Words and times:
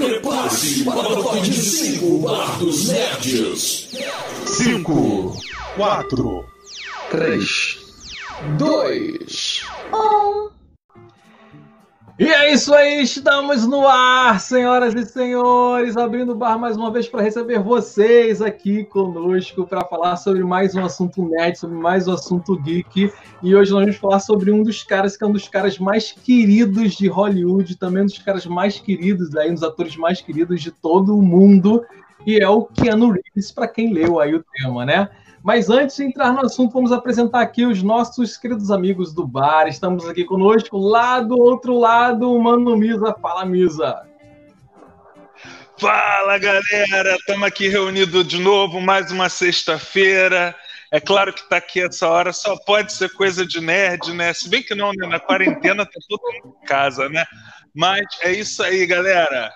Prepare-se 0.00 0.84
para 0.84 0.98
o 0.98 1.22
top 1.22 1.40
de 1.42 1.52
5 1.52 2.18
Bar 2.20 2.58
dos 2.58 2.88
Nerds. 2.88 3.88
5, 4.46 5.36
4, 5.76 6.44
3, 7.10 7.78
2, 8.56 9.62
E 12.20 12.28
é 12.28 12.52
isso 12.52 12.74
aí, 12.74 13.00
estamos 13.00 13.66
no 13.66 13.88
ar, 13.88 14.38
senhoras 14.40 14.94
e 14.94 15.06
senhores, 15.06 15.96
abrindo 15.96 16.32
o 16.32 16.34
bar 16.34 16.58
mais 16.58 16.76
uma 16.76 16.92
vez 16.92 17.08
para 17.08 17.22
receber 17.22 17.60
vocês 17.60 18.42
aqui 18.42 18.84
conosco 18.84 19.66
para 19.66 19.86
falar 19.86 20.16
sobre 20.16 20.44
mais 20.44 20.74
um 20.74 20.84
assunto 20.84 21.26
nerd, 21.26 21.58
sobre 21.58 21.78
mais 21.78 22.06
um 22.06 22.12
assunto 22.12 22.58
geek. 22.58 23.10
E 23.42 23.56
hoje 23.56 23.72
nós 23.72 23.84
vamos 23.84 23.96
falar 23.96 24.20
sobre 24.20 24.50
um 24.50 24.62
dos 24.62 24.82
caras 24.82 25.16
que 25.16 25.24
é 25.24 25.26
um 25.26 25.32
dos 25.32 25.48
caras 25.48 25.78
mais 25.78 26.12
queridos 26.12 26.92
de 26.92 27.08
Hollywood, 27.08 27.74
também 27.78 28.02
um 28.02 28.06
dos 28.06 28.18
caras 28.18 28.44
mais 28.44 28.78
queridos 28.78 29.34
aí, 29.34 29.50
um 29.50 29.54
dos 29.54 29.62
atores 29.62 29.96
mais 29.96 30.20
queridos 30.20 30.60
de 30.60 30.70
todo 30.70 31.16
o 31.16 31.22
mundo, 31.22 31.82
e 32.26 32.36
é 32.36 32.46
o 32.46 32.66
Keanu 32.66 33.12
Reeves, 33.12 33.50
para 33.50 33.66
quem 33.66 33.94
leu 33.94 34.20
aí 34.20 34.34
o 34.34 34.44
tema, 34.58 34.84
né? 34.84 35.08
Mas 35.42 35.70
antes 35.70 35.96
de 35.96 36.04
entrar 36.04 36.32
no 36.32 36.44
assunto, 36.44 36.72
vamos 36.72 36.92
apresentar 36.92 37.40
aqui 37.40 37.64
os 37.64 37.82
nossos 37.82 38.36
queridos 38.36 38.70
amigos 38.70 39.14
do 39.14 39.26
bar. 39.26 39.66
Estamos 39.66 40.06
aqui 40.06 40.24
conosco, 40.24 40.76
lá 40.78 41.20
do 41.20 41.38
outro 41.38 41.78
lado, 41.78 42.30
o 42.30 42.42
Mano 42.42 42.76
Misa. 42.76 43.14
Fala, 43.20 43.46
Misa. 43.46 44.02
Fala, 45.78 46.36
galera! 46.36 47.16
Estamos 47.16 47.42
aqui 47.44 47.68
reunidos 47.68 48.28
de 48.28 48.38
novo, 48.38 48.82
mais 48.82 49.10
uma 49.10 49.30
sexta-feira. 49.30 50.54
É 50.92 51.00
claro 51.00 51.32
que 51.32 51.48
tá 51.48 51.56
aqui 51.56 51.80
essa 51.80 52.06
hora 52.06 52.32
só 52.34 52.54
pode 52.56 52.92
ser 52.92 53.10
coisa 53.14 53.46
de 53.46 53.62
nerd, 53.62 54.12
né? 54.12 54.34
Se 54.34 54.46
bem 54.46 54.62
que 54.62 54.74
não, 54.74 54.92
né? 54.92 55.06
Na 55.06 55.18
quarentena 55.18 55.86
tá 55.86 55.98
todo 56.06 56.20
mundo 56.20 56.56
em 56.62 56.66
casa, 56.66 57.08
né? 57.08 57.24
Mas 57.74 58.02
é 58.22 58.32
isso 58.32 58.62
aí, 58.62 58.84
galera. 58.84 59.50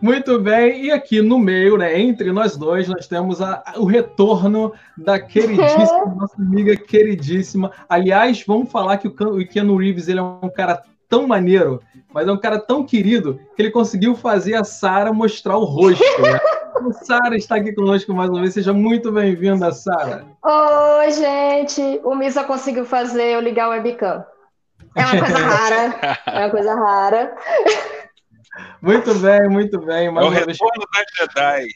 Muito 0.00 0.38
bem, 0.40 0.86
e 0.86 0.90
aqui 0.90 1.22
no 1.22 1.38
meio, 1.38 1.76
né, 1.76 2.00
entre 2.00 2.32
nós 2.32 2.56
dois, 2.56 2.88
nós 2.88 3.06
temos 3.06 3.40
a- 3.40 3.62
o 3.76 3.84
retorno 3.84 4.72
da 4.96 5.20
queridíssima, 5.20 6.06
nossa 6.16 6.34
amiga 6.42 6.76
queridíssima. 6.76 7.70
Aliás, 7.88 8.42
vamos 8.44 8.70
falar 8.70 8.96
que 8.96 9.06
o 9.06 9.46
Keanu 9.46 9.76
Reeves 9.76 10.08
ele 10.08 10.18
é 10.18 10.22
um 10.22 10.50
cara 10.50 10.82
tão 11.08 11.26
maneiro, 11.28 11.80
mas 12.12 12.26
é 12.26 12.32
um 12.32 12.36
cara 12.36 12.58
tão 12.58 12.84
querido, 12.84 13.38
que 13.54 13.62
ele 13.62 13.70
conseguiu 13.70 14.16
fazer 14.16 14.54
a 14.54 14.64
Sara 14.64 15.12
mostrar 15.12 15.56
o 15.56 15.64
rosto. 15.64 16.02
Né? 16.20 16.40
A 16.82 16.92
Sara 17.04 17.36
está 17.36 17.56
aqui 17.56 17.72
conosco 17.72 18.12
mais 18.12 18.28
uma 18.28 18.40
vez, 18.40 18.54
seja 18.54 18.72
muito 18.72 19.12
bem-vinda, 19.12 19.70
Sara. 19.70 20.24
Oi, 20.44 21.12
gente! 21.12 22.00
O 22.02 22.12
Misa 22.16 22.42
conseguiu 22.42 22.84
fazer 22.84 23.34
eu 23.34 23.40
ligar 23.40 23.68
o 23.68 23.70
webcam. 23.70 24.24
É 24.96 25.02
uma 25.04 25.18
coisa 25.20 25.38
rara. 25.46 26.18
É 26.26 26.38
uma 26.40 26.50
coisa 26.50 26.74
rara. 26.74 27.36
Muito 28.80 29.14
bem, 29.14 29.48
muito 29.48 29.80
bem. 29.80 30.06
É 30.06 30.10
Mais 30.10 30.26
o 30.26 30.30
uma 30.30 30.36
vez, 30.44 30.58
retorno 30.58 30.84
da 30.92 31.04
Jedi. 31.18 31.68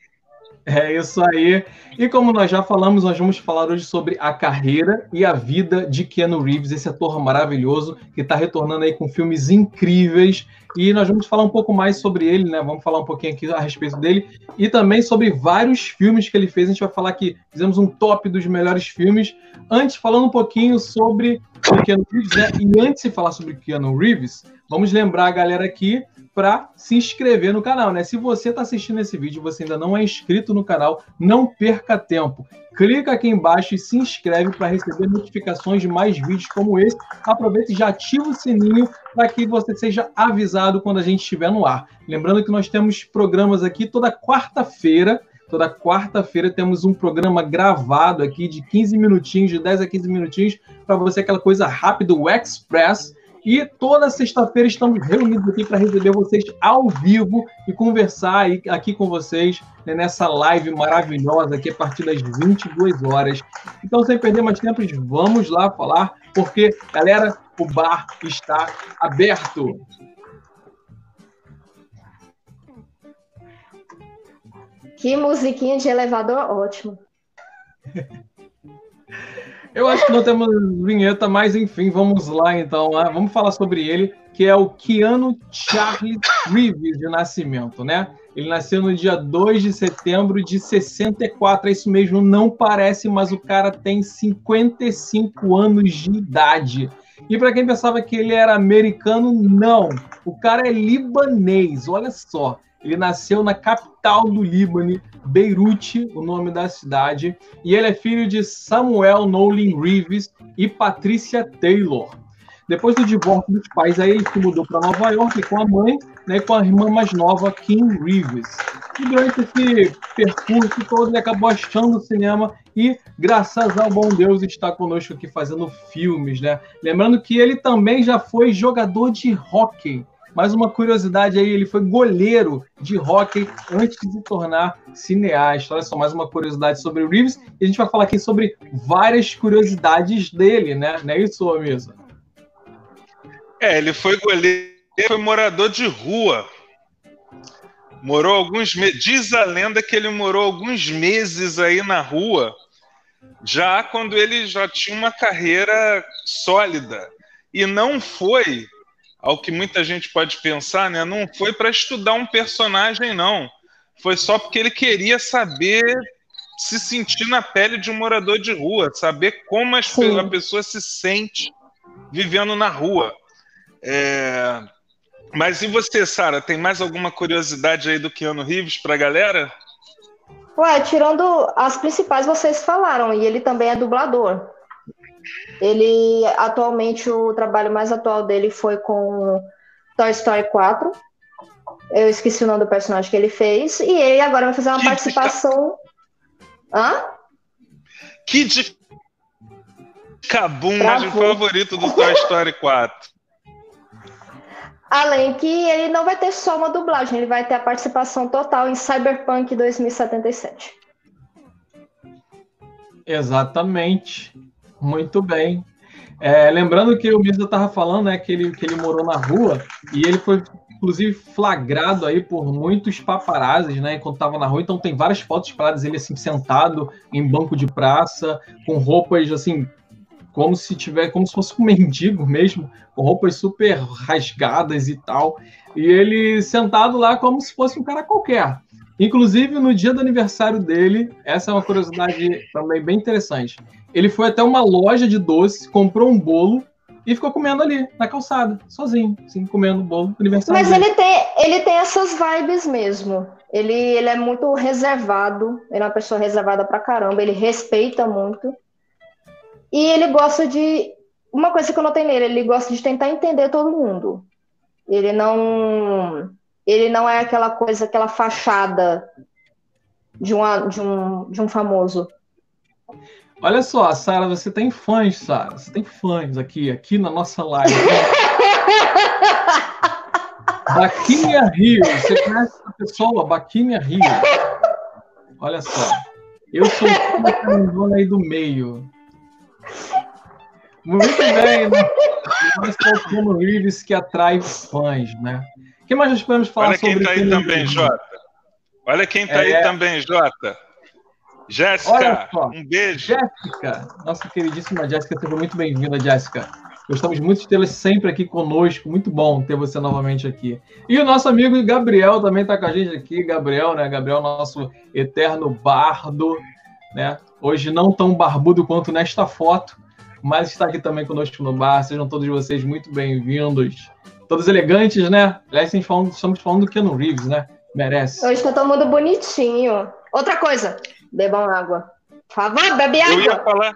É 0.68 0.92
isso 0.96 1.22
aí. 1.24 1.64
E 1.96 2.08
como 2.08 2.32
nós 2.32 2.50
já 2.50 2.60
falamos, 2.60 3.04
nós 3.04 3.16
vamos 3.16 3.38
falar 3.38 3.68
hoje 3.68 3.84
sobre 3.84 4.16
a 4.18 4.32
carreira 4.32 5.08
e 5.12 5.24
a 5.24 5.32
vida 5.32 5.86
de 5.86 6.04
Keanu 6.04 6.42
Reeves, 6.42 6.72
esse 6.72 6.88
ator 6.88 7.20
maravilhoso 7.20 7.96
que 8.12 8.20
está 8.20 8.34
retornando 8.34 8.84
aí 8.84 8.92
com 8.92 9.08
filmes 9.08 9.48
incríveis. 9.48 10.44
E 10.76 10.92
nós 10.92 11.06
vamos 11.06 11.26
falar 11.26 11.44
um 11.44 11.48
pouco 11.48 11.72
mais 11.72 11.98
sobre 11.98 12.26
ele, 12.26 12.50
né? 12.50 12.60
Vamos 12.62 12.82
falar 12.82 12.98
um 12.98 13.04
pouquinho 13.04 13.32
aqui 13.32 13.50
a 13.50 13.60
respeito 13.60 13.96
dele 13.96 14.28
e 14.58 14.68
também 14.68 15.00
sobre 15.02 15.30
vários 15.30 15.88
filmes 15.88 16.28
que 16.28 16.36
ele 16.36 16.48
fez. 16.48 16.68
A 16.68 16.72
gente 16.72 16.80
vai 16.80 16.92
falar 16.92 17.12
que 17.12 17.36
fizemos 17.52 17.78
um 17.78 17.86
top 17.86 18.28
dos 18.28 18.44
melhores 18.44 18.88
filmes. 18.88 19.36
Antes, 19.70 19.94
falando 19.94 20.26
um 20.26 20.30
pouquinho 20.30 20.80
sobre 20.80 21.40
o 21.70 21.82
Keanu 21.84 22.04
Reeves, 22.12 22.36
né? 22.36 22.50
E 22.60 22.80
antes 22.80 23.04
de 23.04 23.10
falar 23.10 23.30
sobre 23.30 23.54
Keanu 23.54 23.96
Reeves, 23.96 24.42
vamos 24.68 24.92
lembrar 24.92 25.26
a 25.26 25.30
galera 25.30 25.64
aqui 25.64 26.02
para 26.36 26.68
se 26.76 26.94
inscrever 26.94 27.50
no 27.54 27.62
canal, 27.62 27.90
né? 27.94 28.04
Se 28.04 28.14
você 28.14 28.50
está 28.50 28.60
assistindo 28.60 29.00
esse 29.00 29.16
vídeo 29.16 29.40
e 29.40 29.42
você 29.42 29.62
ainda 29.62 29.78
não 29.78 29.96
é 29.96 30.04
inscrito 30.04 30.52
no 30.52 30.62
canal, 30.62 31.02
não 31.18 31.46
perca 31.46 31.96
tempo. 31.96 32.46
Clica 32.76 33.12
aqui 33.12 33.26
embaixo 33.26 33.74
e 33.74 33.78
se 33.78 33.96
inscreve 33.96 34.50
para 34.50 34.66
receber 34.66 35.08
notificações 35.08 35.80
de 35.80 35.88
mais 35.88 36.18
vídeos 36.18 36.46
como 36.48 36.78
esse. 36.78 36.94
Aproveita 37.24 37.72
e 37.72 37.74
já 37.74 37.88
ativa 37.88 38.28
o 38.28 38.34
sininho 38.34 38.86
para 39.14 39.28
que 39.28 39.46
você 39.46 39.74
seja 39.74 40.10
avisado 40.14 40.82
quando 40.82 40.98
a 40.98 41.02
gente 41.02 41.20
estiver 41.20 41.50
no 41.50 41.64
ar. 41.64 41.88
Lembrando 42.06 42.44
que 42.44 42.52
nós 42.52 42.68
temos 42.68 43.02
programas 43.02 43.64
aqui 43.64 43.86
toda 43.86 44.12
quarta-feira. 44.12 45.22
Toda 45.48 45.70
quarta-feira 45.70 46.50
temos 46.50 46.84
um 46.84 46.92
programa 46.92 47.42
gravado 47.42 48.22
aqui 48.22 48.46
de 48.46 48.60
15 48.60 48.98
minutinhos, 48.98 49.50
de 49.50 49.58
10 49.58 49.80
a 49.80 49.86
15 49.86 50.06
minutinhos, 50.06 50.58
para 50.86 50.96
você 50.96 51.20
aquela 51.20 51.40
coisa 51.40 51.66
rápida, 51.66 52.12
o 52.12 52.28
Express. 52.28 53.15
E 53.46 53.64
toda 53.64 54.10
sexta-feira 54.10 54.66
estamos 54.66 55.06
reunidos 55.06 55.48
aqui 55.48 55.64
para 55.64 55.78
receber 55.78 56.10
vocês 56.10 56.42
ao 56.60 56.88
vivo 56.88 57.44
e 57.68 57.72
conversar 57.72 58.48
aqui 58.68 58.92
com 58.92 59.08
vocês 59.08 59.62
né, 59.86 59.94
nessa 59.94 60.26
live 60.26 60.72
maravilhosa 60.72 61.54
aqui 61.54 61.70
a 61.70 61.74
partir 61.74 62.04
das 62.04 62.20
22 62.20 63.04
horas. 63.04 63.40
Então, 63.84 64.02
sem 64.02 64.18
perder 64.18 64.42
mais 64.42 64.58
tempo, 64.58 64.82
vamos 65.06 65.48
lá 65.48 65.70
falar, 65.70 66.12
porque, 66.34 66.76
galera, 66.92 67.38
o 67.56 67.66
bar 67.66 68.08
está 68.24 68.66
aberto. 69.00 69.80
Que 74.96 75.16
musiquinha 75.16 75.78
de 75.78 75.88
elevador 75.88 76.50
ótimo. 76.50 76.98
Eu 79.76 79.86
acho 79.88 80.06
que 80.06 80.12
não 80.12 80.22
temos 80.22 80.48
vinheta, 80.82 81.28
mas 81.28 81.54
enfim, 81.54 81.90
vamos 81.90 82.28
lá 82.28 82.58
então. 82.58 82.92
né? 82.92 83.10
Vamos 83.12 83.30
falar 83.30 83.52
sobre 83.52 83.86
ele, 83.86 84.10
que 84.32 84.46
é 84.46 84.54
o 84.54 84.70
Keanu 84.70 85.38
Charles 85.50 86.16
Reeves 86.46 86.98
de 86.98 87.06
nascimento, 87.10 87.84
né? 87.84 88.08
Ele 88.34 88.48
nasceu 88.48 88.80
no 88.80 88.94
dia 88.94 89.16
2 89.16 89.62
de 89.62 89.74
setembro 89.74 90.42
de 90.42 90.58
64, 90.58 91.68
é 91.68 91.72
isso 91.72 91.90
mesmo, 91.90 92.22
não 92.22 92.48
parece, 92.48 93.06
mas 93.06 93.30
o 93.32 93.38
cara 93.38 93.70
tem 93.70 94.02
55 94.02 95.54
anos 95.54 95.92
de 95.92 96.10
idade. 96.10 96.88
E 97.28 97.36
para 97.36 97.52
quem 97.52 97.66
pensava 97.66 98.00
que 98.00 98.16
ele 98.16 98.32
era 98.32 98.54
americano, 98.54 99.30
não. 99.30 99.90
O 100.24 100.40
cara 100.40 100.66
é 100.66 100.72
libanês, 100.72 101.86
olha 101.86 102.10
só. 102.10 102.60
Ele 102.82 102.96
nasceu 102.96 103.42
na 103.42 103.54
capital 103.54 104.24
do 104.24 104.42
Líbano, 104.42 105.00
Beirute, 105.24 106.10
o 106.14 106.22
nome 106.22 106.50
da 106.50 106.68
cidade, 106.68 107.36
e 107.64 107.74
ele 107.74 107.88
é 107.88 107.94
filho 107.94 108.28
de 108.28 108.44
Samuel 108.44 109.26
Nolan 109.26 109.80
Reeves 109.80 110.32
e 110.56 110.68
Patricia 110.68 111.44
Taylor. 111.44 112.14
Depois 112.68 112.96
do 112.96 113.04
divórcio 113.04 113.52
dos 113.52 113.68
pais, 113.74 114.00
aí 114.00 114.10
ele 114.10 114.28
se 114.28 114.38
mudou 114.40 114.66
para 114.66 114.80
Nova 114.80 115.10
York 115.10 115.40
com 115.42 115.60
a 115.60 115.64
mãe, 115.64 115.98
né, 116.26 116.40
com 116.40 116.54
a 116.54 116.64
irmã 116.64 116.90
mais 116.90 117.12
nova, 117.12 117.52
Kim 117.52 117.86
Reeves. 118.02 118.48
E 118.98 119.04
durante 119.04 119.40
esse 119.40 119.96
percurso 120.16 120.84
todo, 120.88 121.10
ele 121.10 121.18
acabou 121.18 121.48
achando 121.48 121.98
o 121.98 122.00
cinema 122.00 122.54
e, 122.74 122.98
graças 123.16 123.78
ao 123.78 123.88
bom 123.88 124.08
Deus, 124.08 124.42
está 124.42 124.72
conosco 124.72 125.14
aqui 125.14 125.28
fazendo 125.28 125.68
filmes, 125.92 126.40
né? 126.40 126.58
Lembrando 126.82 127.20
que 127.22 127.38
ele 127.38 127.56
também 127.56 128.02
já 128.02 128.18
foi 128.18 128.52
jogador 128.52 129.10
de 129.12 129.38
hóquei. 129.52 130.04
Mais 130.36 130.52
uma 130.52 130.68
curiosidade 130.68 131.38
aí, 131.38 131.48
ele 131.48 131.64
foi 131.64 131.80
goleiro 131.80 132.62
de 132.78 132.98
hóquei 132.98 133.48
antes 133.72 133.96
de 133.96 134.12
se 134.12 134.22
tornar 134.22 134.78
cineasta. 134.92 135.72
Olha 135.72 135.82
só, 135.82 135.96
mais 135.96 136.12
uma 136.12 136.28
curiosidade 136.28 136.82
sobre 136.82 137.02
o 137.02 137.08
Reeves. 137.08 137.40
E 137.58 137.64
a 137.64 137.66
gente 137.66 137.78
vai 137.78 137.88
falar 137.88 138.04
aqui 138.04 138.18
sobre 138.18 138.54
várias 138.86 139.34
curiosidades 139.34 140.30
dele, 140.30 140.74
né? 140.74 141.00
Não 141.02 141.14
é 141.14 141.22
isso, 141.22 141.48
ô 141.48 141.58
Misa? 141.58 141.94
É, 143.58 143.78
ele 143.78 143.94
foi 143.94 144.18
goleiro, 144.18 144.74
foi 145.08 145.16
morador 145.16 145.70
de 145.70 145.86
rua. 145.86 146.46
Morou 148.02 148.34
alguns 148.34 148.74
meses. 148.74 149.02
Diz 149.02 149.32
a 149.32 149.46
lenda 149.46 149.82
que 149.82 149.96
ele 149.96 150.10
morou 150.10 150.44
alguns 150.44 150.90
meses 150.90 151.58
aí 151.58 151.82
na 151.82 152.02
rua, 152.02 152.54
já 153.42 153.82
quando 153.82 154.14
ele 154.14 154.46
já 154.46 154.68
tinha 154.68 154.98
uma 154.98 155.10
carreira 155.10 156.04
sólida. 156.26 157.08
E 157.54 157.64
não 157.64 157.98
foi, 157.98 158.66
ao 159.26 159.36
que 159.36 159.50
muita 159.50 159.82
gente 159.82 160.08
pode 160.10 160.36
pensar, 160.38 160.88
né? 160.88 161.04
Não 161.04 161.28
foi 161.36 161.52
para 161.52 161.68
estudar 161.68 162.12
um 162.12 162.24
personagem, 162.24 163.12
não. 163.12 163.50
Foi 164.00 164.16
só 164.16 164.38
porque 164.38 164.56
ele 164.56 164.70
queria 164.70 165.18
saber 165.18 165.82
se 166.56 166.78
sentir 166.78 167.28
na 167.28 167.42
pele 167.42 167.76
de 167.76 167.90
um 167.90 167.94
morador 167.94 168.38
de 168.38 168.52
rua, 168.52 168.92
saber 168.94 169.44
como 169.46 169.74
as, 169.74 169.92
a 169.98 170.24
pessoa 170.28 170.62
se 170.62 170.80
sente 170.80 171.52
vivendo 172.12 172.54
na 172.54 172.68
rua. 172.68 173.12
É, 173.82 174.62
Mas 175.34 175.60
e 175.60 175.66
você, 175.66 176.06
Sara? 176.06 176.40
Tem 176.40 176.56
mais 176.56 176.80
alguma 176.80 177.10
curiosidade 177.10 177.90
aí 177.90 177.98
do 177.98 178.10
Keanu 178.10 178.44
Reeves 178.44 178.78
pra 178.78 178.96
galera? 178.96 179.52
Ué, 180.56 180.80
tirando 180.80 181.52
as 181.56 181.76
principais, 181.76 182.26
vocês 182.26 182.64
falaram, 182.64 183.12
e 183.12 183.26
ele 183.26 183.40
também 183.40 183.70
é 183.70 183.76
dublador. 183.76 184.55
Ele, 185.60 186.24
atualmente, 186.36 187.10
o 187.10 187.34
trabalho 187.34 187.70
mais 187.70 187.90
atual 187.92 188.24
dele 188.24 188.50
foi 188.50 188.76
com 188.76 189.40
Toy 189.96 190.10
Story 190.10 190.44
4. 190.50 190.92
Eu 191.90 192.08
esqueci 192.08 192.44
o 192.44 192.46
nome 192.46 192.60
do 192.60 192.66
personagem 192.68 193.10
que 193.10 193.16
ele 193.16 193.28
fez. 193.28 193.80
E 193.80 193.90
ele 193.90 194.20
agora 194.20 194.46
vai 194.46 194.54
fazer 194.54 194.68
uma 194.70 194.78
Kid 194.78 194.88
participação. 194.88 195.76
Hã? 196.74 197.04
Cabum, 200.28 200.70
personagem 200.70 201.10
Travou. 201.10 201.34
favorito 201.34 201.76
do 201.76 201.92
Toy 201.92 202.12
Story 202.14 202.52
4. 202.54 203.16
Além 204.88 205.34
que 205.34 205.46
ele 205.46 205.88
não 205.88 206.04
vai 206.04 206.16
ter 206.16 206.32
só 206.32 206.56
uma 206.56 206.70
dublagem, 206.70 207.18
ele 207.18 207.26
vai 207.26 207.46
ter 207.46 207.54
a 207.54 207.60
participação 207.60 208.28
total 208.28 208.68
em 208.68 208.74
Cyberpunk 208.74 209.54
2077. 209.54 210.72
Exatamente. 213.04 214.32
Muito 214.80 215.22
bem. 215.22 215.64
É, 216.20 216.50
lembrando 216.50 216.96
que 216.96 217.12
o 217.12 217.18
Misa 217.18 217.44
estava 217.44 217.68
falando 217.68 218.06
né, 218.06 218.16
que, 218.16 218.32
ele, 218.32 218.50
que 218.50 218.64
ele 218.64 218.76
morou 218.76 219.04
na 219.04 219.16
rua 219.16 219.62
e 219.92 220.00
ele 220.00 220.18
foi, 220.18 220.42
inclusive, 220.70 221.12
flagrado 221.12 222.06
aí 222.06 222.22
por 222.22 222.52
muitos 222.52 223.00
paparazzis, 223.00 223.80
né? 223.80 223.94
Enquanto 223.94 224.16
estava 224.16 224.38
na 224.38 224.46
rua. 224.46 224.62
Então 224.62 224.78
tem 224.78 224.96
várias 224.96 225.20
fotos 225.20 225.52
paradas 225.52 225.84
ele 225.84 225.96
assim, 225.96 226.16
sentado 226.16 226.90
em 227.12 227.26
banco 227.26 227.54
de 227.54 227.66
praça, 227.66 228.40
com 228.64 228.78
roupas 228.78 229.30
assim, 229.30 229.68
como 230.32 230.56
se 230.56 230.74
tiver, 230.74 231.10
como 231.10 231.26
se 231.26 231.32
fosse 231.32 231.54
um 231.60 231.64
mendigo 231.66 232.26
mesmo, 232.26 232.70
com 232.94 233.02
roupas 233.02 233.36
super 233.36 233.78
rasgadas 233.78 234.88
e 234.88 234.96
tal. 234.96 235.38
E 235.74 235.84
ele 235.84 236.40
sentado 236.40 236.96
lá 236.96 237.16
como 237.18 237.40
se 237.40 237.54
fosse 237.54 237.78
um 237.78 237.84
cara 237.84 238.02
qualquer. 238.02 238.58
Inclusive, 238.98 239.58
no 239.58 239.74
dia 239.74 239.92
do 239.92 240.00
aniversário 240.00 240.58
dele, 240.58 241.10
essa 241.22 241.50
é 241.50 241.54
uma 241.54 241.62
curiosidade 241.62 242.40
também 242.50 242.82
bem 242.82 242.96
interessante. 242.96 243.56
Ele 243.96 244.10
foi 244.10 244.28
até 244.28 244.42
uma 244.42 244.62
loja 244.62 245.08
de 245.08 245.18
doce, 245.18 245.70
comprou 245.70 246.10
um 246.10 246.20
bolo 246.20 246.62
e 247.06 247.14
ficou 247.14 247.32
comendo 247.32 247.62
ali, 247.62 247.88
na 247.98 248.06
calçada, 248.06 248.58
sozinho, 248.68 249.16
assim, 249.24 249.46
comendo 249.46 249.82
bolo 249.82 250.14
aniversário. 250.20 250.62
Mas 250.62 250.70
ele 250.70 250.92
tem, 250.92 251.26
ele 251.38 251.60
tem 251.60 251.72
essas 251.76 252.12
vibes 252.12 252.66
mesmo. 252.66 253.26
Ele, 253.50 253.72
ele 253.72 254.10
é 254.10 254.16
muito 254.16 254.52
reservado, 254.52 255.62
ele 255.70 255.82
é 255.82 255.86
uma 255.86 255.94
pessoa 255.94 256.20
reservada 256.20 256.62
pra 256.62 256.78
caramba, 256.78 257.22
ele 257.22 257.32
respeita 257.32 258.06
muito. 258.06 258.54
E 259.72 259.86
ele 259.86 260.08
gosta 260.08 260.46
de. 260.46 260.92
Uma 261.32 261.50
coisa 261.50 261.72
que 261.72 261.78
eu 261.78 261.82
notei 261.82 262.04
nele, 262.04 262.26
ele 262.26 262.44
gosta 262.44 262.74
de 262.74 262.82
tentar 262.82 263.08
entender 263.08 263.48
todo 263.48 263.70
mundo. 263.70 264.22
Ele 264.86 265.10
não. 265.10 266.30
Ele 266.66 266.90
não 266.90 267.08
é 267.08 267.20
aquela 267.20 267.48
coisa, 267.48 267.86
aquela 267.86 268.08
fachada 268.08 269.08
de, 270.20 270.34
uma, 270.34 270.66
de, 270.66 270.82
um, 270.82 271.30
de 271.30 271.40
um 271.40 271.48
famoso. 271.48 272.06
Olha 273.42 273.62
só, 273.62 273.92
Sara, 273.92 274.26
você 274.28 274.50
tem 274.50 274.70
fãs, 274.70 275.18
Sara. 275.18 275.50
Você 275.50 275.70
tem 275.70 275.84
fãs 275.84 276.38
aqui, 276.38 276.70
aqui 276.70 276.96
na 276.96 277.10
nossa 277.10 277.42
live. 277.44 277.74
Baquinha 280.74 281.50
Rio. 281.54 281.84
Você 281.84 282.22
conhece 282.22 282.58
essa 282.60 282.72
pessoa? 282.78 283.26
Baquinha 283.26 283.78
Rio. 283.78 284.00
Olha 285.38 285.60
só. 285.60 285.90
Eu 286.52 286.64
sou 286.66 286.88
o 286.88 287.94
aí 287.94 288.06
do 288.06 288.18
meio. 288.18 288.88
Muito 290.84 291.16
bem, 291.16 291.68
né? 291.68 291.90
Nós 292.58 292.76
o 293.12 293.36
Reeves 293.36 293.82
que 293.82 293.92
atrai 293.92 294.40
fãs, 294.40 295.10
né? 295.20 295.42
O 295.82 295.86
que 295.86 295.94
mais 295.94 296.10
nós 296.10 296.22
podemos 296.22 296.48
falar 296.48 296.68
Olha 296.68 296.78
sobre 296.78 296.94
quem 296.94 297.04
tá 297.04 297.10
aí 297.10 297.28
também, 297.28 297.66
Jota. 297.66 298.00
Olha 298.86 299.06
quem 299.06 299.26
tá 299.26 299.44
é... 299.44 299.56
aí 299.56 299.62
também, 299.62 300.00
Jota. 300.00 300.65
Jéssica, 301.48 302.28
um 302.54 302.64
beijo. 302.64 302.98
Jéssica, 302.98 303.88
nossa 304.04 304.28
queridíssima 304.28 304.88
Jéssica, 304.88 305.18
seja 305.18 305.36
muito 305.36 305.56
bem-vinda, 305.56 305.98
Jéssica. 305.98 306.48
Gostamos 306.88 307.18
muito 307.18 307.40
de 307.40 307.48
tê-la 307.48 307.66
sempre 307.66 308.10
aqui 308.10 308.24
conosco. 308.24 308.88
Muito 308.88 309.10
bom 309.10 309.42
ter 309.42 309.56
você 309.56 309.80
novamente 309.80 310.26
aqui. 310.26 310.60
E 310.88 310.98
o 310.98 311.04
nosso 311.04 311.28
amigo 311.28 311.60
Gabriel 311.64 312.20
também 312.20 312.42
está 312.42 312.56
com 312.56 312.66
a 312.66 312.72
gente 312.72 312.94
aqui. 312.94 313.24
Gabriel, 313.24 313.74
né? 313.74 313.88
Gabriel, 313.88 314.22
nosso 314.22 314.70
eterno 314.94 315.50
bardo, 315.50 316.36
né? 316.94 317.18
Hoje 317.40 317.72
não 317.72 317.90
tão 317.90 318.14
barbudo 318.14 318.64
quanto 318.64 318.92
nesta 318.92 319.26
foto, 319.26 319.76
mas 320.22 320.52
está 320.52 320.66
aqui 320.66 320.78
também 320.78 321.04
conosco 321.04 321.42
no 321.42 321.52
bar. 321.52 321.82
Sejam 321.82 322.08
todos 322.08 322.28
vocês 322.28 322.62
muito 322.62 322.92
bem-vindos. 322.92 323.90
Todos 324.28 324.46
elegantes, 324.46 325.10
né? 325.10 325.40
Aliás, 325.50 325.74
estamos 325.74 326.40
falando 326.40 326.66
do 326.66 326.70
Keanu 326.70 326.94
Reeves, 326.94 327.26
né? 327.26 327.48
Merece. 327.74 328.24
Hoje 328.24 328.34
está 328.34 328.52
todo 328.52 328.68
mundo 328.68 328.86
bonitinho. 328.86 329.88
Outra 330.12 330.36
coisa, 330.36 330.76
bebam 331.12 331.48
água. 331.48 331.90
Por 332.28 332.34
favor, 332.34 332.76
bebe 332.76 333.00
água. 333.00 333.14
Eu 333.14 333.22
ia 333.22 333.44
falar, 333.44 333.74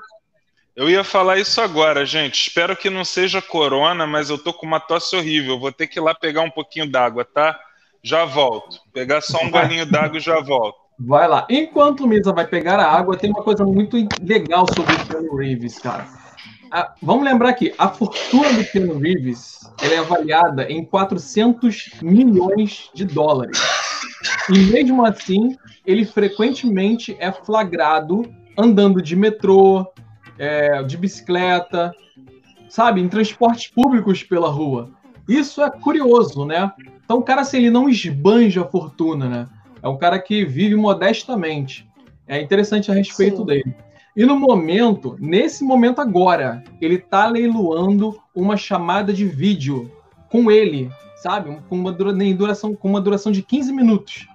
eu 0.77 0.91
ia 0.91 1.05
falar 1.05 1.38
isso 1.38 1.61
agora, 1.61 2.06
gente. 2.06 2.49
Espero 2.49 2.77
que 2.77 2.88
não 2.88 3.05
seja 3.05 3.43
corona, 3.43 4.06
mas 4.06 4.31
eu 4.31 4.38
tô 4.38 4.53
com 4.53 4.67
uma 4.67 4.81
tosse 4.81 5.15
horrível. 5.17 5.59
Vou 5.59 5.73
ter 5.73 5.87
que 5.87 5.99
ir 5.99 6.03
lá 6.03 6.15
pegar 6.15 6.43
um 6.43 6.50
pouquinho 6.50 6.91
d'água, 6.91 7.25
tá? 7.25 7.59
Já 8.03 8.25
volto. 8.25 8.79
Pegar 8.93 9.21
só 9.21 9.43
um 9.44 9.50
golinho 9.50 9.85
d'água 9.85 10.19
e 10.19 10.21
já 10.21 10.41
volto. 10.41 10.79
Vai 10.99 11.27
lá. 11.27 11.47
Enquanto 11.49 12.05
o 12.05 12.06
Misa 12.06 12.32
vai 12.32 12.47
pegar 12.47 12.79
a 12.79 12.91
água, 12.91 13.17
tem 13.17 13.31
uma 13.31 13.43
coisa 13.43 13.65
muito 13.65 13.97
legal 14.23 14.67
sobre 14.75 14.94
o 14.94 15.06
Keanu 15.06 15.37
Reeves, 15.37 15.79
cara. 15.79 16.06
Ah, 16.71 16.94
vamos 17.03 17.25
lembrar 17.25 17.49
aqui, 17.49 17.75
a 17.76 17.88
fortuna 17.88 18.53
do 18.53 18.65
Keanu 18.65 18.99
Reeves 18.99 19.59
é 19.83 19.99
avaliada 19.99 20.71
em 20.71 20.85
400 20.85 21.91
milhões 22.00 22.91
de 22.94 23.05
dólares. 23.05 23.59
E 24.49 24.58
mesmo 24.73 25.05
assim, 25.05 25.56
ele 25.87 26.05
frequentemente 26.05 27.17
é 27.19 27.31
flagrado 27.31 28.23
andando 28.56 29.00
de 29.00 29.17
metrô, 29.17 29.87
é, 30.38 30.82
de 30.82 30.97
bicicleta, 30.97 31.93
sabe, 32.69 33.00
em 33.00 33.08
transportes 33.08 33.69
públicos 33.69 34.23
pela 34.23 34.49
rua. 34.49 34.91
Isso 35.29 35.62
é 35.62 35.70
curioso, 35.70 36.44
né? 36.44 36.70
Então, 37.05 37.19
o 37.19 37.23
cara, 37.23 37.43
assim, 37.43 37.58
ele 37.58 37.70
não 37.70 37.88
esbanja 37.88 38.62
a 38.62 38.69
fortuna, 38.69 39.29
né? 39.29 39.49
É 39.82 39.88
um 39.88 39.97
cara 39.97 40.19
que 40.19 40.44
vive 40.44 40.76
modestamente. 40.76 41.88
É 42.26 42.41
interessante 42.41 42.91
a 42.91 42.94
respeito 42.94 43.38
Sim. 43.38 43.44
dele. 43.44 43.75
E 44.17 44.25
no 44.25 44.38
momento, 44.38 45.17
nesse 45.20 45.64
momento 45.64 46.00
agora, 46.00 46.62
ele 46.81 46.97
está 46.97 47.26
leiloando 47.26 48.19
uma 48.35 48.56
chamada 48.56 49.12
de 49.12 49.25
vídeo 49.25 49.91
com 50.29 50.50
ele, 50.50 50.91
sabe? 51.23 51.59
Com 51.69 51.77
uma 51.77 51.93
duração, 51.93 52.75
com 52.75 52.89
uma 52.89 53.01
duração 53.01 53.31
de 53.31 53.43
15 53.43 53.73
minutos. 53.73 54.27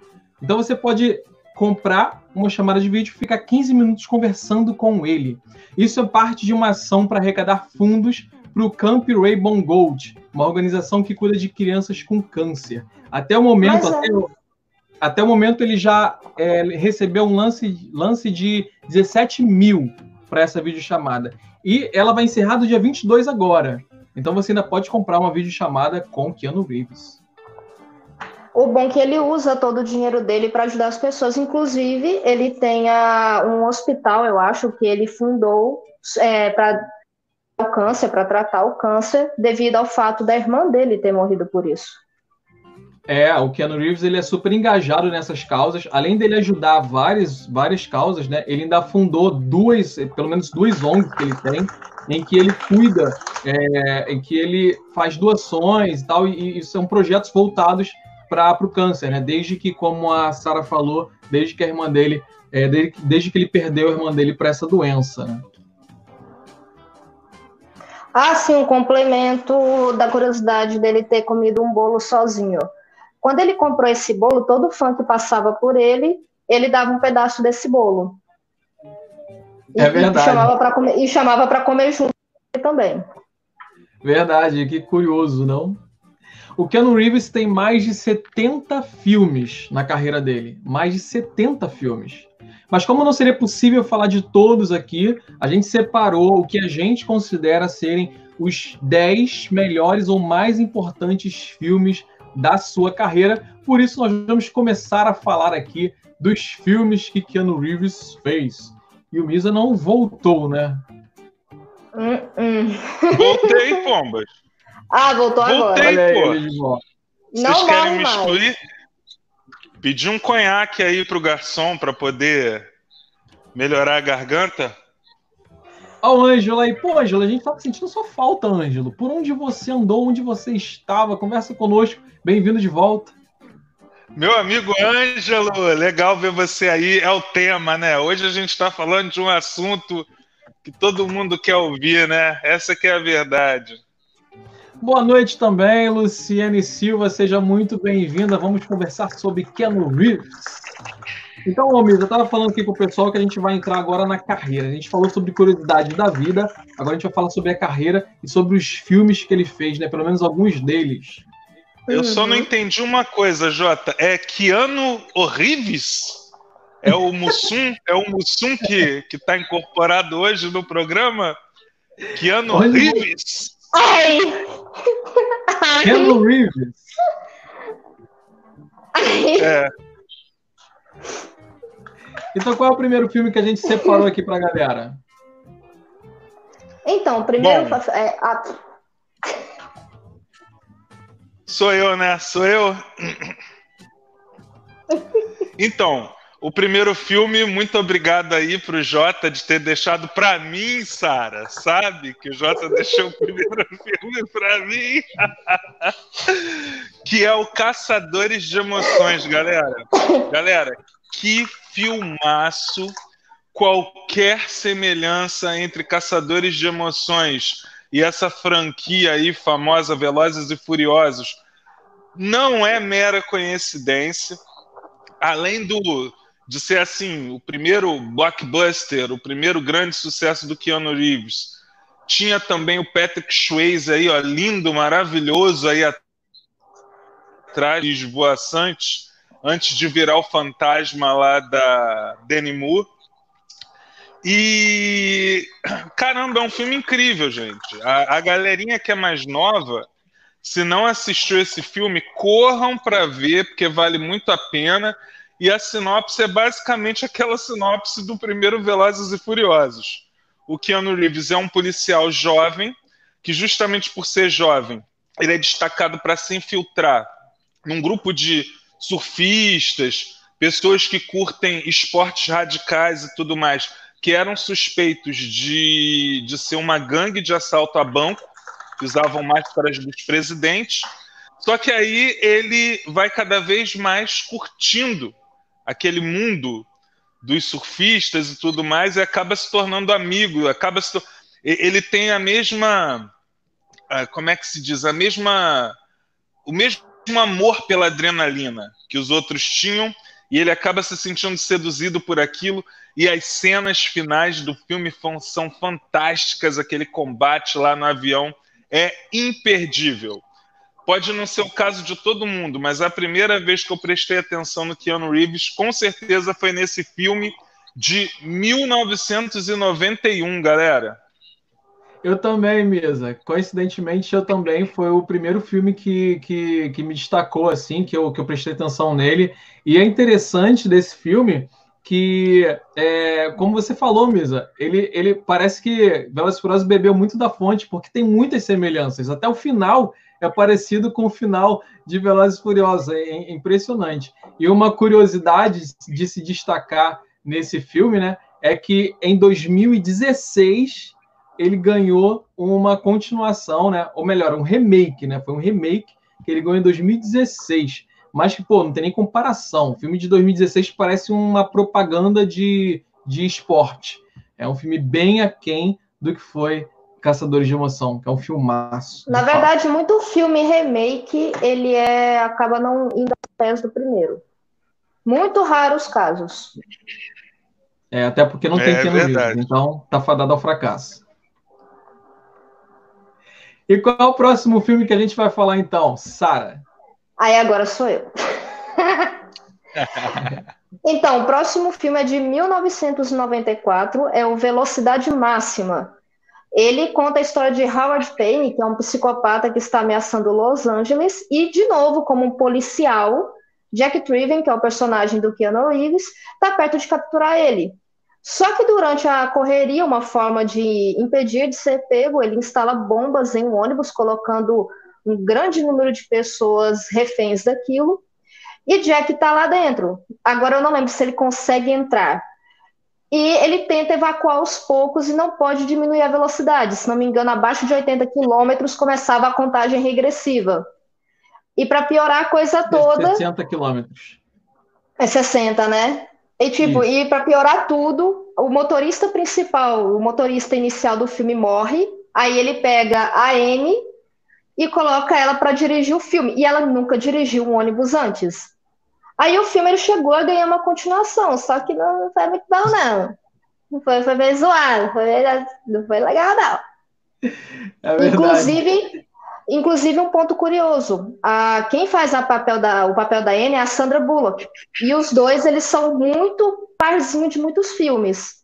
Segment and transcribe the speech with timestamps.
[0.41, 1.19] Então você pode
[1.55, 5.37] comprar uma chamada de vídeo e ficar 15 minutos conversando com ele.
[5.77, 10.45] Isso é parte de uma ação para arrecadar fundos para o Camp Rainbow Gold, uma
[10.45, 12.85] organização que cuida de crianças com câncer.
[13.11, 14.07] Até o momento, até,
[14.99, 19.91] até, o momento ele já é, recebeu um lance, lance de 17 mil
[20.29, 21.33] para essa videochamada.
[21.63, 23.83] E ela vai encerrar do dia 22 agora.
[24.15, 27.23] Então você ainda pode comprar uma videochamada com Keanu Reeves.
[28.53, 31.35] O bom é que ele usa todo o dinheiro dele para ajudar as pessoas.
[31.35, 35.83] Inclusive, ele tem a, um hospital, eu acho, que ele fundou
[36.17, 36.87] é, para
[37.59, 41.67] o câncer, para tratar o câncer, devido ao fato da irmã dele ter morrido por
[41.67, 41.91] isso.
[43.07, 45.85] É, o Keanu Reeves ele é super engajado nessas causas.
[45.91, 48.43] Além dele ajudar várias, várias causas, né?
[48.47, 51.67] Ele ainda fundou duas, pelo menos duas ONGs que ele tem,
[52.09, 56.85] em que ele cuida, é, em que ele faz doações e tal, e, e são
[56.85, 57.91] projetos voltados
[58.29, 59.21] para o câncer, né?
[59.21, 63.37] Desde que, como a Sara falou, desde que a irmã dele, é, desde, desde, que
[63.37, 65.41] ele perdeu a irmã dele para essa doença, né?
[68.13, 72.61] Ah, sim, um complemento da curiosidade dele ter comido um bolo sozinho.
[73.19, 77.43] Quando ele comprou esse bolo, todo fã que passava por ele, ele dava um pedaço
[77.43, 78.15] desse bolo.
[79.77, 80.19] É verdade.
[80.19, 82.13] E chamava para comer, e chamava para comer junto
[82.61, 83.03] também.
[84.03, 85.77] Verdade, que curioso, não?
[86.57, 90.57] O Keanu Reeves tem mais de 70 filmes na carreira dele.
[90.63, 92.25] Mais de 70 filmes.
[92.71, 96.67] Mas como não seria possível falar de todos aqui, a gente separou o que a
[96.67, 102.05] gente considera serem os 10 melhores ou mais importantes filmes
[102.35, 103.43] da sua carreira.
[103.65, 108.74] Por isso nós vamos começar a falar aqui dos filmes que Keanu Reeves fez.
[109.15, 110.77] E o Misa não voltou, né?
[111.93, 113.15] Uh -uh.
[113.15, 114.25] Voltei, pombas.
[114.91, 116.33] Ah, voltou Voltei, agora.
[116.33, 116.61] Aí, pô.
[116.61, 116.85] volta.
[117.33, 118.15] Vocês Não querem me mais.
[118.17, 118.57] excluir?
[119.79, 122.67] Pedi um conhaque aí pro garçom pra poder
[123.55, 124.75] melhorar a garganta.
[126.01, 126.75] Ó, o Ângelo aí.
[126.75, 128.91] Pô, Ângelo, a gente tava sentindo sua falta, Ângelo.
[128.91, 131.15] Por onde você andou, onde você estava?
[131.15, 132.01] Conversa conosco.
[132.21, 133.13] Bem-vindo de volta.
[134.09, 136.99] Meu amigo Ângelo, legal ver você aí.
[136.99, 137.97] É o tema, né?
[137.97, 140.05] Hoje a gente está falando de um assunto
[140.63, 142.39] que todo mundo quer ouvir, né?
[142.43, 143.75] Essa que é a verdade.
[144.81, 147.09] Boa noite também, Luciane Silva.
[147.09, 148.37] Seja muito bem-vinda.
[148.37, 150.29] Vamos conversar sobre Keanu Reeves.
[151.47, 154.05] Então, Misa, eu tava falando aqui com o pessoal que a gente vai entrar agora
[154.07, 154.67] na carreira.
[154.67, 158.07] A gente falou sobre curiosidade da vida, agora a gente vai falar sobre a carreira
[158.23, 159.87] e sobre os filmes que ele fez, né?
[159.87, 161.23] Pelo menos alguns deles.
[161.87, 162.27] Eu só Uhum.
[162.27, 163.95] não entendi uma coisa, Jota.
[163.99, 165.01] É Keanu
[165.31, 166.25] Reeves?
[166.81, 167.75] É o Mussum?
[167.87, 171.35] É o Mussum que, que tá incorporado hoje no programa?
[172.19, 173.51] Keanu Olha- Reeves?
[173.73, 174.19] Ai!
[175.61, 175.83] Ai!
[175.83, 176.73] Keanu Reeves.
[178.93, 179.41] Ai!
[179.41, 179.69] É.
[182.37, 184.93] Então, qual é o primeiro filme que a gente separou aqui pra galera?
[186.85, 187.67] Então, primeiro.
[187.69, 187.75] Bom.
[187.91, 188.43] é, a-
[191.45, 192.17] Sou eu, né?
[192.17, 192.75] Sou eu.
[195.57, 201.47] Então, o primeiro filme, muito obrigado aí pro Jota de ter deixado pra mim, Sara.
[201.49, 205.01] Sabe que o Jota deixou o primeiro filme pra mim.
[207.05, 209.73] que é o Caçadores de Emoções, galera.
[210.31, 210.77] Galera,
[211.13, 212.93] que filmaço.
[213.53, 221.35] Qualquer semelhança entre Caçadores de Emoções e essa franquia aí famosa Velozes e Furiosos
[222.15, 224.37] não é mera coincidência.
[225.19, 226.13] Além do
[226.47, 231.55] de ser assim o primeiro blockbuster, o primeiro grande sucesso do Keanu Reeves,
[232.07, 235.83] tinha também o Patrick Swayze aí, ó, lindo, maravilhoso aí
[237.47, 239.05] atrás, esvoaçante,
[239.43, 242.87] antes de virar o fantasma lá da Demi Moore.
[244.27, 245.47] E
[245.95, 247.79] caramba, é um filme incrível, gente.
[247.83, 249.87] A, a galerinha que é mais nova,
[250.41, 254.97] se não assistiu esse filme, corram para ver, porque vale muito a pena.
[255.39, 260.07] E a sinopse é basicamente aquela sinopse do primeiro Velozes e Furiosos.
[260.47, 262.75] O Keanu Reeves é um policial jovem,
[263.21, 264.83] que justamente por ser jovem,
[265.19, 267.07] ele é destacado para se infiltrar
[267.63, 268.43] num grupo de
[268.79, 273.69] surfistas, pessoas que curtem esportes radicais e tudo mais,
[274.05, 278.21] que eram suspeitos de, de ser uma gangue de assalto a banco,
[278.77, 280.81] que usavam máscaras dos presidentes.
[281.39, 285.11] Só que aí ele vai cada vez mais curtindo
[285.65, 286.63] aquele mundo
[287.23, 290.95] dos surfistas e tudo mais e acaba se tornando amigo, acaba se
[291.43, 293.11] e- ele tem a mesma
[293.89, 295.75] ah, como é que se diz, a mesma
[296.45, 296.85] o mesmo
[297.19, 299.91] amor pela adrenalina que os outros tinham
[300.29, 302.65] e ele acaba se sentindo seduzido por aquilo
[302.97, 308.33] e as cenas finais do filme são fantásticas, aquele combate lá no avião
[308.71, 310.23] é imperdível.
[310.85, 314.19] Pode não ser o caso de todo mundo, mas a primeira vez que eu prestei
[314.19, 317.33] atenção no Keanu Reeves, com certeza foi nesse filme
[317.75, 320.99] de 1991, galera.
[322.05, 323.19] Eu também, Mesa.
[323.25, 324.63] Coincidentemente, eu também.
[324.63, 328.53] Foi o primeiro filme que, que, que me destacou, assim, que eu, que eu prestei
[328.53, 329.33] atenção nele.
[329.65, 331.49] E é interessante desse filme
[331.83, 332.45] que,
[332.75, 337.27] é, como você falou, Misa, ele, ele parece que Velozes e Furiosos bebeu muito da
[337.27, 339.09] fonte, porque tem muitas semelhanças.
[339.09, 342.89] Até o final é parecido com o final de Velozes e Furiosos.
[342.89, 344.13] É, é impressionante.
[344.39, 350.94] E uma curiosidade de se destacar nesse filme, né, é que em 2016
[351.37, 353.89] ele ganhou uma continuação, né?
[353.95, 355.19] Ou melhor, um remake, né?
[355.19, 357.85] Foi um remake que ele ganhou em 2016.
[358.13, 359.71] Mas que, pô, não tem nem comparação.
[359.71, 363.99] O filme de 2016 parece uma propaganda de, de esporte.
[364.37, 366.67] É um filme bem aquém do que foi
[367.01, 369.09] Caçadores de Emoção, que é um filmaço.
[369.11, 369.33] Na de fato.
[369.33, 374.21] verdade, muito filme remake, ele é acaba não indo aos pés do primeiro.
[375.05, 376.59] Muito raros casos.
[377.91, 379.27] É, até porque não tem É Keanu verdade.
[379.27, 381.04] Reeves, então tá fadado ao fracasso.
[383.67, 386.61] E qual é o próximo filme que a gente vai falar então, Sara?
[387.17, 388.11] Aí agora sou eu.
[390.85, 395.95] então, o próximo filme é de 1994, é o Velocidade Máxima.
[396.53, 400.67] Ele conta a história de Howard Payne, que é um psicopata que está ameaçando Los
[400.67, 403.33] Angeles, e, de novo, como um policial,
[403.73, 406.03] Jack Triven, que é o personagem do Keanu Reeves,
[406.33, 407.73] está perto de capturar ele.
[408.27, 413.35] Só que durante a correria, uma forma de impedir de ser pego, ele instala bombas
[413.35, 414.67] em um ônibus, colocando
[415.05, 418.01] um grande número de pessoas reféns daquilo.
[418.65, 419.99] E Jack está lá dentro.
[420.23, 422.19] Agora eu não lembro se ele consegue entrar.
[423.11, 426.75] E ele tenta evacuar aos poucos e não pode diminuir a velocidade.
[426.75, 430.65] Se não me engano, abaixo de 80 quilômetros começava a contagem regressiva.
[431.55, 433.09] E para piorar a coisa toda.
[433.09, 434.19] 60 quilômetros.
[434.97, 436.07] É 60, né?
[436.39, 436.91] E tipo, Isso.
[436.91, 441.87] e para piorar tudo, o motorista principal, o motorista inicial do filme morre.
[442.13, 443.75] Aí ele pega a Anne
[444.57, 446.33] e coloca ela para dirigir o filme.
[446.35, 448.53] E ela nunca dirigiu um ônibus antes.
[449.17, 452.69] Aí o filme ele chegou a ganhar uma continuação, só que não foi muito bom,
[452.69, 453.17] não.
[453.71, 455.23] Não foi, foi meio zoado, foi,
[455.67, 456.59] não foi legal, não.
[457.81, 459.07] É inclusive,
[459.49, 463.61] inclusive, um ponto curioso: a, quem faz a papel da, o papel da Anne é
[463.61, 464.47] a Sandra Bullock.
[464.81, 468.43] E os dois eles são muito parzinho de muitos filmes.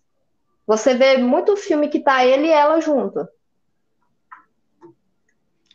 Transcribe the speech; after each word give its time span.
Você 0.65 0.93
vê 0.93 1.17
muito 1.17 1.58
filme 1.58 1.89
que 1.89 2.00
tá 2.00 2.25
ele 2.25 2.48
e 2.48 2.51
ela 2.51 2.79
junto. 2.79 3.27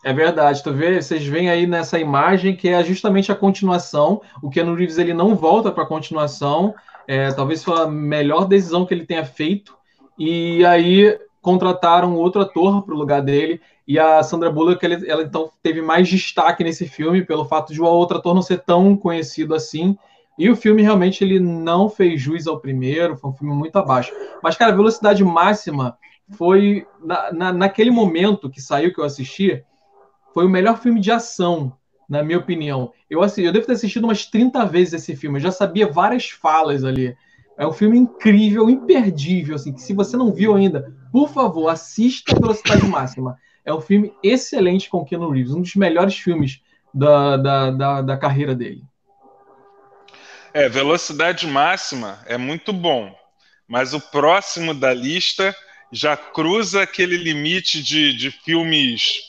É 0.05 0.13
verdade, 0.13 0.63
tu 0.63 0.73
vê, 0.73 1.03
vocês 1.03 1.27
veem 1.27 1.51
aí 1.51 1.67
nessa 1.67 1.99
imagem 1.99 2.55
que 2.55 2.69
é 2.69 2.85
justamente 2.85 3.33
a 3.33 3.35
continuação. 3.35 4.23
O 4.41 4.49
Keanu 4.49 4.75
Reeves 4.75 4.99
ele 4.99 5.13
não 5.13 5.35
volta 5.35 5.73
para 5.73 5.83
a 5.83 5.89
continuação, 5.89 6.73
é, 7.09 7.33
talvez 7.33 7.65
foi 7.65 7.77
a 7.81 7.89
melhor 7.89 8.45
decisão 8.45 8.87
que 8.87 8.95
ele 8.95 9.05
tenha 9.05 9.25
feito. 9.25 9.77
E 10.17 10.65
aí 10.65 11.19
contrataram 11.43 12.15
outro 12.15 12.41
ator 12.41 12.85
para 12.85 12.95
o 12.95 12.99
lugar 12.99 13.21
dele 13.21 13.61
e 13.87 13.99
a 13.99 14.23
Sandra 14.23 14.51
Bullock 14.51 14.85
ela, 14.85 14.95
ela, 15.07 15.23
então 15.23 15.51
teve 15.63 15.81
mais 15.81 16.09
destaque 16.09 16.65
nesse 16.65 16.89
filme 16.89 17.25
pelo 17.25 17.45
fato 17.45 17.73
de 17.73 17.81
o 17.81 17.85
outro 17.85 18.19
ator 18.19 18.35
não 18.35 18.43
ser 18.43 18.59
tão 18.59 18.97
conhecido 18.97 19.55
assim. 19.55 19.97
E 20.39 20.51
o 20.51 20.57
filme 20.57 20.83
realmente 20.83 21.23
ele 21.23 21.39
não 21.41 21.89
fez 21.89 22.21
jus 22.21 22.47
ao 22.47 22.61
primeiro, 22.61 23.17
foi 23.17 23.31
um 23.31 23.35
filme 23.35 23.55
muito 23.55 23.77
abaixo. 23.77 24.13
Mas 24.43 24.57
cara, 24.57 24.73
a 24.73 24.77
velocidade 24.77 25.25
máxima 25.25 25.97
foi 26.31 26.87
na, 27.03 27.33
na, 27.33 27.53
naquele 27.53 27.91
momento 27.91 28.51
que 28.51 28.61
saiu 28.61 28.93
que 28.93 29.01
eu 29.01 29.05
assisti 29.05 29.65
foi 30.35 30.45
o 30.45 30.51
melhor 30.51 30.79
filme 30.79 31.01
de 31.01 31.11
ação, 31.11 31.73
na 32.07 32.23
minha 32.23 32.39
opinião. 32.39 32.93
Eu, 33.09 33.23
assim, 33.23 33.41
eu 33.41 33.53
devo 33.53 33.65
ter 33.65 33.73
assistido 33.73 34.05
umas 34.05 34.27
30 34.27 34.67
vezes 34.67 34.93
esse 34.93 35.17
filme, 35.17 35.39
eu 35.39 35.43
já 35.43 35.51
sabia 35.51 35.91
várias 35.91 36.29
falas 36.29 36.85
ali. 36.85 37.17
É 37.57 37.67
um 37.67 37.73
filme 37.73 37.97
incrível, 37.97 38.69
imperdível, 38.69 39.55
assim, 39.55 39.73
que 39.73 39.81
se 39.81 39.95
você 39.95 40.15
não 40.15 40.31
viu 40.31 40.55
ainda, 40.55 40.95
por 41.11 41.31
favor, 41.31 41.69
assista 41.69 42.37
a 42.37 42.39
Velocidade 42.39 42.85
Máxima. 42.87 43.39
É 43.67 43.75
um 43.75 43.81
filme 43.81 44.15
excelente 44.23 44.89
com 44.89 45.05
Keanu 45.05 45.29
Reeves, 45.31 45.53
um 45.53 45.61
dos 45.61 45.75
melhores 45.75 46.17
filmes 46.17 46.63
da, 46.95 47.37
da, 47.37 47.71
da, 47.71 48.03
da 48.03 48.17
carreira 48.17 48.55
dele. 48.55 48.83
É, 50.55 50.69
Velocidade 50.69 51.47
Máxima 51.47 52.19
é 52.25 52.39
muito 52.39 52.73
bom, 52.73 53.15
mas 53.69 53.93
o 53.93 54.01
próximo 54.01 54.73
da 54.73 54.95
lista 54.95 55.55
já 55.93 56.17
cruza 56.17 56.83
aquele 56.83 57.17
limite 57.17 57.83
de, 57.83 58.17
de 58.17 58.31
filmes 58.31 59.27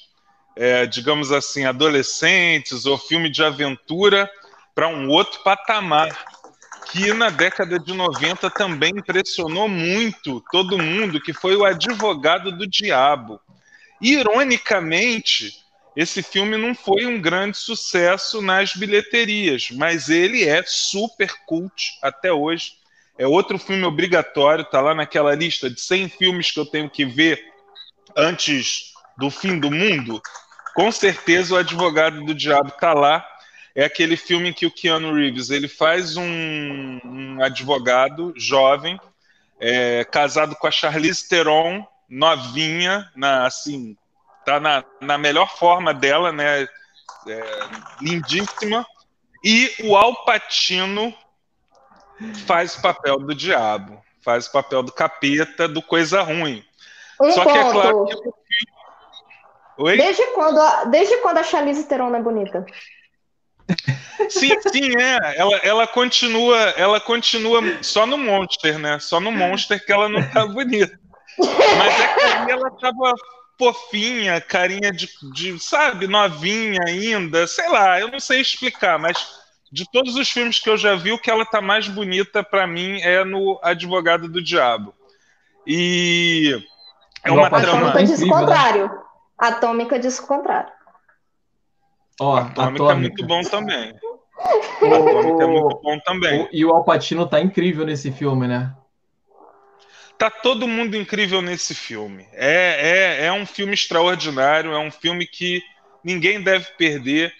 é, 0.57 0.87
digamos 0.87 1.31
assim, 1.31 1.65
adolescentes 1.65 2.85
ou 2.85 2.97
filme 2.97 3.29
de 3.29 3.43
aventura 3.43 4.29
para 4.73 4.87
um 4.87 5.07
outro 5.07 5.41
patamar, 5.43 6.09
que 6.91 7.13
na 7.13 7.29
década 7.29 7.77
de 7.77 7.93
90 7.93 8.49
também 8.49 8.91
impressionou 8.95 9.67
muito 9.67 10.43
todo 10.51 10.77
mundo, 10.77 11.21
que 11.21 11.31
foi 11.31 11.55
o 11.55 11.63
Advogado 11.63 12.51
do 12.51 12.65
Diabo. 12.65 13.39
Ironicamente, 14.01 15.53
esse 15.95 16.21
filme 16.21 16.57
não 16.57 16.75
foi 16.75 17.05
um 17.05 17.19
grande 17.19 17.57
sucesso 17.57 18.41
nas 18.41 18.73
bilheterias, 18.73 19.69
mas 19.71 20.09
ele 20.09 20.47
é 20.47 20.63
super 20.63 21.33
cult 21.45 21.97
até 22.03 22.31
hoje. 22.31 22.73
É 23.17 23.25
outro 23.25 23.57
filme 23.57 23.83
obrigatório, 23.83 24.63
tá 24.63 24.79
lá 24.79 24.93
naquela 24.93 25.33
lista 25.33 25.69
de 25.69 25.81
100 25.81 26.09
filmes 26.09 26.51
que 26.51 26.59
eu 26.59 26.65
tenho 26.65 26.87
que 26.87 27.03
ver 27.03 27.43
antes 28.15 28.93
do 29.17 29.31
fim 29.31 29.59
do 29.59 29.71
mundo. 29.71 30.21
Com 30.75 30.91
certeza 30.91 31.55
o 31.55 31.57
advogado 31.57 32.23
do 32.23 32.35
diabo 32.35 32.69
está 32.69 32.93
lá. 32.93 33.27
É 33.73 33.83
aquele 33.83 34.15
filme 34.15 34.49
em 34.49 34.53
que 34.53 34.67
o 34.67 34.71
Keanu 34.71 35.15
Reeves 35.15 35.49
ele 35.49 35.67
faz 35.67 36.15
um, 36.15 36.99
um 37.03 37.43
advogado 37.43 38.31
jovem, 38.37 38.99
é, 39.59 40.03
casado 40.03 40.55
com 40.55 40.67
a 40.67 40.71
Charlize 40.71 41.27
Theron, 41.27 41.83
novinha, 42.09 43.09
na, 43.15 43.45
assim, 43.45 43.95
tá 44.45 44.59
na, 44.59 44.83
na 45.01 45.17
melhor 45.17 45.57
forma 45.57 45.93
dela, 45.93 46.31
né? 46.31 46.63
É, 47.27 47.59
lindíssima. 48.01 48.85
E 49.43 49.73
o 49.83 49.95
Al 49.95 50.23
Pacino 50.23 51.13
faz 52.45 52.75
o 52.75 52.81
papel 52.81 53.19
do 53.19 53.35
diabo, 53.35 54.01
faz 54.21 54.47
o 54.47 54.51
papel 54.51 54.81
do 54.83 54.91
capeta, 54.91 55.67
do 55.67 55.81
coisa 55.81 56.21
ruim. 56.21 56.63
Um 57.21 57.31
Só 57.31 57.43
ponto. 57.43 57.53
que 57.53 57.59
é 57.59 57.71
claro 57.71 58.05
que 58.05 58.37
Oi? 59.77 59.95
Desde 59.95 60.25
quando, 60.33 60.59
a, 60.59 60.85
desde 60.85 61.17
quando 61.17 61.37
a 61.37 61.43
Charlize 61.43 61.83
Theron 61.83 62.15
é 62.15 62.21
bonita? 62.21 62.65
Sim, 64.29 64.49
sim, 64.71 64.97
é. 64.97 65.37
Ela, 65.37 65.57
ela 65.57 65.87
continua, 65.87 66.57
ela 66.71 66.99
continua 66.99 67.61
só 67.83 68.05
no 68.05 68.17
Monster, 68.17 68.79
né? 68.79 68.97
Só 68.99 69.19
no 69.19 69.31
Monster 69.31 69.83
que 69.85 69.91
ela 69.91 70.09
não 70.09 70.27
tá 70.31 70.45
bonita. 70.47 70.99
Mas 71.39 71.99
é 71.99 72.45
que 72.45 72.51
ela 72.51 72.71
tava 72.71 73.13
fofinha, 73.57 74.39
carinha 74.39 74.91
de, 74.91 75.09
de, 75.33 75.59
sabe, 75.59 76.07
novinha 76.07 76.79
ainda, 76.85 77.47
sei 77.47 77.67
lá, 77.69 77.99
eu 77.99 78.09
não 78.09 78.19
sei 78.19 78.39
explicar, 78.39 78.99
mas 78.99 79.17
de 79.71 79.89
todos 79.91 80.15
os 80.15 80.29
filmes 80.29 80.59
que 80.59 80.69
eu 80.69 80.77
já 80.77 80.95
vi, 80.95 81.11
o 81.11 81.19
que 81.19 81.29
ela 81.29 81.45
tá 81.45 81.59
mais 81.59 81.87
bonita 81.87 82.43
para 82.43 82.65
mim 82.67 83.01
é 83.01 83.23
no 83.23 83.59
Advogado 83.61 84.27
do 84.27 84.41
Diabo. 84.41 84.93
E 85.65 86.57
é 87.23 87.31
uma 87.31 87.49
trama. 87.49 87.91
Tá 87.91 88.01
incrível, 88.01 88.27
né? 88.27 88.33
contrário. 88.33 88.91
Atômica 89.37 89.99
diz 89.99 90.19
o 90.19 90.25
contrário. 90.25 90.71
Ó, 92.19 92.37
Atômica, 92.37 92.61
Atômica, 92.61 92.93
é 92.93 92.95
muito 92.95 93.27
bom 93.27 93.41
também. 93.41 93.93
O, 94.81 94.85
Atômica 94.85 95.43
é 95.43 95.47
muito 95.47 95.81
bom 95.81 95.99
também. 95.99 96.43
O, 96.43 96.49
e 96.51 96.65
o 96.65 96.73
Alpatino 96.73 97.27
tá 97.27 97.41
incrível 97.41 97.85
nesse 97.85 98.11
filme, 98.11 98.47
né? 98.47 98.73
Tá 100.17 100.31
todo 100.31 100.67
mundo 100.67 100.97
incrível 100.97 101.41
nesse 101.41 101.75
filme. 101.75 102.27
É, 102.33 103.19
é, 103.21 103.25
é 103.27 103.31
um 103.31 103.45
filme 103.45 103.73
extraordinário, 103.73 104.73
é 104.73 104.79
um 104.79 104.89
filme 104.89 105.27
que 105.27 105.61
ninguém 106.03 106.41
deve 106.41 106.65
perder. 106.77 107.31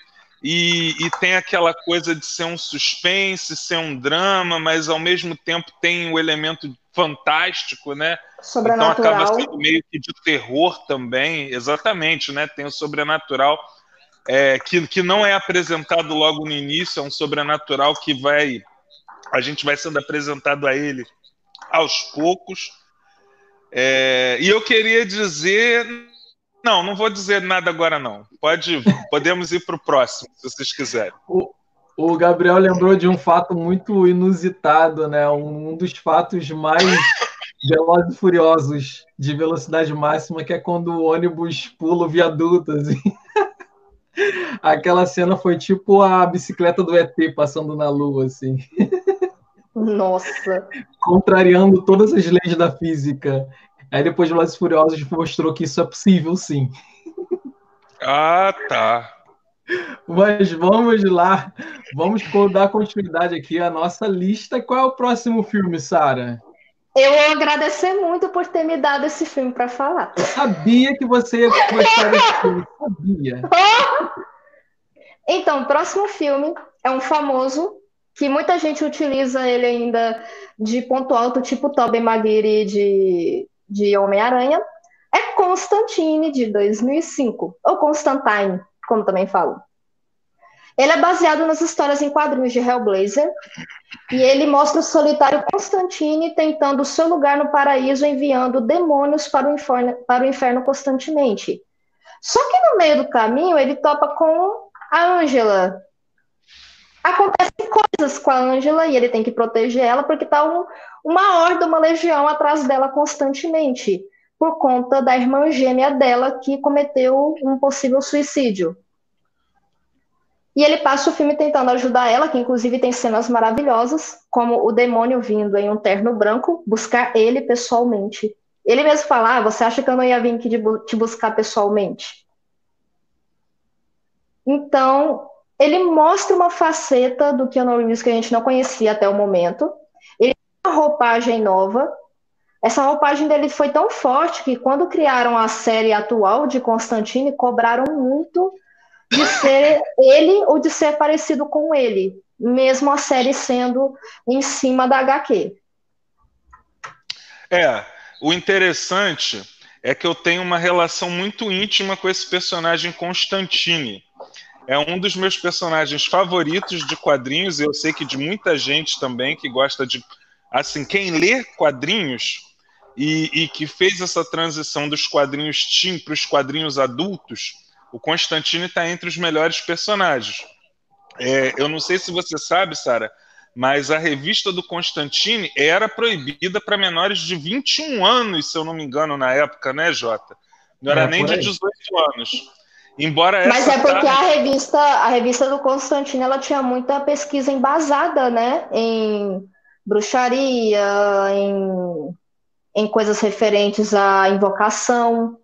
E, 0.43 0.91
e, 1.03 1.09
tem 1.19 1.35
aquela 1.35 1.73
coisa 1.73 2.13
de 2.13 2.23
ser 2.23 2.43
um 2.43 2.57
suspense, 2.57 3.57
ser 3.57 3.77
um 3.77 3.97
drama, 3.99 4.59
mas 4.59 4.87
ao 4.87 4.99
mesmo 4.99 5.35
tempo 5.35 5.71
tem 5.81 6.11
o 6.11 6.19
elemento 6.19 6.71
fantástico, 6.93 7.95
né? 7.95 8.19
Então 8.39 8.91
acaba 8.91 9.33
sendo 9.33 9.57
meio 9.57 9.83
que 9.91 9.99
de 9.99 10.13
terror 10.23 10.85
também, 10.85 11.49
exatamente, 11.49 12.31
né? 12.31 12.45
Tem 12.45 12.65
o 12.65 12.71
sobrenatural 12.71 13.59
é, 14.27 14.59
que, 14.59 14.85
que 14.87 15.01
não 15.01 15.25
é 15.25 15.33
apresentado 15.33 16.13
logo 16.13 16.45
no 16.45 16.51
início, 16.51 16.99
é 16.99 17.03
um 17.03 17.11
sobrenatural 17.11 17.95
que 17.95 18.13
vai. 18.13 18.61
A 19.33 19.41
gente 19.41 19.65
vai 19.65 19.75
sendo 19.75 19.97
apresentado 19.97 20.67
a 20.67 20.75
ele 20.75 21.03
aos 21.71 22.03
poucos. 22.13 22.71
É, 23.71 24.37
e 24.39 24.47
eu 24.47 24.61
queria 24.61 25.05
dizer. 25.05 25.85
Não, 26.63 26.83
não 26.83 26.95
vou 26.95 27.09
dizer 27.09 27.41
nada 27.41 27.69
agora, 27.69 27.99
não. 27.99 28.25
Pode, 28.41 28.83
podemos 29.09 29.51
ir 29.51 29.65
para 29.65 29.75
o 29.75 29.83
próximo, 29.83 30.29
se 30.35 30.49
vocês 30.49 30.73
quiserem. 30.73 31.13
O, 31.27 31.51
o 31.97 32.17
Gabriel 32.17 32.57
lembrou 32.57 32.95
de 32.95 33.07
um 33.07 33.17
fato 33.17 33.55
muito 33.55 34.07
inusitado, 34.07 35.07
né? 35.07 35.29
Um, 35.29 35.69
um 35.69 35.77
dos 35.77 35.93
fatos 35.93 36.49
mais 36.51 36.83
Velozes 37.67 38.15
e 38.15 38.17
Furiosos 38.17 39.05
de 39.17 39.35
velocidade 39.35 39.93
máxima, 39.93 40.43
que 40.43 40.53
é 40.53 40.59
quando 40.59 40.91
o 40.91 41.05
ônibus 41.05 41.67
pula 41.79 42.05
o 42.05 42.09
viaduto, 42.09 42.71
assim. 42.71 43.01
Aquela 44.61 45.05
cena 45.05 45.35
foi 45.35 45.57
tipo 45.57 46.01
a 46.01 46.25
bicicleta 46.25 46.83
do 46.83 46.97
ET 46.97 47.15
passando 47.35 47.75
na 47.75 47.89
lua, 47.89 48.25
assim. 48.25 48.57
Nossa. 49.77 50.67
Contrariando 50.99 51.85
todas 51.85 52.11
as 52.11 52.25
leis 52.25 52.55
da 52.57 52.71
física. 52.71 53.47
Aí 53.91 54.03
depois 54.03 54.27
Velozes 54.27 54.55
e 54.55 54.57
Furiosos 54.57 55.03
mostrou 55.09 55.53
que 55.53 55.65
isso 55.65 55.79
é 55.79 55.85
possível, 55.85 56.35
sim. 56.35 56.69
Ah, 58.01 58.53
tá. 58.67 59.13
Mas 60.07 60.51
vamos 60.51 61.03
lá, 61.03 61.53
vamos 61.93 62.23
dar 62.51 62.69
continuidade 62.69 63.35
aqui 63.35 63.59
à 63.59 63.69
nossa 63.69 64.07
lista. 64.07 64.61
Qual 64.61 64.79
é 64.79 64.83
o 64.83 64.91
próximo 64.91 65.43
filme, 65.43 65.79
Sara? 65.79 66.41
Eu 66.95 67.11
vou 67.11 67.31
agradecer 67.33 67.93
muito 67.93 68.29
por 68.29 68.47
ter 68.47 68.63
me 68.63 68.77
dado 68.77 69.05
esse 69.05 69.25
filme 69.25 69.51
para 69.51 69.67
falar. 69.67 70.13
Eu 70.17 70.23
sabia 70.23 70.97
que 70.97 71.05
você 71.05 71.41
ia 71.41 71.49
gostar 71.49 72.09
desse 72.09 72.33
filme, 72.41 72.67
sabia. 72.79 73.41
Então, 75.29 75.63
o 75.63 75.65
próximo 75.65 76.07
filme 76.07 76.55
é 76.81 76.89
um 76.89 77.01
famoso 77.01 77.76
que 78.17 78.27
muita 78.27 78.57
gente 78.57 78.83
utiliza 78.83 79.47
ele 79.47 79.65
ainda 79.65 80.23
de 80.57 80.81
ponto 80.81 81.13
alto, 81.13 81.39
tipo 81.39 81.69
Tobey 81.69 82.01
Maguire 82.01 82.65
de, 82.65 83.47
de 83.69 83.95
Homem-Aranha. 83.95 84.59
É 85.13 85.33
Constantine, 85.33 86.31
de 86.31 86.47
2005, 86.47 87.55
ou 87.63 87.77
Constantine, 87.77 88.59
como 88.87 89.05
também 89.05 89.27
falam. 89.27 89.61
Ele 90.75 90.91
é 90.91 90.97
baseado 90.97 91.45
nas 91.45 91.61
histórias 91.61 92.01
em 92.01 92.09
quadrinhos 92.09 92.53
de 92.53 92.59
Hellblazer, 92.59 93.31
e 94.11 94.21
ele 94.21 94.47
mostra 94.47 94.79
o 94.79 94.83
solitário 94.83 95.43
Constantine 95.51 96.35
tentando 96.35 96.85
seu 96.85 97.07
lugar 97.07 97.37
no 97.37 97.51
paraíso, 97.51 98.05
enviando 98.05 98.61
demônios 98.61 99.27
para 99.27 99.47
o 99.47 99.53
inferno, 99.53 99.95
para 100.07 100.23
o 100.23 100.27
inferno 100.27 100.63
constantemente. 100.63 101.61
Só 102.21 102.39
que 102.49 102.59
no 102.69 102.77
meio 102.77 102.97
do 102.97 103.09
caminho 103.09 103.57
ele 103.57 103.75
topa 103.75 104.07
com 104.15 104.69
a 104.91 105.19
Angela. 105.19 105.86
Acontecem 107.07 107.69
coisas 107.69 108.19
com 108.19 108.29
a 108.29 108.37
Angela 108.37 108.85
e 108.85 108.97
ele 108.97 109.07
tem 109.07 109.23
que 109.23 109.31
proteger 109.31 109.81
ela 109.81 110.03
porque 110.03 110.25
está 110.25 110.43
um, 110.43 110.65
uma 111.05 111.39
horda, 111.39 111.65
uma 111.65 111.79
legião 111.79 112.27
atrás 112.27 112.67
dela 112.67 112.89
constantemente, 112.89 114.03
por 114.37 114.57
conta 114.57 115.01
da 115.01 115.15
irmã 115.15 115.49
gêmea 115.49 115.91
dela 115.91 116.37
que 116.39 116.57
cometeu 116.57 117.33
um 117.41 117.57
possível 117.57 118.01
suicídio. 118.01 118.75
E 120.53 120.61
ele 120.61 120.79
passa 120.79 121.09
o 121.09 121.13
filme 121.13 121.37
tentando 121.37 121.71
ajudar 121.71 122.09
ela, 122.09 122.27
que 122.27 122.37
inclusive 122.37 122.77
tem 122.77 122.91
cenas 122.91 123.29
maravilhosas, 123.29 124.17
como 124.29 124.67
o 124.67 124.73
demônio 124.73 125.21
vindo 125.21 125.55
em 125.55 125.69
um 125.69 125.77
terno 125.77 126.13
branco 126.13 126.61
buscar 126.67 127.15
ele 127.15 127.39
pessoalmente. 127.39 128.35
Ele 128.65 128.83
mesmo 128.83 129.07
fala: 129.07 129.37
ah, 129.37 129.41
você 129.41 129.63
acha 129.63 129.81
que 129.81 129.89
eu 129.89 129.95
não 129.95 130.03
ia 130.03 130.19
vir 130.19 130.35
aqui 130.35 130.49
te 130.85 130.95
buscar 130.97 131.33
pessoalmente? 131.33 132.25
Então, 134.45 135.29
ele 135.59 135.83
mostra 135.83 136.35
uma 136.35 136.49
faceta 136.49 137.33
do 137.33 137.47
Keanu 137.47 137.77
Reeves 137.77 138.03
que 138.03 138.09
a 138.09 138.13
gente 138.13 138.31
não 138.31 138.41
conhecia 138.41 138.91
até 138.91 139.09
o 139.09 139.13
momento. 139.13 139.71
Ele 140.19 140.33
tem 140.33 140.71
uma 140.71 140.75
roupagem 140.75 141.41
nova. 141.41 141.91
Essa 142.63 142.83
roupagem 142.83 143.27
dele 143.27 143.49
foi 143.49 143.69
tão 143.69 143.89
forte 143.89 144.43
que 144.43 144.55
quando 144.55 144.87
criaram 144.87 145.37
a 145.37 145.47
série 145.47 145.93
atual 145.93 146.47
de 146.47 146.59
Constantine, 146.59 147.35
cobraram 147.35 147.85
muito 147.91 148.53
de 149.11 149.25
ser 149.25 149.81
ele 149.97 150.45
ou 150.45 150.59
de 150.59 150.69
ser 150.69 150.97
parecido 150.97 151.45
com 151.47 151.73
ele, 151.73 152.19
mesmo 152.39 152.91
a 152.91 152.97
série 152.97 153.33
sendo 153.33 153.95
em 154.27 154.41
cima 154.41 154.87
da 154.87 154.99
HQ. 154.99 155.55
É, 157.49 157.83
o 158.21 158.33
interessante 158.33 159.41
é 159.81 159.95
que 159.95 160.05
eu 160.05 160.13
tenho 160.13 160.41
uma 160.41 160.57
relação 160.57 161.09
muito 161.09 161.51
íntima 161.51 161.95
com 161.95 162.09
esse 162.09 162.29
personagem 162.29 162.91
Constantine. 162.91 164.03
É 164.67 164.77
um 164.77 164.99
dos 164.99 165.15
meus 165.15 165.37
personagens 165.37 166.05
favoritos 166.05 166.85
de 166.85 166.97
quadrinhos, 166.97 167.59
e 167.59 167.63
eu 167.63 167.73
sei 167.73 167.93
que 167.93 168.03
de 168.03 168.17
muita 168.17 168.57
gente 168.57 168.99
também 168.99 169.35
que 169.35 169.47
gosta 169.47 169.87
de. 169.87 170.03
Assim, 170.51 170.83
quem 170.83 171.11
lê 171.11 171.43
quadrinhos 171.55 172.39
e, 172.95 173.43
e 173.43 173.47
que 173.47 173.65
fez 173.65 174.01
essa 174.01 174.25
transição 174.25 174.89
dos 174.89 175.07
quadrinhos 175.07 175.65
teen 175.65 175.97
para 175.97 176.13
os 176.13 176.25
quadrinhos 176.25 176.77
adultos, 176.77 177.53
o 177.93 177.99
Constantine 177.99 178.65
está 178.65 178.87
entre 178.87 179.07
os 179.07 179.15
melhores 179.15 179.61
personagens. 179.61 180.45
É, 181.19 181.53
eu 181.57 181.69
não 181.69 181.79
sei 181.79 181.97
se 181.97 182.11
você 182.11 182.37
sabe, 182.37 182.75
Sara, 182.75 183.09
mas 183.55 183.89
a 183.89 183.97
revista 183.97 184.51
do 184.51 184.61
Constantine 184.61 185.51
era 185.57 185.87
proibida 185.87 186.59
para 186.59 186.77
menores 186.77 187.19
de 187.19 187.35
21 187.35 188.05
anos, 188.05 188.51
se 188.51 188.57
eu 188.57 188.65
não 188.65 188.73
me 188.73 188.83
engano, 188.83 189.17
na 189.17 189.33
época, 189.33 189.71
né, 189.73 189.91
Jota? 189.93 190.35
Não 190.81 190.91
era 190.91 191.03
é, 191.03 191.07
nem 191.07 191.25
de 191.25 191.37
18 191.37 191.59
anos. 192.13 192.51
Embora 192.97 193.47
Mas 193.47 193.67
é 193.67 193.77
porque 193.77 194.07
a 194.07 194.21
revista, 194.21 194.79
a 194.79 195.07
revista 195.09 195.47
do 195.49 195.59
Constantine 195.59 196.23
ela 196.23 196.39
tinha 196.39 196.63
muita 196.63 196.99
pesquisa 196.99 197.51
embasada, 197.51 198.29
né? 198.29 198.67
Em 198.71 199.47
bruxaria, 199.85 200.81
em, 201.31 202.15
em 202.75 202.87
coisas 202.87 203.19
referentes 203.19 203.93
à 203.93 204.27
invocação. 204.29 205.37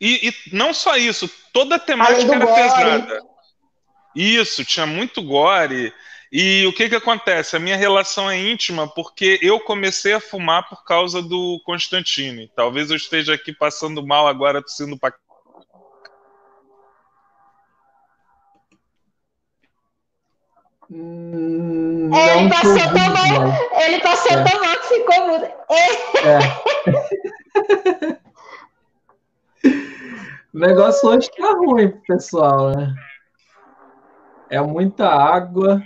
E, 0.00 0.28
e, 0.28 0.56
não 0.56 0.74
só 0.74 0.96
isso, 0.96 1.30
toda 1.52 1.76
a 1.76 1.78
temática 1.78 2.34
era 2.34 2.44
gore. 2.44 2.62
pesada. 2.62 3.22
Isso, 4.14 4.64
tinha 4.64 4.86
muito 4.86 5.22
gore. 5.22 5.92
E 6.30 6.66
o 6.66 6.72
que 6.72 6.88
que 6.88 6.96
acontece? 6.96 7.56
A 7.56 7.60
minha 7.60 7.76
relação 7.76 8.28
é 8.28 8.36
íntima 8.36 8.86
porque 8.86 9.38
eu 9.40 9.60
comecei 9.60 10.12
a 10.12 10.20
fumar 10.20 10.68
por 10.68 10.84
causa 10.84 11.22
do 11.22 11.60
Constantine. 11.64 12.50
Talvez 12.54 12.90
eu 12.90 12.96
esteja 12.96 13.34
aqui 13.34 13.52
passando 13.52 14.06
mal 14.06 14.26
agora, 14.26 14.60
tossindo 14.60 14.98
pra 14.98 15.12
Hum, 20.90 22.10
é, 22.14 22.38
ele, 22.38 22.48
passou 22.48 22.78
tão 22.78 23.12
mal, 23.12 23.52
ele 23.82 24.00
passou 24.00 24.32
é. 24.32 24.42
tão 24.44 24.58
mal 24.62 24.74
que 24.76 24.88
ficou 24.88 25.26
mudo. 25.26 25.44
É. 25.70 26.28
é. 26.28 26.38
O 30.54 30.58
negócio 30.58 31.08
hoje 31.08 31.30
tá 31.36 31.52
ruim 31.52 31.90
pro 31.90 32.00
pessoal, 32.00 32.70
né? 32.70 32.94
É 34.50 34.60
muita 34.60 35.06
água 35.06 35.82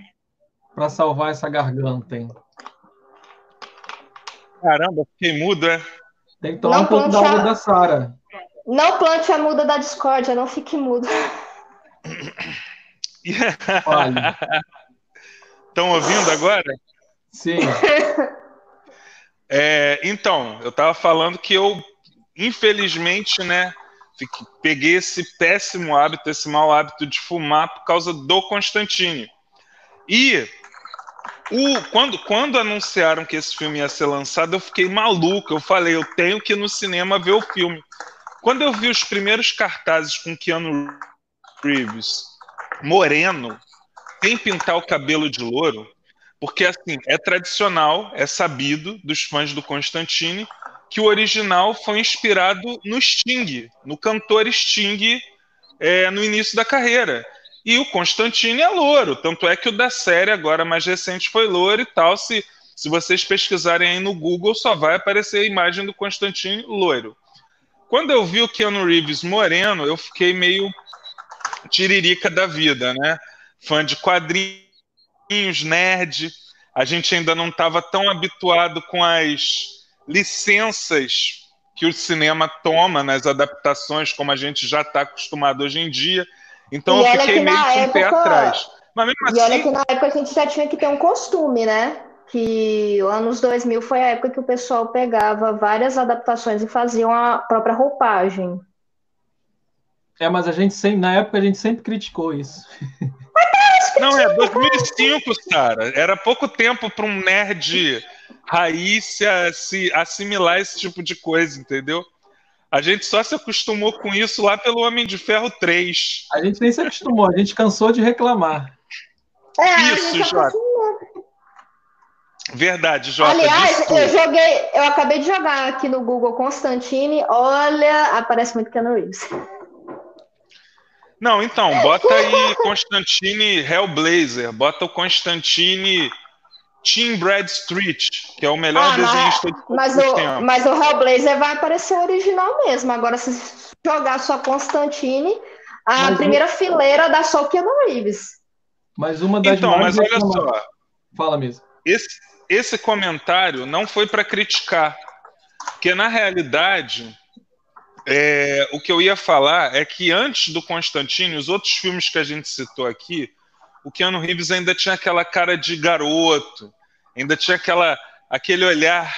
para 0.74 0.88
salvar 0.88 1.32
essa 1.32 1.48
garganta, 1.48 2.16
hein? 2.16 2.28
Caramba, 4.62 5.04
fiquei 5.12 5.44
mudo, 5.44 5.68
é? 5.68 5.82
Tem 6.40 6.54
que 6.54 6.60
tomar 6.60 6.76
não 6.76 6.84
um 6.84 6.86
pouco 6.86 7.08
da 7.08 7.18
água 7.18 7.42
da 7.42 7.54
Sara. 7.54 8.14
Não 8.64 8.98
plante 8.98 9.32
a 9.32 9.38
muda 9.38 9.64
da 9.64 9.76
discórdia, 9.76 10.34
não 10.34 10.46
fique 10.46 10.76
mudo. 10.76 11.06
Estão 15.72 15.90
ouvindo 15.90 16.30
agora? 16.30 16.74
Sim. 17.32 17.58
É, 19.54 20.00
então, 20.02 20.58
eu 20.62 20.70
estava 20.70 20.94
falando 20.94 21.36
que 21.36 21.52
eu, 21.52 21.78
infelizmente, 22.34 23.42
né, 23.42 23.70
peguei 24.62 24.96
esse 24.96 25.36
péssimo 25.36 25.94
hábito, 25.94 26.30
esse 26.30 26.48
mau 26.48 26.72
hábito 26.72 27.04
de 27.04 27.20
fumar 27.20 27.68
por 27.68 27.84
causa 27.84 28.14
do 28.14 28.40
Constantine. 28.48 29.28
E 30.08 30.48
o, 31.50 31.82
quando, 31.90 32.18
quando 32.20 32.58
anunciaram 32.58 33.26
que 33.26 33.36
esse 33.36 33.54
filme 33.54 33.80
ia 33.80 33.90
ser 33.90 34.06
lançado, 34.06 34.56
eu 34.56 34.60
fiquei 34.60 34.88
maluco. 34.88 35.52
Eu 35.52 35.60
falei, 35.60 35.94
eu 35.94 36.04
tenho 36.16 36.40
que 36.40 36.54
ir 36.54 36.56
no 36.56 36.66
cinema 36.66 37.18
ver 37.18 37.32
o 37.32 37.42
filme. 37.42 37.78
Quando 38.40 38.62
eu 38.62 38.72
vi 38.72 38.88
os 38.88 39.04
primeiros 39.04 39.52
cartazes 39.52 40.16
com 40.16 40.34
Keanu 40.34 40.88
Reeves 41.62 42.22
moreno, 42.82 43.60
sem 44.22 44.36
pintar 44.36 44.76
o 44.76 44.86
cabelo 44.86 45.28
de 45.28 45.40
louro, 45.40 45.90
porque 46.40 46.64
assim, 46.64 46.96
é 47.06 47.18
tradicional, 47.18 48.12
é 48.14 48.26
sabido 48.26 48.98
dos 49.02 49.22
fãs 49.22 49.52
do 49.52 49.62
Constantine 49.62 50.46
que 50.88 51.00
o 51.00 51.04
original 51.04 51.72
foi 51.72 52.00
inspirado 52.00 52.78
no 52.84 53.00
Sting, 53.00 53.68
no 53.84 53.96
cantor 53.96 54.46
Sting 54.52 55.20
é, 55.80 56.10
no 56.10 56.22
início 56.22 56.54
da 56.54 56.64
carreira. 56.64 57.24
E 57.64 57.78
o 57.78 57.86
Constantine 57.86 58.60
é 58.60 58.68
louro, 58.68 59.16
tanto 59.16 59.48
é 59.48 59.56
que 59.56 59.68
o 59.68 59.72
da 59.72 59.88
série 59.88 60.30
agora 60.30 60.64
mais 60.64 60.84
recente 60.84 61.30
foi 61.30 61.46
louro 61.46 61.80
e 61.80 61.86
tal. 61.86 62.16
Se, 62.16 62.44
se 62.76 62.88
vocês 62.90 63.24
pesquisarem 63.24 63.88
aí 63.88 64.00
no 64.00 64.14
Google, 64.14 64.54
só 64.54 64.74
vai 64.74 64.96
aparecer 64.96 65.38
a 65.38 65.46
imagem 65.46 65.86
do 65.86 65.94
Constantine 65.94 66.62
loiro. 66.66 67.16
Quando 67.88 68.10
eu 68.10 68.26
vi 68.26 68.42
o 68.42 68.48
Keanu 68.48 68.84
Reeves 68.84 69.22
moreno, 69.22 69.86
eu 69.86 69.96
fiquei 69.96 70.34
meio 70.34 70.70
tiririca 71.70 72.28
da 72.28 72.46
vida, 72.46 72.92
né? 72.92 73.18
Fã 73.64 73.84
de 73.84 73.96
quadrinhos, 73.96 75.62
nerd. 75.64 76.30
A 76.74 76.84
gente 76.84 77.14
ainda 77.14 77.34
não 77.34 77.48
estava 77.48 77.82
tão 77.82 78.10
habituado 78.10 78.82
com 78.82 79.04
as 79.04 79.68
licenças 80.08 81.42
que 81.76 81.86
o 81.86 81.92
cinema 81.92 82.48
toma 82.48 83.02
nas 83.02 83.26
adaptações, 83.26 84.12
como 84.12 84.30
a 84.30 84.36
gente 84.36 84.66
já 84.66 84.82
está 84.82 85.02
acostumado 85.02 85.62
hoje 85.62 85.80
em 85.80 85.90
dia. 85.90 86.26
Então 86.70 87.00
e 87.00 87.06
eu 87.06 87.20
fiquei 87.20 87.40
meio 87.40 87.56
com 87.56 87.70
época... 87.70 87.92
pé 87.92 88.04
atrás. 88.04 88.70
Mas 88.94 89.06
mesmo 89.06 89.28
assim... 89.28 89.38
E 89.38 89.40
olha 89.42 89.54
assim- 89.54 89.62
que 89.62 89.70
na 89.70 89.84
época 89.88 90.06
a 90.06 90.10
gente 90.10 90.34
já 90.34 90.46
tinha 90.46 90.68
que 90.68 90.76
ter 90.76 90.88
um 90.88 90.96
costume, 90.96 91.66
né? 91.66 92.02
Que 92.28 93.00
anos 93.00 93.40
2000 93.40 93.82
foi 93.82 94.02
a 94.02 94.08
época 94.08 94.30
que 94.30 94.40
o 94.40 94.44
pessoal 94.44 94.88
pegava 94.88 95.52
várias 95.52 95.98
adaptações 95.98 96.62
e 96.62 96.66
faziam 96.66 97.12
a 97.12 97.38
própria 97.38 97.74
roupagem. 97.74 98.60
É, 100.20 100.28
mas 100.28 100.46
a 100.46 100.52
gente 100.52 100.74
sempre, 100.74 101.00
na 101.00 101.14
época 101.14 101.38
a 101.38 101.40
gente 101.40 101.58
sempre 101.58 101.82
criticou 101.82 102.32
isso. 102.32 102.66
Não, 104.00 104.18
é 104.18 104.34
2005, 104.34 105.32
cara. 105.50 105.92
Era 105.94 106.16
pouco 106.16 106.48
tempo 106.48 106.90
para 106.90 107.04
um 107.04 107.20
nerd 107.20 108.04
raiz 108.44 109.04
se, 109.04 109.24
se 109.52 109.92
assimilar 109.92 110.60
esse 110.60 110.78
tipo 110.78 111.02
de 111.02 111.14
coisa, 111.14 111.60
entendeu? 111.60 112.04
A 112.70 112.80
gente 112.80 113.04
só 113.04 113.22
se 113.22 113.34
acostumou 113.34 113.92
com 113.98 114.08
isso 114.08 114.42
lá 114.42 114.56
pelo 114.56 114.80
Homem 114.80 115.06
de 115.06 115.18
Ferro 115.18 115.50
3. 115.50 116.26
A 116.32 116.42
gente 116.42 116.60
nem 116.60 116.72
se 116.72 116.80
acostumou, 116.80 117.28
a 117.28 117.36
gente 117.36 117.54
cansou 117.54 117.92
de 117.92 118.00
reclamar. 118.00 118.72
É, 119.60 119.92
isso, 119.92 120.24
Jota. 120.24 120.52
Verdade, 122.54 123.10
Jota. 123.10 123.30
Aliás, 123.30 123.76
desculpa. 123.76 124.02
eu 124.02 124.08
joguei, 124.08 124.70
eu 124.74 124.82
acabei 124.84 125.18
de 125.18 125.26
jogar 125.26 125.68
aqui 125.68 125.88
no 125.88 126.00
Google 126.00 126.32
Constantine. 126.32 127.24
Olha, 127.28 128.18
aparece 128.18 128.54
muito 128.54 128.70
Keanu 128.70 128.94
Reeves. 128.94 129.28
Não, 131.22 131.40
então, 131.40 131.70
bota 131.82 132.12
aí 132.12 132.52
Constantine 132.56 133.60
Hellblazer, 133.60 134.52
bota 134.52 134.86
o 134.86 134.88
Constantine 134.88 136.10
Team 136.82 137.16
Bradstreet, 137.16 138.08
que 138.36 138.44
é 138.44 138.50
o 138.50 138.56
melhor 138.56 138.82
Ah, 138.82 138.98
mas- 138.98 139.12
desenhista 139.12 139.46
de 139.46 139.52
todos 139.54 139.76
Mas 139.76 139.96
o, 139.96 140.14
tempos. 140.14 140.42
mas 140.42 140.66
o 140.66 140.70
Hellblazer 140.82 141.38
vai 141.38 141.52
aparecer 141.52 141.96
original 141.96 142.64
mesmo. 142.66 142.90
Agora, 142.90 143.16
se 143.16 143.40
jogar 143.86 144.18
só 144.18 144.38
Constantine, 144.38 145.38
a 145.86 145.96
Mas 146.06 146.14
o- 146.14 146.16
primeira 146.16 146.48
fileira 146.48 147.08
dá 147.08 147.22
só 147.22 147.42
o 147.44 147.48
Keanu 147.48 147.70
Reeves. 147.86 148.40
Mas 148.98 149.22
uma 149.22 149.40
das 149.40 149.58
Então, 149.58 149.78
mas 149.78 149.96
olha 149.96 150.18
só, 150.20 150.66
Fala 151.16 151.38
mesmo. 151.38 151.62
esse, 151.86 152.08
esse 152.48 152.76
comentário 152.76 153.64
não 153.64 153.86
foi 153.86 154.08
para 154.08 154.24
criticar, 154.24 154.96
porque 155.66 155.94
na 155.94 156.08
realidade 156.08 157.16
é, 158.06 158.68
o 158.72 158.80
que 158.80 158.90
eu 158.90 159.00
ia 159.00 159.14
falar 159.16 159.74
é 159.74 159.84
que 159.84 160.10
antes 160.10 160.52
do 160.52 160.62
Constantine, 160.62 161.36
os 161.36 161.48
outros 161.48 161.72
filmes 161.72 162.08
que 162.08 162.18
a 162.18 162.24
gente 162.24 162.48
citou 162.48 162.86
aqui, 162.86 163.30
o 163.84 163.90
Keanu 163.90 164.20
Reeves 164.20 164.50
ainda 164.50 164.74
tinha 164.74 164.94
aquela 164.94 165.24
cara 165.24 165.56
de 165.56 165.76
garoto, 165.76 166.72
ainda 167.16 167.36
tinha 167.36 167.56
aquela, 167.56 167.98
aquele 168.30 168.64
olhar 168.64 169.14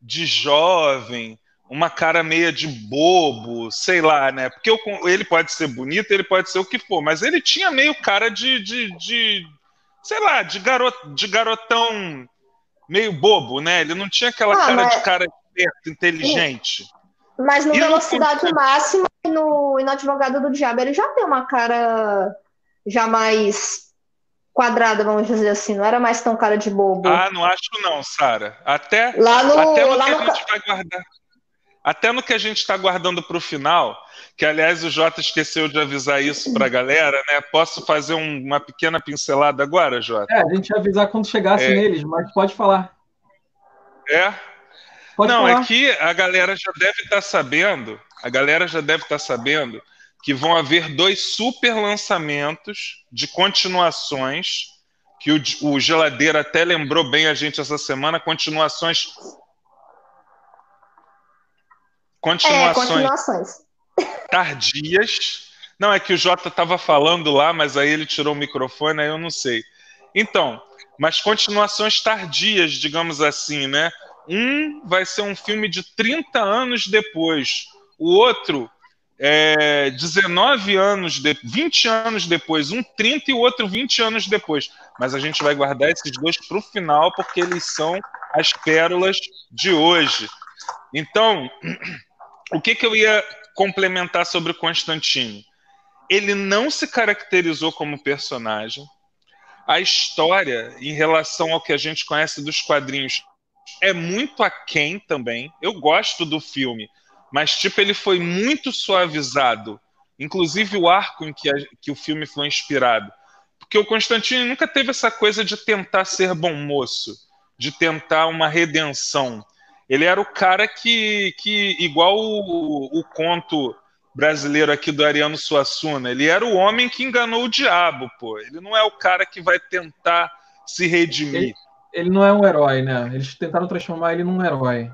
de 0.00 0.26
jovem, 0.26 1.38
uma 1.70 1.90
cara 1.90 2.22
meia 2.22 2.52
de 2.52 2.66
bobo, 2.66 3.70
sei 3.70 4.00
lá, 4.00 4.32
né? 4.32 4.48
Porque 4.48 4.70
eu- 4.70 4.78
ele 5.08 5.24
pode 5.24 5.52
ser 5.52 5.66
bonito, 5.68 6.10
ele 6.10 6.24
pode 6.24 6.50
ser 6.50 6.58
o 6.58 6.64
que 6.64 6.78
for, 6.78 7.02
mas 7.02 7.22
ele 7.22 7.40
tinha 7.40 7.70
meio 7.70 7.94
cara 7.96 8.28
de, 8.30 8.60
de, 8.60 8.96
de 8.96 9.42
sei 10.02 10.18
lá, 10.20 10.42
de, 10.42 10.58
garoto, 10.60 11.14
de 11.14 11.26
garotão 11.26 12.26
meio 12.88 13.12
bobo, 13.12 13.60
né? 13.60 13.82
Ele 13.82 13.94
não 13.94 14.08
tinha 14.08 14.30
aquela 14.30 14.54
Ah, 14.54 14.56
cara 14.66 14.74
mas- 14.74 14.94
de 14.96 15.02
cara 15.02 15.24
esperto, 15.26 15.90
inteligente. 15.90 16.84
Mas 17.38 17.64
no 17.64 17.74
E 17.74 17.78
Velocidade? 17.78 18.52
Máxima 18.52 19.06
e 19.24 19.28
no, 19.30 19.78
e 19.78 19.84
no 19.84 19.90
Advogado 19.92 20.40
do 20.40 20.50
Diabo, 20.50 20.80
ele 20.80 20.92
já 20.92 21.06
tem 21.10 21.24
uma 21.24 21.46
cara 21.46 22.34
já 22.86 23.06
mais 23.06 23.88
quadrada, 24.52 25.04
vamos 25.04 25.26
dizer 25.28 25.48
assim. 25.50 25.76
Não 25.76 25.84
era 25.84 26.00
mais 26.00 26.20
tão 26.20 26.36
cara 26.36 26.58
de 26.58 26.68
bobo. 26.68 27.08
Ah, 27.08 27.30
não 27.32 27.44
acho 27.44 27.68
não, 27.80 28.02
Sara. 28.02 28.58
Até, 28.64 29.14
lá 29.16 29.44
no, 29.44 29.56
até 29.58 29.84
no 29.84 29.94
lá 29.94 30.04
que 30.06 30.10
no 30.10 30.18
a 30.18 30.34
gente 30.34 30.44
vai 30.48 30.60
guardar. 30.66 31.02
Até 31.84 32.12
no 32.12 32.22
que 32.22 32.34
a 32.34 32.38
gente 32.38 32.58
está 32.58 32.76
guardando 32.76 33.22
para 33.22 33.36
o 33.36 33.40
final, 33.40 33.96
que 34.36 34.44
aliás 34.44 34.82
o 34.84 34.90
Jota 34.90 35.20
esqueceu 35.20 35.68
de 35.68 35.78
avisar 35.80 36.20
isso 36.20 36.52
para 36.52 36.66
a 36.66 36.68
galera, 36.68 37.16
né? 37.30 37.40
Posso 37.52 37.86
fazer 37.86 38.14
um- 38.14 38.42
uma 38.44 38.58
pequena 38.60 39.00
pincelada 39.00 39.62
agora, 39.62 40.02
Jota? 40.02 40.26
É, 40.34 40.42
a 40.42 40.48
gente 40.54 40.68
ia 40.70 40.76
avisar 40.78 41.08
quando 41.08 41.28
chegasse 41.28 41.64
É. 41.64 41.74
neles, 41.74 42.02
mas 42.02 42.30
pode 42.32 42.52
falar. 42.54 42.92
É? 44.10 44.34
Pode 45.18 45.32
não, 45.32 45.48
falar. 45.48 45.62
é 45.62 45.64
que 45.64 45.90
a 45.90 46.12
galera 46.12 46.54
já 46.54 46.70
deve 46.78 47.02
estar 47.02 47.20
sabendo, 47.20 48.00
a 48.22 48.28
galera 48.28 48.68
já 48.68 48.80
deve 48.80 49.02
estar 49.02 49.18
sabendo 49.18 49.82
que 50.22 50.32
vão 50.32 50.56
haver 50.56 50.94
dois 50.94 51.34
super 51.34 51.74
lançamentos 51.74 53.04
de 53.10 53.26
continuações, 53.26 54.68
que 55.18 55.32
o, 55.32 55.42
o 55.62 55.80
Geladeira 55.80 56.42
até 56.42 56.64
lembrou 56.64 57.10
bem 57.10 57.26
a 57.26 57.34
gente 57.34 57.60
essa 57.60 57.76
semana, 57.76 58.20
continuações. 58.20 59.08
É, 59.08 59.48
Continuações 62.20 62.88
continuações. 62.88 63.48
tardias. 64.30 65.48
Não, 65.80 65.92
é 65.92 65.98
que 65.98 66.12
o 66.12 66.16
Jota 66.16 66.46
estava 66.46 66.78
falando 66.78 67.32
lá, 67.32 67.52
mas 67.52 67.76
aí 67.76 67.88
ele 67.88 68.06
tirou 68.06 68.34
o 68.34 68.36
microfone, 68.36 69.02
aí 69.02 69.08
eu 69.08 69.18
não 69.18 69.30
sei. 69.30 69.64
Então, 70.14 70.62
mas 70.96 71.20
continuações 71.20 72.00
tardias, 72.00 72.70
digamos 72.74 73.20
assim, 73.20 73.66
né? 73.66 73.90
Um 74.28 74.86
vai 74.86 75.06
ser 75.06 75.22
um 75.22 75.34
filme 75.34 75.68
de 75.68 75.82
30 75.94 76.38
anos 76.38 76.86
depois, 76.86 77.64
o 77.98 78.10
outro 78.14 78.70
é 79.18 79.90
19 79.90 80.76
anos, 80.76 81.18
de, 81.18 81.36
20 81.42 81.88
anos 81.88 82.26
depois, 82.26 82.70
um 82.70 82.82
30 82.82 83.30
e 83.30 83.34
o 83.34 83.38
outro 83.38 83.66
20 83.66 84.02
anos 84.02 84.26
depois. 84.28 84.70
Mas 84.98 85.14
a 85.14 85.18
gente 85.18 85.42
vai 85.42 85.54
guardar 85.54 85.90
esses 85.90 86.12
dois 86.12 86.36
para 86.46 86.58
o 86.58 86.62
final, 86.62 87.12
porque 87.14 87.40
eles 87.40 87.64
são 87.64 87.98
as 88.32 88.52
pérolas 88.52 89.18
de 89.50 89.72
hoje. 89.72 90.28
Então, 90.94 91.50
o 92.52 92.60
que, 92.60 92.74
que 92.74 92.86
eu 92.86 92.94
ia 92.94 93.24
complementar 93.56 94.24
sobre 94.24 94.52
o 94.52 94.54
Constantine? 94.54 95.44
Ele 96.08 96.34
não 96.34 96.70
se 96.70 96.86
caracterizou 96.86 97.72
como 97.72 98.02
personagem. 98.02 98.84
A 99.66 99.80
história, 99.80 100.74
em 100.80 100.92
relação 100.92 101.52
ao 101.52 101.60
que 101.60 101.72
a 101.72 101.76
gente 101.76 102.06
conhece 102.06 102.42
dos 102.42 102.62
quadrinhos, 102.62 103.22
é 103.80 103.92
muito 103.92 104.42
aquém 104.42 104.98
também. 104.98 105.52
Eu 105.60 105.74
gosto 105.74 106.24
do 106.24 106.40
filme, 106.40 106.88
mas 107.32 107.56
tipo 107.58 107.80
ele 107.80 107.94
foi 107.94 108.18
muito 108.18 108.72
suavizado, 108.72 109.80
inclusive 110.18 110.76
o 110.76 110.88
arco 110.88 111.24
em 111.24 111.32
que, 111.32 111.48
a, 111.48 111.54
que 111.80 111.90
o 111.90 111.96
filme 111.96 112.26
foi 112.26 112.46
inspirado, 112.46 113.10
porque 113.58 113.78
o 113.78 113.84
Constantine 113.84 114.44
nunca 114.44 114.66
teve 114.66 114.90
essa 114.90 115.10
coisa 115.10 115.44
de 115.44 115.56
tentar 115.56 116.04
ser 116.04 116.34
bom 116.34 116.54
moço, 116.54 117.14
de 117.58 117.70
tentar 117.72 118.26
uma 118.26 118.48
redenção. 118.48 119.44
Ele 119.88 120.04
era 120.04 120.20
o 120.20 120.24
cara 120.24 120.68
que, 120.68 121.34
que 121.38 121.76
igual 121.80 122.16
o, 122.18 122.98
o 122.98 123.04
conto 123.04 123.74
brasileiro 124.14 124.72
aqui 124.72 124.90
do 124.90 125.04
Ariano 125.04 125.36
Suassuna, 125.36 126.10
ele 126.10 126.26
era 126.26 126.44
o 126.44 126.54
homem 126.54 126.88
que 126.88 127.04
enganou 127.04 127.44
o 127.44 127.48
diabo, 127.48 128.10
pô. 128.18 128.38
Ele 128.40 128.60
não 128.60 128.76
é 128.76 128.82
o 128.82 128.90
cara 128.90 129.24
que 129.24 129.40
vai 129.40 129.60
tentar 129.60 130.28
se 130.66 130.86
redimir. 130.86 131.42
Ele, 131.42 131.54
ele 131.92 132.10
não 132.10 132.24
é 132.24 132.32
um 132.32 132.46
herói, 132.46 132.82
né? 132.82 133.10
Eles 133.12 133.34
tentaram 133.34 133.68
transformar 133.68 134.12
ele 134.12 134.24
num 134.24 134.44
herói. 134.44 134.90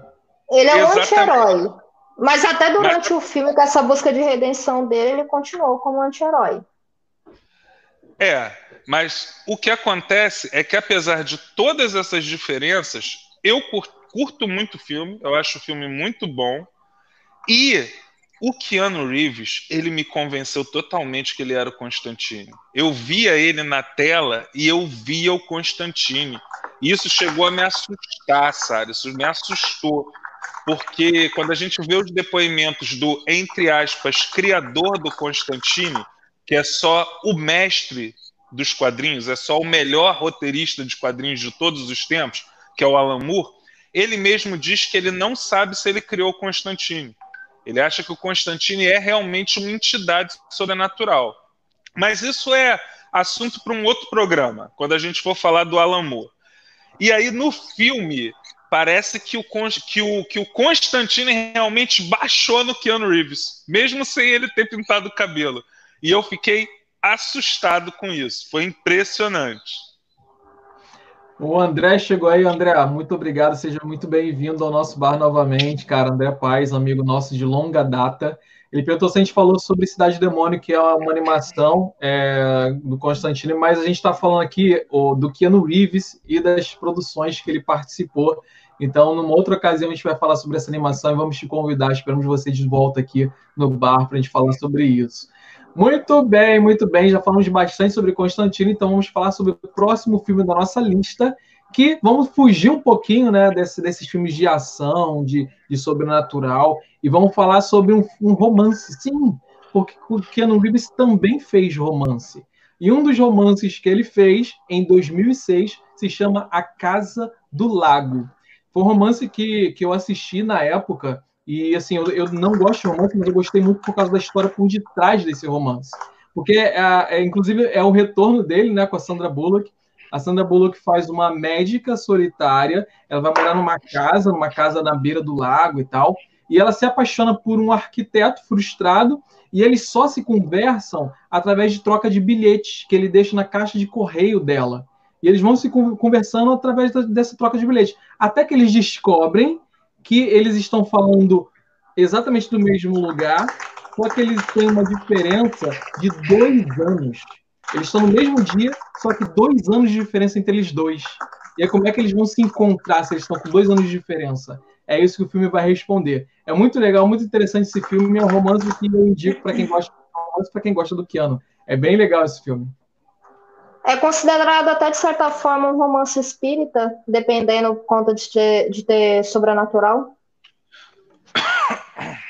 Ele 0.50 0.68
é 0.68 0.84
um 0.84 0.92
anti-herói. 0.92 1.72
Mas 2.16 2.44
até 2.44 2.70
durante 2.70 3.12
o 3.12 3.20
filme, 3.20 3.52
com 3.52 3.60
essa 3.60 3.82
busca 3.82 4.12
de 4.12 4.20
redenção 4.20 4.86
dele, 4.86 5.20
ele 5.20 5.24
continuou 5.24 5.78
como 5.80 6.00
anti-herói. 6.00 6.62
É, 8.18 8.52
mas 8.86 9.42
o 9.48 9.56
que 9.56 9.70
acontece 9.70 10.48
é 10.52 10.62
que 10.62 10.76
apesar 10.76 11.24
de 11.24 11.36
todas 11.56 11.94
essas 11.96 12.24
diferenças, 12.24 13.16
eu 13.42 13.60
cur- 13.70 13.92
curto 14.12 14.46
muito 14.46 14.76
o 14.76 14.78
filme, 14.78 15.18
eu 15.22 15.34
acho 15.34 15.58
o 15.58 15.60
filme 15.60 15.88
muito 15.88 16.26
bom. 16.26 16.64
E 17.48 17.84
o 18.46 18.52
Keanu 18.52 19.08
Reeves, 19.08 19.64
ele 19.70 19.88
me 19.88 20.04
convenceu 20.04 20.66
totalmente 20.66 21.34
que 21.34 21.40
ele 21.40 21.54
era 21.54 21.70
o 21.70 21.72
Constantine. 21.72 22.50
Eu 22.74 22.92
via 22.92 23.38
ele 23.38 23.62
na 23.62 23.82
tela 23.82 24.46
e 24.54 24.68
eu 24.68 24.86
via 24.86 25.32
o 25.32 25.40
Constantine. 25.40 26.38
E 26.82 26.90
isso 26.90 27.08
chegou 27.08 27.46
a 27.46 27.50
me 27.50 27.62
assustar, 27.62 28.52
sabe? 28.52 28.92
Isso 28.92 29.10
me 29.14 29.24
assustou. 29.24 30.12
Porque 30.66 31.30
quando 31.30 31.52
a 31.52 31.54
gente 31.54 31.80
vê 31.88 31.96
os 31.96 32.10
depoimentos 32.10 32.96
do, 32.96 33.24
entre 33.26 33.70
aspas, 33.70 34.26
criador 34.26 34.98
do 34.98 35.10
Constantine, 35.10 36.04
que 36.46 36.54
é 36.54 36.62
só 36.62 37.08
o 37.24 37.32
mestre 37.32 38.14
dos 38.52 38.74
quadrinhos, 38.74 39.26
é 39.26 39.36
só 39.36 39.58
o 39.58 39.64
melhor 39.64 40.16
roteirista 40.16 40.84
de 40.84 40.98
quadrinhos 40.98 41.40
de 41.40 41.50
todos 41.50 41.88
os 41.88 42.04
tempos, 42.04 42.44
que 42.76 42.84
é 42.84 42.86
o 42.86 42.94
Alan 42.94 43.20
Moore, 43.20 43.48
ele 43.94 44.18
mesmo 44.18 44.58
diz 44.58 44.84
que 44.84 44.98
ele 44.98 45.10
não 45.10 45.34
sabe 45.34 45.74
se 45.74 45.88
ele 45.88 46.02
criou 46.02 46.28
o 46.28 46.38
Constantine. 46.38 47.16
Ele 47.66 47.80
acha 47.80 48.02
que 48.02 48.12
o 48.12 48.16
Constantine 48.16 48.86
é 48.86 48.98
realmente 48.98 49.58
uma 49.58 49.70
entidade 49.70 50.34
sobrenatural. 50.50 51.34
Mas 51.96 52.22
isso 52.22 52.54
é 52.54 52.80
assunto 53.12 53.60
para 53.62 53.72
um 53.72 53.84
outro 53.84 54.08
programa, 54.10 54.72
quando 54.76 54.92
a 54.92 54.98
gente 54.98 55.22
for 55.22 55.34
falar 55.34 55.64
do 55.64 55.78
Alan 55.78 56.02
Moore. 56.02 56.30
E 56.98 57.12
aí, 57.12 57.30
no 57.30 57.50
filme, 57.50 58.32
parece 58.70 59.20
que 59.20 59.36
o, 59.36 59.44
que 59.86 60.02
o, 60.02 60.24
que 60.24 60.38
o 60.38 60.46
Constantine 60.46 61.52
realmente 61.52 62.02
baixou 62.02 62.64
no 62.64 62.74
Keanu 62.74 63.08
Reeves, 63.08 63.64
mesmo 63.68 64.04
sem 64.04 64.28
ele 64.28 64.48
ter 64.48 64.68
pintado 64.68 65.08
o 65.08 65.14
cabelo. 65.14 65.62
E 66.02 66.10
eu 66.10 66.22
fiquei 66.22 66.68
assustado 67.00 67.92
com 67.92 68.08
isso. 68.08 68.50
Foi 68.50 68.64
impressionante. 68.64 69.72
O 71.38 71.58
André 71.58 71.98
chegou 71.98 72.28
aí, 72.28 72.44
André, 72.44 72.72
muito 72.86 73.12
obrigado, 73.12 73.56
seja 73.56 73.80
muito 73.82 74.06
bem-vindo 74.06 74.64
ao 74.64 74.70
nosso 74.70 74.96
bar 74.98 75.18
novamente, 75.18 75.84
cara. 75.84 76.10
André 76.10 76.30
Paz, 76.30 76.72
amigo 76.72 77.02
nosso 77.02 77.36
de 77.36 77.44
longa 77.44 77.82
data. 77.82 78.38
Ele 78.70 78.84
perguntou 78.84 79.08
se 79.08 79.18
a 79.18 79.20
gente 79.20 79.32
falou 79.32 79.58
sobre 79.58 79.86
Cidade 79.86 80.20
Demônio, 80.20 80.60
que 80.60 80.72
é 80.72 80.80
uma 80.80 81.10
animação 81.10 81.92
é, 82.00 82.72
do 82.84 82.96
Constantino, 82.96 83.58
mas 83.58 83.80
a 83.80 83.84
gente 83.84 83.96
está 83.96 84.12
falando 84.12 84.42
aqui 84.42 84.86
o, 84.90 85.16
do 85.16 85.32
Keanu 85.32 85.64
Reeves 85.64 86.20
e 86.26 86.40
das 86.40 86.72
produções 86.72 87.40
que 87.40 87.50
ele 87.50 87.62
participou. 87.62 88.40
Então, 88.80 89.14
numa 89.16 89.34
outra 89.34 89.56
ocasião, 89.56 89.90
a 89.90 89.94
gente 89.94 90.04
vai 90.04 90.16
falar 90.16 90.36
sobre 90.36 90.56
essa 90.56 90.70
animação 90.70 91.12
e 91.12 91.16
vamos 91.16 91.36
te 91.36 91.48
convidar. 91.48 91.90
Esperamos 91.90 92.24
você 92.24 92.50
de 92.50 92.66
volta 92.66 93.00
aqui 93.00 93.30
no 93.56 93.70
bar 93.70 94.06
para 94.06 94.18
a 94.18 94.20
gente 94.20 94.30
falar 94.30 94.52
sobre 94.52 94.84
isso. 94.84 95.28
Muito 95.74 96.22
bem, 96.22 96.60
muito 96.60 96.88
bem. 96.88 97.08
Já 97.08 97.20
falamos 97.20 97.48
bastante 97.48 97.92
sobre 97.92 98.12
Constantino, 98.12 98.70
então 98.70 98.90
vamos 98.90 99.08
falar 99.08 99.32
sobre 99.32 99.52
o 99.52 99.56
próximo 99.56 100.20
filme 100.20 100.46
da 100.46 100.54
nossa 100.54 100.80
lista, 100.80 101.36
que 101.72 101.98
vamos 102.00 102.28
fugir 102.28 102.70
um 102.70 102.78
pouquinho 102.78 103.32
né, 103.32 103.50
desse, 103.50 103.82
desses 103.82 104.08
filmes 104.08 104.34
de 104.36 104.46
ação, 104.46 105.24
de, 105.24 105.48
de 105.68 105.76
sobrenatural, 105.76 106.78
e 107.02 107.08
vamos 107.08 107.34
falar 107.34 107.60
sobre 107.60 107.92
um, 107.92 108.06
um, 108.22 108.34
romance, 108.34 108.92
sim, 109.00 109.36
porque 109.72 109.94
o 110.08 110.20
Keanu 110.20 110.58
Reeves 110.58 110.88
também 110.90 111.40
fez 111.40 111.76
romance. 111.76 112.46
E 112.80 112.92
um 112.92 113.02
dos 113.02 113.18
romances 113.18 113.80
que 113.80 113.88
ele 113.88 114.04
fez 114.04 114.52
em 114.70 114.86
2006 114.86 115.80
se 115.96 116.08
chama 116.08 116.48
A 116.52 116.62
Casa 116.62 117.32
do 117.50 117.66
Lago. 117.66 118.30
Foi 118.72 118.80
um 118.82 118.86
romance 118.86 119.28
que, 119.28 119.72
que 119.72 119.84
eu 119.84 119.92
assisti 119.92 120.44
na 120.44 120.62
época 120.62 121.24
e 121.46 121.76
assim, 121.76 121.96
eu, 121.96 122.06
eu 122.08 122.32
não 122.32 122.52
gosto 122.52 122.82
de 122.82 122.88
romance, 122.88 123.16
mas 123.16 123.28
eu 123.28 123.34
gostei 123.34 123.60
muito 123.60 123.80
por 123.80 123.94
causa 123.94 124.10
da 124.10 124.18
história 124.18 124.48
por 124.48 124.66
detrás 124.66 125.24
desse 125.24 125.46
romance. 125.46 125.90
Porque, 126.34 126.56
é, 126.56 127.06
é, 127.10 127.22
inclusive, 127.22 127.64
é 127.66 127.82
o 127.82 127.90
retorno 127.90 128.42
dele 128.42 128.72
né, 128.72 128.86
com 128.86 128.96
a 128.96 128.98
Sandra 128.98 129.28
Bullock. 129.28 129.70
A 130.10 130.18
Sandra 130.18 130.42
Bullock 130.42 130.78
faz 130.78 131.08
uma 131.08 131.34
médica 131.34 131.96
solitária, 131.96 132.86
ela 133.08 133.20
vai 133.20 133.32
morar 133.36 133.54
numa 133.54 133.78
casa, 133.78 134.32
numa 134.32 134.48
casa 134.48 134.82
na 134.82 134.94
beira 134.94 135.22
do 135.22 135.34
lago 135.34 135.80
e 135.80 135.84
tal, 135.84 136.16
e 136.48 136.58
ela 136.58 136.72
se 136.72 136.84
apaixona 136.84 137.34
por 137.34 137.60
um 137.60 137.72
arquiteto 137.72 138.46
frustrado, 138.46 139.20
e 139.52 139.62
eles 139.62 139.88
só 139.88 140.08
se 140.08 140.24
conversam 140.24 141.12
através 141.30 141.72
de 141.72 141.80
troca 141.80 142.10
de 142.10 142.20
bilhetes 142.20 142.86
que 142.88 142.94
ele 142.96 143.08
deixa 143.08 143.36
na 143.36 143.44
caixa 143.44 143.78
de 143.78 143.86
correio 143.86 144.40
dela. 144.40 144.86
E 145.22 145.28
eles 145.28 145.40
vão 145.40 145.56
se 145.56 145.70
conversando 145.70 146.52
através 146.52 146.92
dessa 147.08 147.36
troca 147.36 147.56
de 147.56 147.66
bilhetes. 147.66 147.94
Até 148.18 148.44
que 148.44 148.52
eles 148.52 148.72
descobrem 148.72 149.60
que 150.04 150.20
eles 150.20 150.54
estão 150.56 150.84
falando 150.84 151.48
exatamente 151.96 152.50
do 152.50 152.60
mesmo 152.60 152.98
lugar, 152.98 153.46
só 153.96 154.08
que 154.08 154.20
eles 154.20 154.44
têm 154.52 154.70
uma 154.70 154.84
diferença 154.84 155.70
de 155.98 156.08
dois 156.28 156.66
anos. 156.78 157.20
Eles 157.72 157.86
estão 157.86 158.02
no 158.02 158.08
mesmo 158.08 158.42
dia, 158.42 158.70
só 158.98 159.14
que 159.14 159.24
dois 159.24 159.68
anos 159.68 159.90
de 159.90 159.98
diferença 159.98 160.38
entre 160.38 160.56
eles 160.56 160.70
dois. 160.70 161.02
E 161.58 161.62
aí, 161.62 161.68
como 161.68 161.88
é 161.88 161.92
que 161.92 162.00
eles 162.00 162.12
vão 162.12 162.26
se 162.26 162.42
encontrar 162.42 163.04
se 163.04 163.14
eles 163.14 163.24
estão 163.24 163.38
com 163.38 163.48
dois 163.48 163.70
anos 163.70 163.84
de 163.84 163.90
diferença? 163.90 164.60
É 164.86 164.98
isso 164.98 165.16
que 165.16 165.22
o 165.22 165.28
filme 165.28 165.48
vai 165.48 165.66
responder. 165.66 166.26
É 166.46 166.52
muito 166.52 166.78
legal, 166.78 167.08
muito 167.08 167.24
interessante 167.24 167.68
esse 167.68 167.80
filme. 167.82 168.18
É 168.18 168.22
um 168.24 168.28
romance 168.28 168.66
que 168.78 168.86
eu 168.86 169.06
indico 169.06 169.42
para 169.42 169.54
quem 169.54 169.66
gosta 169.66 169.92
para 170.52 170.60
quem 170.60 170.74
gosta 170.74 170.94
do 170.94 171.06
Keanu. 171.06 171.40
É 171.66 171.76
bem 171.76 171.96
legal 171.96 172.24
esse 172.24 172.42
filme. 172.42 172.68
É 173.86 173.98
considerado 173.98 174.68
até 174.68 174.90
de 174.90 174.96
certa 174.96 175.30
forma 175.30 175.70
um 175.70 175.76
romance 175.76 176.18
espírita, 176.18 176.90
dependendo 177.06 177.76
conta 177.86 178.14
de 178.14 178.30
ter, 178.30 178.70
de 178.70 178.82
ter 178.82 179.24
sobrenatural. 179.24 180.16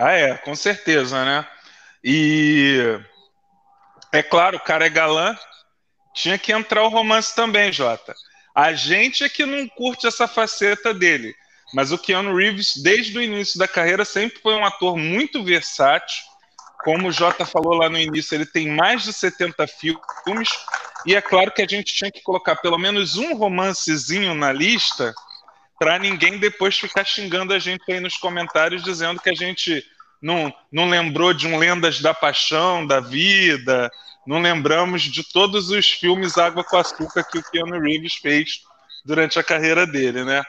Ah, 0.00 0.12
é, 0.12 0.36
com 0.36 0.54
certeza, 0.54 1.24
né? 1.24 1.44
E 2.04 3.00
é 4.12 4.22
claro, 4.22 4.56
o 4.56 4.60
cara 4.60 4.86
é 4.86 4.88
galã, 4.88 5.36
tinha 6.14 6.38
que 6.38 6.52
entrar 6.52 6.84
o 6.84 6.88
romance 6.88 7.34
também, 7.34 7.72
Jota. 7.72 8.14
A 8.54 8.72
gente 8.74 9.24
é 9.24 9.28
que 9.28 9.44
não 9.44 9.66
curte 9.66 10.06
essa 10.06 10.28
faceta 10.28 10.94
dele, 10.94 11.34
mas 11.74 11.90
o 11.90 11.98
Keanu 11.98 12.36
Reeves, 12.36 12.74
desde 12.80 13.18
o 13.18 13.22
início 13.22 13.58
da 13.58 13.66
carreira, 13.66 14.04
sempre 14.04 14.38
foi 14.40 14.54
um 14.54 14.64
ator 14.64 14.96
muito 14.96 15.42
versátil 15.42 16.24
como 16.84 17.08
o 17.08 17.12
Jota 17.12 17.44
falou 17.44 17.74
lá 17.74 17.88
no 17.88 17.98
início, 17.98 18.34
ele 18.34 18.46
tem 18.46 18.68
mais 18.68 19.02
de 19.02 19.12
70 19.12 19.66
filmes, 19.66 20.48
e 21.06 21.14
é 21.14 21.20
claro 21.20 21.50
que 21.50 21.62
a 21.62 21.66
gente 21.66 21.94
tinha 21.94 22.10
que 22.10 22.22
colocar 22.22 22.56
pelo 22.56 22.78
menos 22.78 23.16
um 23.16 23.34
romancezinho 23.34 24.34
na 24.34 24.52
lista 24.52 25.14
para 25.78 25.98
ninguém 25.98 26.38
depois 26.38 26.76
ficar 26.76 27.04
xingando 27.04 27.52
a 27.52 27.58
gente 27.58 27.90
aí 27.90 28.00
nos 28.00 28.16
comentários 28.16 28.82
dizendo 28.82 29.20
que 29.20 29.30
a 29.30 29.34
gente 29.34 29.84
não, 30.20 30.52
não 30.72 30.88
lembrou 30.88 31.32
de 31.32 31.46
um 31.46 31.56
Lendas 31.56 32.00
da 32.00 32.12
Paixão, 32.12 32.84
da 32.84 32.98
Vida, 32.98 33.90
não 34.26 34.40
lembramos 34.40 35.02
de 35.02 35.22
todos 35.22 35.70
os 35.70 35.88
filmes 35.88 36.36
Água 36.36 36.64
com 36.64 36.76
Açúcar 36.76 37.22
que 37.24 37.38
o 37.38 37.42
Keanu 37.42 37.80
Reeves 37.80 38.14
fez 38.14 38.62
durante 39.04 39.38
a 39.38 39.44
carreira 39.44 39.86
dele, 39.86 40.24
né? 40.24 40.42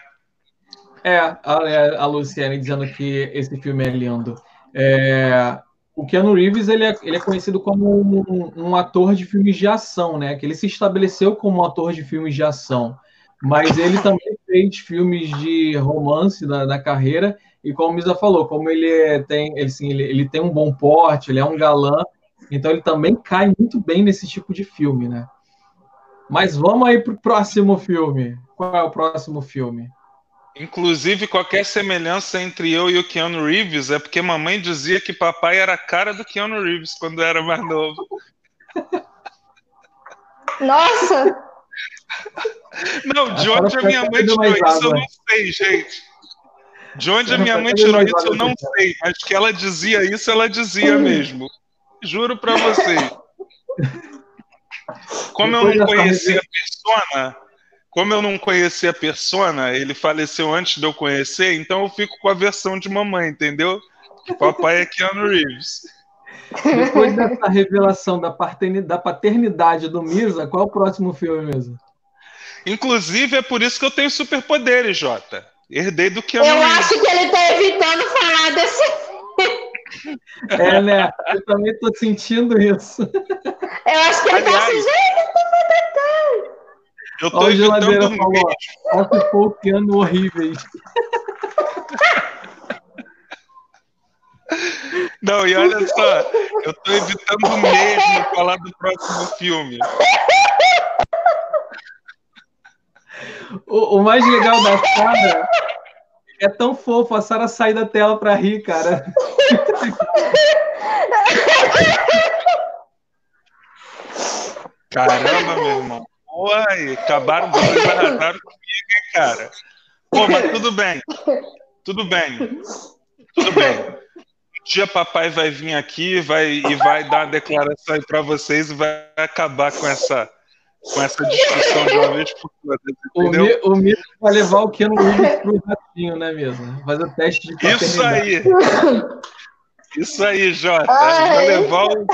É, 1.04 1.18
a, 1.18 1.38
a 1.98 2.06
Luciane 2.06 2.58
dizendo 2.58 2.86
que 2.88 3.32
esse 3.34 3.56
filme 3.62 3.86
é 3.86 3.90
lindo. 3.90 4.36
É, 4.74 5.60
o 6.00 6.06
Keanu 6.06 6.34
Reeves 6.34 6.70
ele 6.70 6.86
é, 6.86 6.96
ele 7.04 7.18
é 7.18 7.20
conhecido 7.20 7.60
como 7.60 8.00
um, 8.00 8.52
um, 8.56 8.76
ator 8.76 9.14
de 9.14 9.26
filmes 9.26 9.58
de 9.58 9.68
ação, 9.68 10.18
né? 10.18 10.36
Que 10.36 10.46
ele 10.46 10.56
se 10.56 10.66
estabeleceu 10.66 11.36
como 11.36 11.60
um 11.60 11.66
ator 11.66 11.92
de 11.92 12.06
filmes 12.06 12.34
de 12.34 12.42
ação, 12.42 12.98
mas 13.44 13.78
ele 13.78 14.02
também 14.02 14.38
fez 14.46 14.78
filmes 14.78 15.30
de 15.40 15.76
romance 15.76 16.46
na, 16.46 16.66
na 16.66 16.80
carreira 16.80 17.38
e 17.62 17.74
como 17.74 17.96
Misa 17.96 18.16
falou, 18.16 18.48
como 18.48 18.70
ele 18.70 18.90
é, 18.90 19.22
tem 19.22 19.52
ele, 19.58 19.66
assim, 19.66 19.90
ele, 19.90 20.04
ele 20.04 20.30
tem 20.30 20.40
um 20.40 20.50
bom 20.50 20.74
porte, 20.74 21.32
ele 21.32 21.40
é 21.40 21.46
um 21.46 21.58
galã, 21.58 22.02
então 22.50 22.72
ele 22.72 22.82
também 22.82 23.14
cai 23.14 23.52
muito 23.60 23.82
bem 23.82 24.02
nesse 24.02 24.26
tipo 24.26 24.54
de 24.54 24.64
filme, 24.64 25.10
né? 25.10 25.28
Mas 26.30 26.56
vamos 26.56 26.88
aí 26.88 27.00
para 27.02 27.14
o 27.14 27.20
próximo 27.20 27.78
filme. 27.78 28.38
Qual 28.56 28.74
é 28.74 28.84
o 28.84 28.92
próximo 28.92 29.42
filme? 29.42 29.90
Inclusive, 30.56 31.28
qualquer 31.28 31.66
semelhança 31.66 32.42
entre 32.42 32.72
eu 32.72 32.90
e 32.90 32.98
o 32.98 33.08
Keanu 33.08 33.46
Reeves 33.46 33.92
é 33.92 34.00
porque 34.00 34.22
mamãe 34.22 34.60
dizia 34.60 35.00
que 35.00 35.14
papai 35.14 35.58
era 35.58 35.74
a 35.74 35.78
cara 35.78 36.14
do 36.14 36.26
Keanu 36.26 36.62
Reeves 36.62 36.96
quando 37.00 37.22
era 37.22 37.42
mais 37.42 37.66
novo. 37.66 38.06
Nossa! 40.60 41.50
Não, 43.06 43.34
de 43.36 43.50
onde 43.50 43.78
a 43.78 43.82
minha 43.82 44.02
mãe 44.02 44.26
tirou 44.26 44.46
isso 44.46 44.84
eu 44.84 44.92
não 44.92 45.06
sei, 45.30 45.52
gente. 45.52 46.04
De 46.96 47.12
onde 47.12 47.34
a 47.34 47.38
minha 47.38 47.58
mãe 47.58 47.74
tirou 47.74 48.02
isso 48.02 48.28
eu 48.28 48.36
não 48.36 48.54
sei, 48.76 48.96
mas 49.02 49.18
que 49.20 49.34
ela 49.34 49.54
dizia 49.54 50.04
isso, 50.04 50.30
ela 50.30 50.50
dizia 50.50 50.98
mesmo. 50.98 51.48
Juro 52.04 52.38
pra 52.38 52.58
vocês. 52.58 53.12
Como 55.34 55.56
eu 55.56 55.76
não 55.76 55.86
conhecia 55.86 56.40
a 56.40 56.44
persona, 56.52 57.38
como 57.90 58.14
eu 58.14 58.22
não 58.22 58.38
conhecia 58.38 58.92
a 58.92 58.94
persona, 58.94 59.74
ele 59.74 59.94
faleceu 59.94 60.54
antes 60.54 60.80
de 60.80 60.86
eu 60.86 60.94
conhecer, 60.94 61.54
então 61.54 61.84
eu 61.84 61.90
fico 61.90 62.18
com 62.20 62.30
a 62.30 62.34
versão 62.34 62.80
de 62.80 62.90
mamãe, 62.90 63.30
entendeu? 63.30 63.80
Que 64.26 64.34
papai 64.34 64.82
é 64.82 64.86
Keanu 64.86 65.28
Reeves. 65.28 65.82
Depois 66.64 67.16
dessa 67.16 67.48
revelação 67.50 68.20
da 68.20 68.32
paternidade 68.32 69.88
do 69.88 70.02
Misa, 70.02 70.48
qual 70.48 70.64
é 70.64 70.68
o 70.68 70.72
próximo 70.72 71.14
filme 71.14 71.46
mesmo? 71.46 71.78
Inclusive, 72.66 73.38
é 73.38 73.42
por 73.42 73.62
isso 73.62 73.80
que 73.80 73.86
eu 73.86 73.92
tenho 73.92 74.10
superpoderes, 74.10 74.98
Jota. 74.98 75.48
Herdei 75.72 76.10
do 76.10 76.22
Keanu 76.22 76.48
Eu 76.48 76.60
Reeves. 76.60 76.78
acho 76.78 77.02
que 77.02 77.08
ele 77.08 77.26
está 77.26 77.52
evitando 77.54 78.04
falar 78.10 78.52
desse 78.52 79.10
é, 80.50 80.82
né? 80.82 81.10
Eu 81.28 81.44
também 81.46 81.78
tô 81.80 81.94
sentindo 81.96 82.60
isso. 82.62 83.02
Eu 83.04 84.00
acho 84.02 84.24
que 84.24 84.30
ele 84.30 84.38
Aliás, 84.38 84.56
tá 84.56 84.64
assim, 84.64 84.82
gente, 84.82 85.20
eu 85.20 85.34
tô 85.34 85.40
Olha 87.34 87.54
evitando 87.54 88.18
falou, 88.18 88.52
Nossa, 88.94 89.26
pouqueando 89.26 89.98
horríveis. 89.98 90.58
Não, 95.22 95.46
e 95.46 95.56
olha 95.56 95.88
só, 95.88 96.20
eu 96.64 96.74
tô 96.74 96.92
evitando 96.92 97.58
mesmo 97.58 98.26
falar 98.34 98.58
do 98.58 98.72
próximo 98.78 99.28
filme. 99.38 99.78
O, 103.68 103.98
o, 103.98 104.04
mais 104.04 104.26
legal 104.26 104.64
da 104.64 104.78
Sara 104.78 105.50
é 106.42 106.50
tão 106.50 106.74
fofo 106.74 107.16
a 107.16 107.22
Sara 107.22 107.48
sair 107.48 107.74
da 107.74 107.86
tela 107.86 108.18
pra 108.18 108.36
rir, 108.36 108.62
cara. 108.62 109.06
Caramba, 114.90 115.56
meu 115.56 115.68
irmão. 115.68 116.08
Oi, 116.42 116.94
acabaram 116.94 117.52
de 117.52 117.60
arrasaram 117.60 118.40
comigo, 118.40 118.90
hein, 118.96 119.12
cara? 119.14 119.52
Pô, 120.10 120.26
mas 120.26 120.52
tudo 120.54 120.72
bem. 120.72 121.02
Tudo 121.84 122.06
bem. 122.06 122.62
Tudo 123.36 123.52
bem. 123.52 123.78
Um 123.78 124.64
dia 124.64 124.88
papai 124.88 125.30
vai 125.30 125.50
vir 125.50 125.74
aqui 125.74 126.22
vai, 126.22 126.62
e 126.66 126.76
vai 126.76 127.04
dar 127.10 127.26
uma 127.26 127.32
declaração 127.32 127.96
aí 127.96 128.06
pra 128.06 128.22
vocês 128.22 128.72
e 128.72 128.74
vai 128.74 129.06
acabar 129.18 129.74
com 129.74 129.86
essa, 129.86 130.30
com 130.82 131.02
essa 131.02 131.26
discussão 131.26 131.86
de 131.88 131.98
uma 131.98 132.14
vez 132.14 132.34
por 132.36 132.50
todas, 132.64 132.80
entendeu? 133.18 133.60
O 133.66 133.76
Mito 133.76 134.02
vai 134.22 134.32
levar 134.32 134.62
o 134.62 134.70
Keanu 134.70 134.96
Reeves 134.96 135.42
pro 135.42 135.62
ratinho, 135.68 136.16
né 136.16 136.32
mesmo? 136.32 136.86
Fazer 136.86 137.04
o 137.04 137.16
teste 137.16 137.54
de 137.54 137.68
Isso 137.68 138.02
aí! 138.02 138.44
Isso 139.98 140.24
aí, 140.24 140.54
Jota. 140.54 140.86
Vou 140.86 141.48
levar, 141.48 141.86
o, 141.86 142.08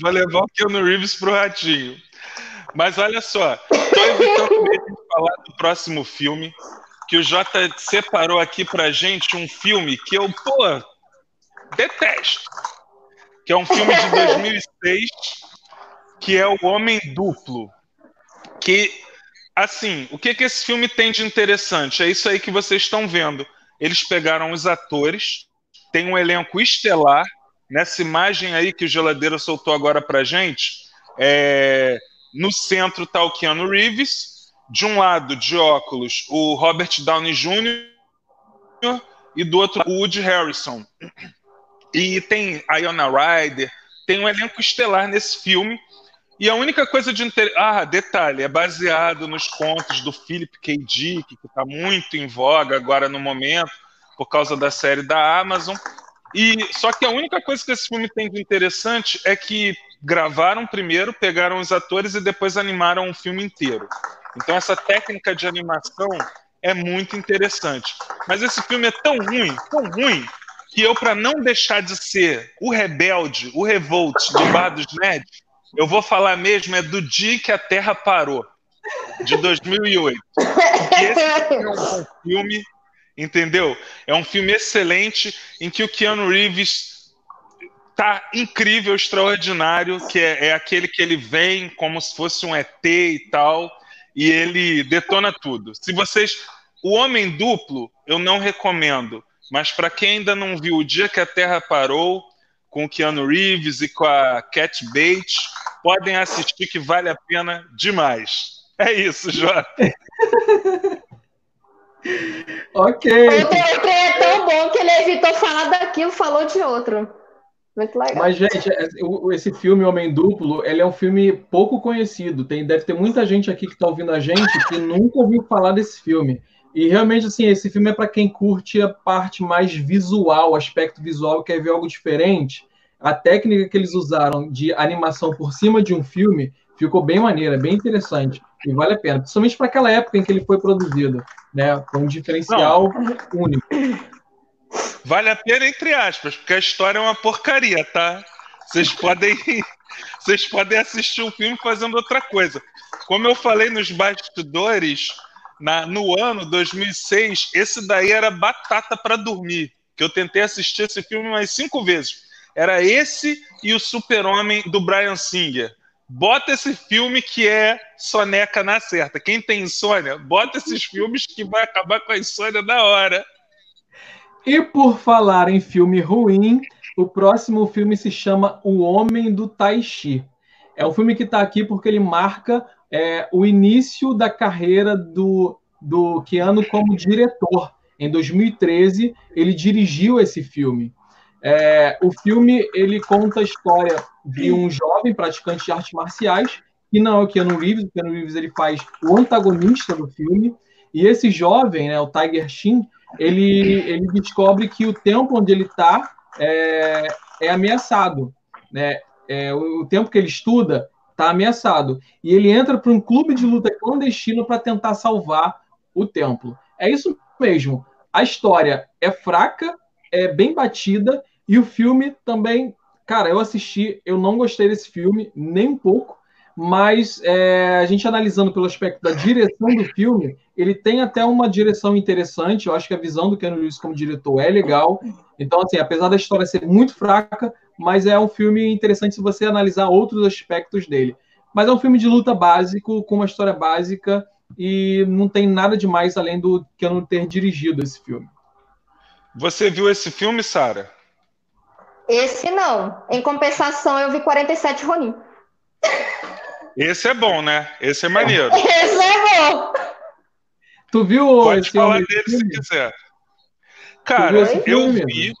vou 0.00 0.10
levar 0.10 0.40
o 0.40 0.48
Keanu 0.48 0.84
Reeves 0.84 1.14
pro 1.14 1.30
ratinho. 1.30 1.96
Mas 2.74 2.96
olha 2.98 3.20
só, 3.20 3.54
estou 3.70 4.04
evitando 4.06 4.64
de 4.64 5.08
falar 5.12 5.34
do 5.46 5.56
próximo 5.56 6.04
filme, 6.04 6.54
que 7.08 7.16
o 7.16 7.22
Jota 7.22 7.68
separou 7.76 8.40
aqui 8.40 8.64
pra 8.64 8.90
gente 8.90 9.36
um 9.36 9.46
filme 9.46 9.98
que 9.98 10.16
eu, 10.16 10.32
pô, 10.32 10.82
detesto. 11.76 12.48
Que 13.44 13.52
é 13.52 13.56
um 13.56 13.66
filme 13.66 13.94
de 13.94 14.10
2006, 14.10 15.10
que 16.20 16.36
é 16.36 16.46
O 16.46 16.56
Homem 16.62 17.00
Duplo. 17.12 17.68
Que, 18.60 18.90
assim, 19.54 20.08
o 20.10 20.18
que, 20.18 20.34
que 20.34 20.44
esse 20.44 20.64
filme 20.64 20.88
tem 20.88 21.12
de 21.12 21.24
interessante? 21.24 22.02
É 22.02 22.08
isso 22.08 22.28
aí 22.28 22.38
que 22.38 22.50
vocês 22.50 22.82
estão 22.82 23.06
vendo. 23.06 23.46
Eles 23.80 24.06
pegaram 24.06 24.52
os 24.52 24.66
atores, 24.66 25.48
tem 25.92 26.06
um 26.08 26.16
elenco 26.16 26.60
estelar. 26.60 27.24
Nessa 27.68 28.00
imagem 28.00 28.54
aí 28.54 28.72
que 28.72 28.84
o 28.84 28.88
Geladeira 28.88 29.38
soltou 29.38 29.74
agora 29.74 30.00
pra 30.00 30.22
gente, 30.22 30.82
é, 31.18 31.98
no 32.32 32.52
centro 32.52 33.04
está 33.04 33.22
o 33.22 33.30
Keanu 33.30 33.68
Reeves, 33.68 34.52
de 34.70 34.86
um 34.86 34.98
lado, 34.98 35.36
de 35.36 35.56
óculos, 35.56 36.24
o 36.28 36.54
Robert 36.54 36.90
Downey 37.00 37.34
Jr. 37.34 37.86
e 39.36 39.44
do 39.44 39.58
outro, 39.58 39.82
o 39.86 39.98
Woody 39.98 40.20
Harrison. 40.20 40.84
E 41.92 42.20
tem 42.22 42.64
a 42.68 42.78
Iona 42.78 43.08
Ryder, 43.08 43.70
tem 44.06 44.20
um 44.20 44.28
elenco 44.28 44.60
estelar 44.60 45.08
nesse 45.08 45.42
filme. 45.42 45.78
E 46.40 46.48
a 46.48 46.54
única 46.54 46.86
coisa 46.86 47.12
de 47.12 47.22
interesse. 47.22 47.54
Ah, 47.56 47.84
detalhe, 47.84 48.42
é 48.42 48.48
baseado 48.48 49.28
nos 49.28 49.46
contos 49.46 50.00
do 50.00 50.10
Philip 50.10 50.58
K. 50.60 50.76
Dick, 50.78 51.36
que 51.36 51.46
está 51.46 51.64
muito 51.64 52.16
em 52.16 52.26
voga 52.26 52.74
agora 52.74 53.08
no 53.08 53.20
momento, 53.20 53.70
por 54.16 54.26
causa 54.26 54.56
da 54.56 54.70
série 54.70 55.02
da 55.02 55.38
Amazon. 55.38 55.76
E 56.34 56.68
só 56.72 56.92
que 56.92 57.04
a 57.04 57.10
única 57.10 57.40
coisa 57.40 57.64
que 57.64 57.72
esse 57.72 57.88
filme 57.88 58.08
tem 58.08 58.30
de 58.30 58.40
interessante 58.40 59.20
é 59.24 59.36
que 59.36 59.76
gravaram 60.02 60.66
primeiro, 60.66 61.12
pegaram 61.12 61.58
os 61.60 61.70
atores 61.70 62.14
e 62.14 62.20
depois 62.20 62.56
animaram 62.56 63.08
o 63.08 63.14
filme 63.14 63.44
inteiro. 63.44 63.88
Então 64.36 64.56
essa 64.56 64.74
técnica 64.74 65.34
de 65.34 65.46
animação 65.46 66.08
é 66.62 66.72
muito 66.72 67.16
interessante. 67.16 67.94
Mas 68.26 68.42
esse 68.42 68.62
filme 68.62 68.86
é 68.88 68.92
tão 69.02 69.18
ruim, 69.18 69.54
tão 69.70 69.84
ruim, 69.90 70.26
que 70.72 70.80
eu, 70.80 70.94
para 70.94 71.14
não 71.14 71.34
deixar 71.34 71.82
de 71.82 71.94
ser 71.96 72.52
o 72.60 72.72
rebelde, 72.72 73.50
o 73.54 73.64
revolt 73.64 74.32
do 74.32 74.46
Bar 74.52 74.70
dos 74.70 74.86
Nerds, 74.98 75.42
eu 75.76 75.86
vou 75.86 76.02
falar 76.02 76.36
mesmo 76.36 76.74
é 76.76 76.82
do 76.82 77.02
dia 77.02 77.38
que 77.38 77.52
a 77.52 77.58
Terra 77.58 77.94
parou, 77.94 78.44
de 79.24 79.36
2008. 79.36 80.18
E 80.38 81.04
esse 81.04 81.20
é 81.20 81.58
um 81.58 82.04
filme, 82.22 82.62
entendeu? 83.16 83.76
É 84.06 84.14
um 84.14 84.24
filme 84.24 84.52
excelente 84.52 85.36
em 85.60 85.70
que 85.70 85.82
o 85.82 85.88
Keanu 85.88 86.28
Reeves 86.28 87.12
tá 87.94 88.22
incrível, 88.32 88.94
extraordinário, 88.94 90.06
que 90.08 90.18
é, 90.18 90.46
é 90.46 90.52
aquele 90.52 90.88
que 90.88 91.02
ele 91.02 91.16
vem 91.16 91.68
como 91.68 92.00
se 92.00 92.16
fosse 92.16 92.44
um 92.46 92.56
ET 92.56 92.84
e 92.84 93.28
tal, 93.30 93.70
e 94.14 94.30
ele 94.30 94.82
detona 94.84 95.32
tudo. 95.32 95.72
Se 95.74 95.92
vocês, 95.92 96.38
o 96.82 96.94
Homem 96.94 97.36
Duplo, 97.36 97.90
eu 98.06 98.18
não 98.18 98.38
recomendo, 98.38 99.22
mas 99.50 99.70
para 99.70 99.90
quem 99.90 100.18
ainda 100.18 100.34
não 100.34 100.56
viu 100.56 100.76
o 100.76 100.84
dia 100.84 101.08
que 101.08 101.20
a 101.20 101.26
Terra 101.26 101.60
parou, 101.60 102.24
com 102.70 102.86
o 102.86 102.88
Keanu 102.88 103.26
Reeves 103.26 103.82
e 103.82 103.88
com 103.88 104.06
a 104.06 104.40
Cat 104.40 104.82
Bates, 104.86 105.36
podem 105.82 106.16
assistir 106.16 106.66
que 106.66 106.78
vale 106.78 107.10
a 107.10 107.16
pena 107.28 107.68
demais. 107.76 108.62
É 108.78 108.90
isso, 108.90 109.30
Jota. 109.30 109.68
ok. 112.74 113.28
Outro, 113.28 113.58
outro 113.58 113.88
é 113.88 114.12
tão 114.18 114.46
bom 114.46 114.70
que 114.70 114.78
ele 114.78 114.90
evitou 114.90 115.34
falar 115.34 115.70
daquilo, 115.70 116.10
falou 116.10 116.44
de 116.46 116.58
outro. 116.58 117.08
Muito 117.76 117.98
legal. 117.98 118.16
Mas, 118.16 118.36
gente, 118.36 118.70
é, 118.70 118.88
esse 119.32 119.52
filme 119.54 119.84
Homem 119.84 120.12
Duplo, 120.12 120.64
ele 120.64 120.82
é 120.82 120.86
um 120.86 120.92
filme 120.92 121.32
pouco 121.32 121.80
conhecido. 121.80 122.44
Tem, 122.44 122.66
deve 122.66 122.84
ter 122.84 122.92
muita 122.92 123.24
gente 123.24 123.50
aqui 123.50 123.66
que 123.66 123.72
está 123.72 123.86
ouvindo 123.86 124.12
a 124.12 124.20
gente 124.20 124.68
que 124.68 124.76
nunca 124.78 125.18
ouviu 125.18 125.42
falar 125.44 125.72
desse 125.72 126.00
filme. 126.02 126.42
E 126.74 126.88
realmente, 126.88 127.26
assim, 127.26 127.46
esse 127.46 127.70
filme 127.70 127.90
é 127.90 127.94
para 127.94 128.08
quem 128.08 128.28
curte 128.28 128.80
a 128.80 128.88
parte 128.88 129.42
mais 129.42 129.74
visual, 129.74 130.52
o 130.52 130.56
aspecto 130.56 131.02
visual, 131.02 131.42
quer 131.42 131.62
ver 131.62 131.70
algo 131.70 131.86
diferente. 131.86 132.66
A 133.00 133.14
técnica 133.14 133.68
que 133.68 133.76
eles 133.76 133.94
usaram 133.94 134.50
de 134.50 134.72
animação 134.74 135.30
por 135.30 135.52
cima 135.52 135.82
de 135.82 135.94
um 135.94 136.02
filme 136.02 136.52
ficou 136.76 137.02
bem 137.02 137.20
maneira, 137.20 137.58
bem 137.58 137.74
interessante. 137.74 138.40
E 138.66 138.72
vale 138.72 138.94
a 138.94 138.98
pena, 138.98 139.18
principalmente 139.20 139.56
para 139.56 139.66
aquela 139.66 139.90
época 139.90 140.18
em 140.18 140.24
que 140.24 140.30
ele 140.30 140.44
foi 140.44 140.60
produzido, 140.60 141.24
né? 141.52 141.78
Com 141.90 141.98
um 141.98 142.06
diferencial 142.06 142.92
Não. 142.92 143.18
único. 143.34 143.66
Vale 145.04 145.30
a 145.30 145.36
pena, 145.36 145.66
entre 145.66 145.92
aspas, 145.92 146.36
porque 146.36 146.54
a 146.54 146.58
história 146.58 146.98
é 146.98 147.02
uma 147.02 147.14
porcaria, 147.14 147.84
tá? 147.84 148.24
Vocês 148.66 148.92
podem, 148.92 149.36
vocês 150.20 150.48
podem 150.48 150.78
assistir 150.78 151.22
o 151.22 151.26
um 151.26 151.30
filme 151.30 151.58
fazendo 151.62 151.94
outra 151.94 152.20
coisa. 152.20 152.62
Como 153.06 153.26
eu 153.26 153.34
falei 153.34 153.68
nos 153.68 153.90
bastidores, 153.90 155.08
na, 155.60 155.86
no 155.86 156.18
ano 156.20 156.46
2006, 156.46 157.50
esse 157.54 157.86
daí 157.86 158.12
era 158.12 158.30
batata 158.30 158.96
para 158.96 159.16
dormir. 159.16 159.72
Que 159.96 160.04
eu 160.04 160.08
tentei 160.08 160.42
assistir 160.42 160.82
esse 160.82 161.02
filme 161.02 161.28
mais 161.28 161.50
cinco 161.50 161.84
vezes. 161.84 162.22
Era 162.54 162.82
esse 162.82 163.40
e 163.62 163.74
o 163.74 163.80
Super-Homem 163.80 164.62
do 164.66 164.80
Brian 164.80 165.16
Singer. 165.16 165.74
Bota 166.14 166.52
esse 166.52 166.74
filme 166.76 167.22
que 167.22 167.48
é 167.48 167.80
soneca 167.96 168.62
na 168.62 168.78
certa. 168.78 169.18
Quem 169.18 169.40
tem 169.40 169.62
insônia, 169.62 170.18
bota 170.18 170.58
esses 170.58 170.84
filmes 170.84 171.24
que 171.24 171.42
vai 171.42 171.62
acabar 171.62 172.00
com 172.00 172.12
a 172.12 172.18
insônia 172.18 172.60
na 172.60 172.82
hora. 172.84 173.24
E 174.44 174.60
por 174.60 174.98
falar 174.98 175.48
em 175.48 175.58
filme 175.58 176.00
ruim, 176.00 176.60
o 176.98 177.08
próximo 177.08 177.66
filme 177.66 177.96
se 177.96 178.10
chama 178.10 178.60
O 178.62 178.80
Homem 178.80 179.32
do 179.32 179.48
Tai 179.48 179.80
Chi. 179.82 180.22
É 180.76 180.86
um 180.86 180.92
filme 180.92 181.14
que 181.14 181.22
está 181.22 181.40
aqui 181.40 181.64
porque 181.64 181.88
ele 181.88 181.98
marca 181.98 182.62
é, 182.90 183.26
o 183.32 183.46
início 183.46 184.12
da 184.12 184.28
carreira 184.28 184.94
do, 184.94 185.58
do 185.80 186.22
Keanu 186.24 186.62
como 186.66 186.94
diretor. 186.94 187.72
Em 187.98 188.10
2013, 188.10 189.14
ele 189.34 189.54
dirigiu 189.54 190.20
esse 190.20 190.42
filme. 190.42 190.92
É, 191.42 191.98
o 192.02 192.12
filme 192.22 192.68
ele 192.72 193.00
conta 193.00 193.40
a 193.40 193.42
história 193.42 193.96
de 194.24 194.52
um 194.52 194.70
jovem 194.70 195.12
praticante 195.12 195.64
de 195.64 195.72
artes 195.72 195.92
marciais, 195.92 196.62
que 196.90 197.00
não 197.00 197.20
é 197.20 197.24
o 197.24 197.26
Keanu 197.26 197.58
Reeves, 197.58 197.84
o 197.84 197.90
Keanu 197.90 198.12
Reeves 198.12 198.36
ele 198.36 198.52
faz 198.56 198.80
o 199.02 199.18
antagonista 199.18 199.94
do 199.96 200.06
filme, 200.08 200.54
e 200.94 201.06
esse 201.06 201.30
jovem, 201.30 201.88
né, 201.88 201.98
o 201.98 202.06
Tiger 202.06 202.48
Shin, 202.48 202.86
ele, 203.18 203.80
ele 203.90 204.06
descobre 204.08 204.68
que 204.68 204.86
o 204.86 204.92
tempo 204.92 205.38
onde 205.38 205.52
ele 205.52 205.64
está 205.64 206.12
é, 206.38 207.08
é, 207.40 207.50
ameaçado. 207.50 208.32
Né? 208.70 209.00
É, 209.28 209.54
o, 209.54 209.82
o 209.82 209.86
tempo 209.86 210.10
que 210.10 210.18
ele 210.18 210.28
estuda 210.28 210.88
está 211.10 211.30
ameaçado. 211.30 211.98
E 212.22 212.34
ele 212.34 212.50
entra 212.50 212.78
para 212.78 212.92
um 212.92 213.00
clube 213.00 213.34
de 213.34 213.46
luta 213.46 213.74
clandestino 213.78 214.44
para 214.44 214.58
tentar 214.58 214.94
salvar 214.94 215.60
o 215.94 216.06
templo. 216.06 216.58
É 216.78 216.90
isso 216.90 217.16
mesmo. 217.38 217.86
A 218.12 218.22
história 218.22 218.86
é 219.00 219.10
fraca, 219.10 219.74
é 220.10 220.28
bem 220.28 220.54
batida, 220.54 221.22
e 221.48 221.58
o 221.58 221.64
filme 221.64 222.14
também. 222.24 222.74
Cara, 223.06 223.28
eu 223.28 223.38
assisti, 223.38 224.00
eu 224.06 224.18
não 224.18 224.38
gostei 224.38 224.68
desse 224.68 224.90
filme, 224.90 225.30
nem 225.34 225.68
um 225.68 225.76
pouco, 225.76 226.16
mas 226.56 227.20
é, 227.24 227.78
a 227.78 227.86
gente 227.86 228.06
analisando 228.06 228.52
pelo 228.52 228.66
aspecto 228.66 229.00
da 229.02 229.12
direção 229.12 229.74
do 229.74 229.84
filme, 229.84 230.36
ele 230.56 230.74
tem 230.74 231.00
até 231.00 231.24
uma 231.24 231.48
direção 231.48 231.96
interessante. 231.96 232.66
Eu 232.66 232.74
acho 232.74 232.86
que 232.86 232.94
a 232.94 232.98
visão 232.98 233.30
do 233.30 233.36
Keanu 233.36 233.56
Reeves 233.56 233.78
como 233.78 233.94
diretor 233.94 234.40
é 234.40 234.48
legal. 234.48 235.00
Então, 235.38 235.60
assim, 235.60 235.78
apesar 235.78 236.08
da 236.08 236.16
história 236.16 236.46
ser 236.46 236.66
muito 236.66 236.94
fraca, 236.94 237.52
mas 237.78 238.06
é 238.06 238.18
um 238.18 238.28
filme 238.28 238.72
interessante 238.72 239.14
se 239.14 239.22
você 239.22 239.44
analisar 239.44 239.88
outros 239.88 240.26
aspectos 240.26 240.86
dele. 240.86 241.16
Mas 241.54 241.68
é 241.68 241.72
um 241.72 241.78
filme 241.78 241.98
de 241.98 242.06
luta 242.06 242.34
básico, 242.34 243.02
com 243.02 243.16
uma 243.16 243.26
história 243.26 243.52
básica, 243.52 244.24
e 244.56 245.04
não 245.08 245.28
tem 245.28 245.48
nada 245.48 245.76
demais 245.76 246.16
além 246.16 246.38
do 246.38 246.64
não 246.80 247.04
ter 247.04 247.26
dirigido 247.26 247.82
esse 247.82 248.02
filme. 248.02 248.28
Você 249.34 249.70
viu 249.70 249.90
esse 249.90 250.10
filme, 250.10 250.42
Sara? 250.42 250.90
Esse 252.12 252.50
não. 252.50 253.06
Em 253.10 253.22
compensação, 253.22 253.98
eu 253.98 254.10
vi 254.10 254.20
47 254.20 254.84
Ronin. 254.84 255.14
Esse 256.76 257.08
é 257.08 257.14
bom, 257.14 257.40
né? 257.40 257.74
Esse 257.80 258.04
é 258.04 258.08
maneiro. 258.10 258.50
Esse 258.54 259.02
é 259.02 259.50
bom. 259.50 259.72
Tu 260.90 261.04
viu 261.06 261.26
Pode 261.26 261.70
falar 261.70 262.02
dele 262.04 262.22
filme? 262.24 262.38
se 262.38 262.60
quiser. 262.60 262.94
Cara, 264.04 264.36
eu 264.66 264.92
vi. 264.92 265.32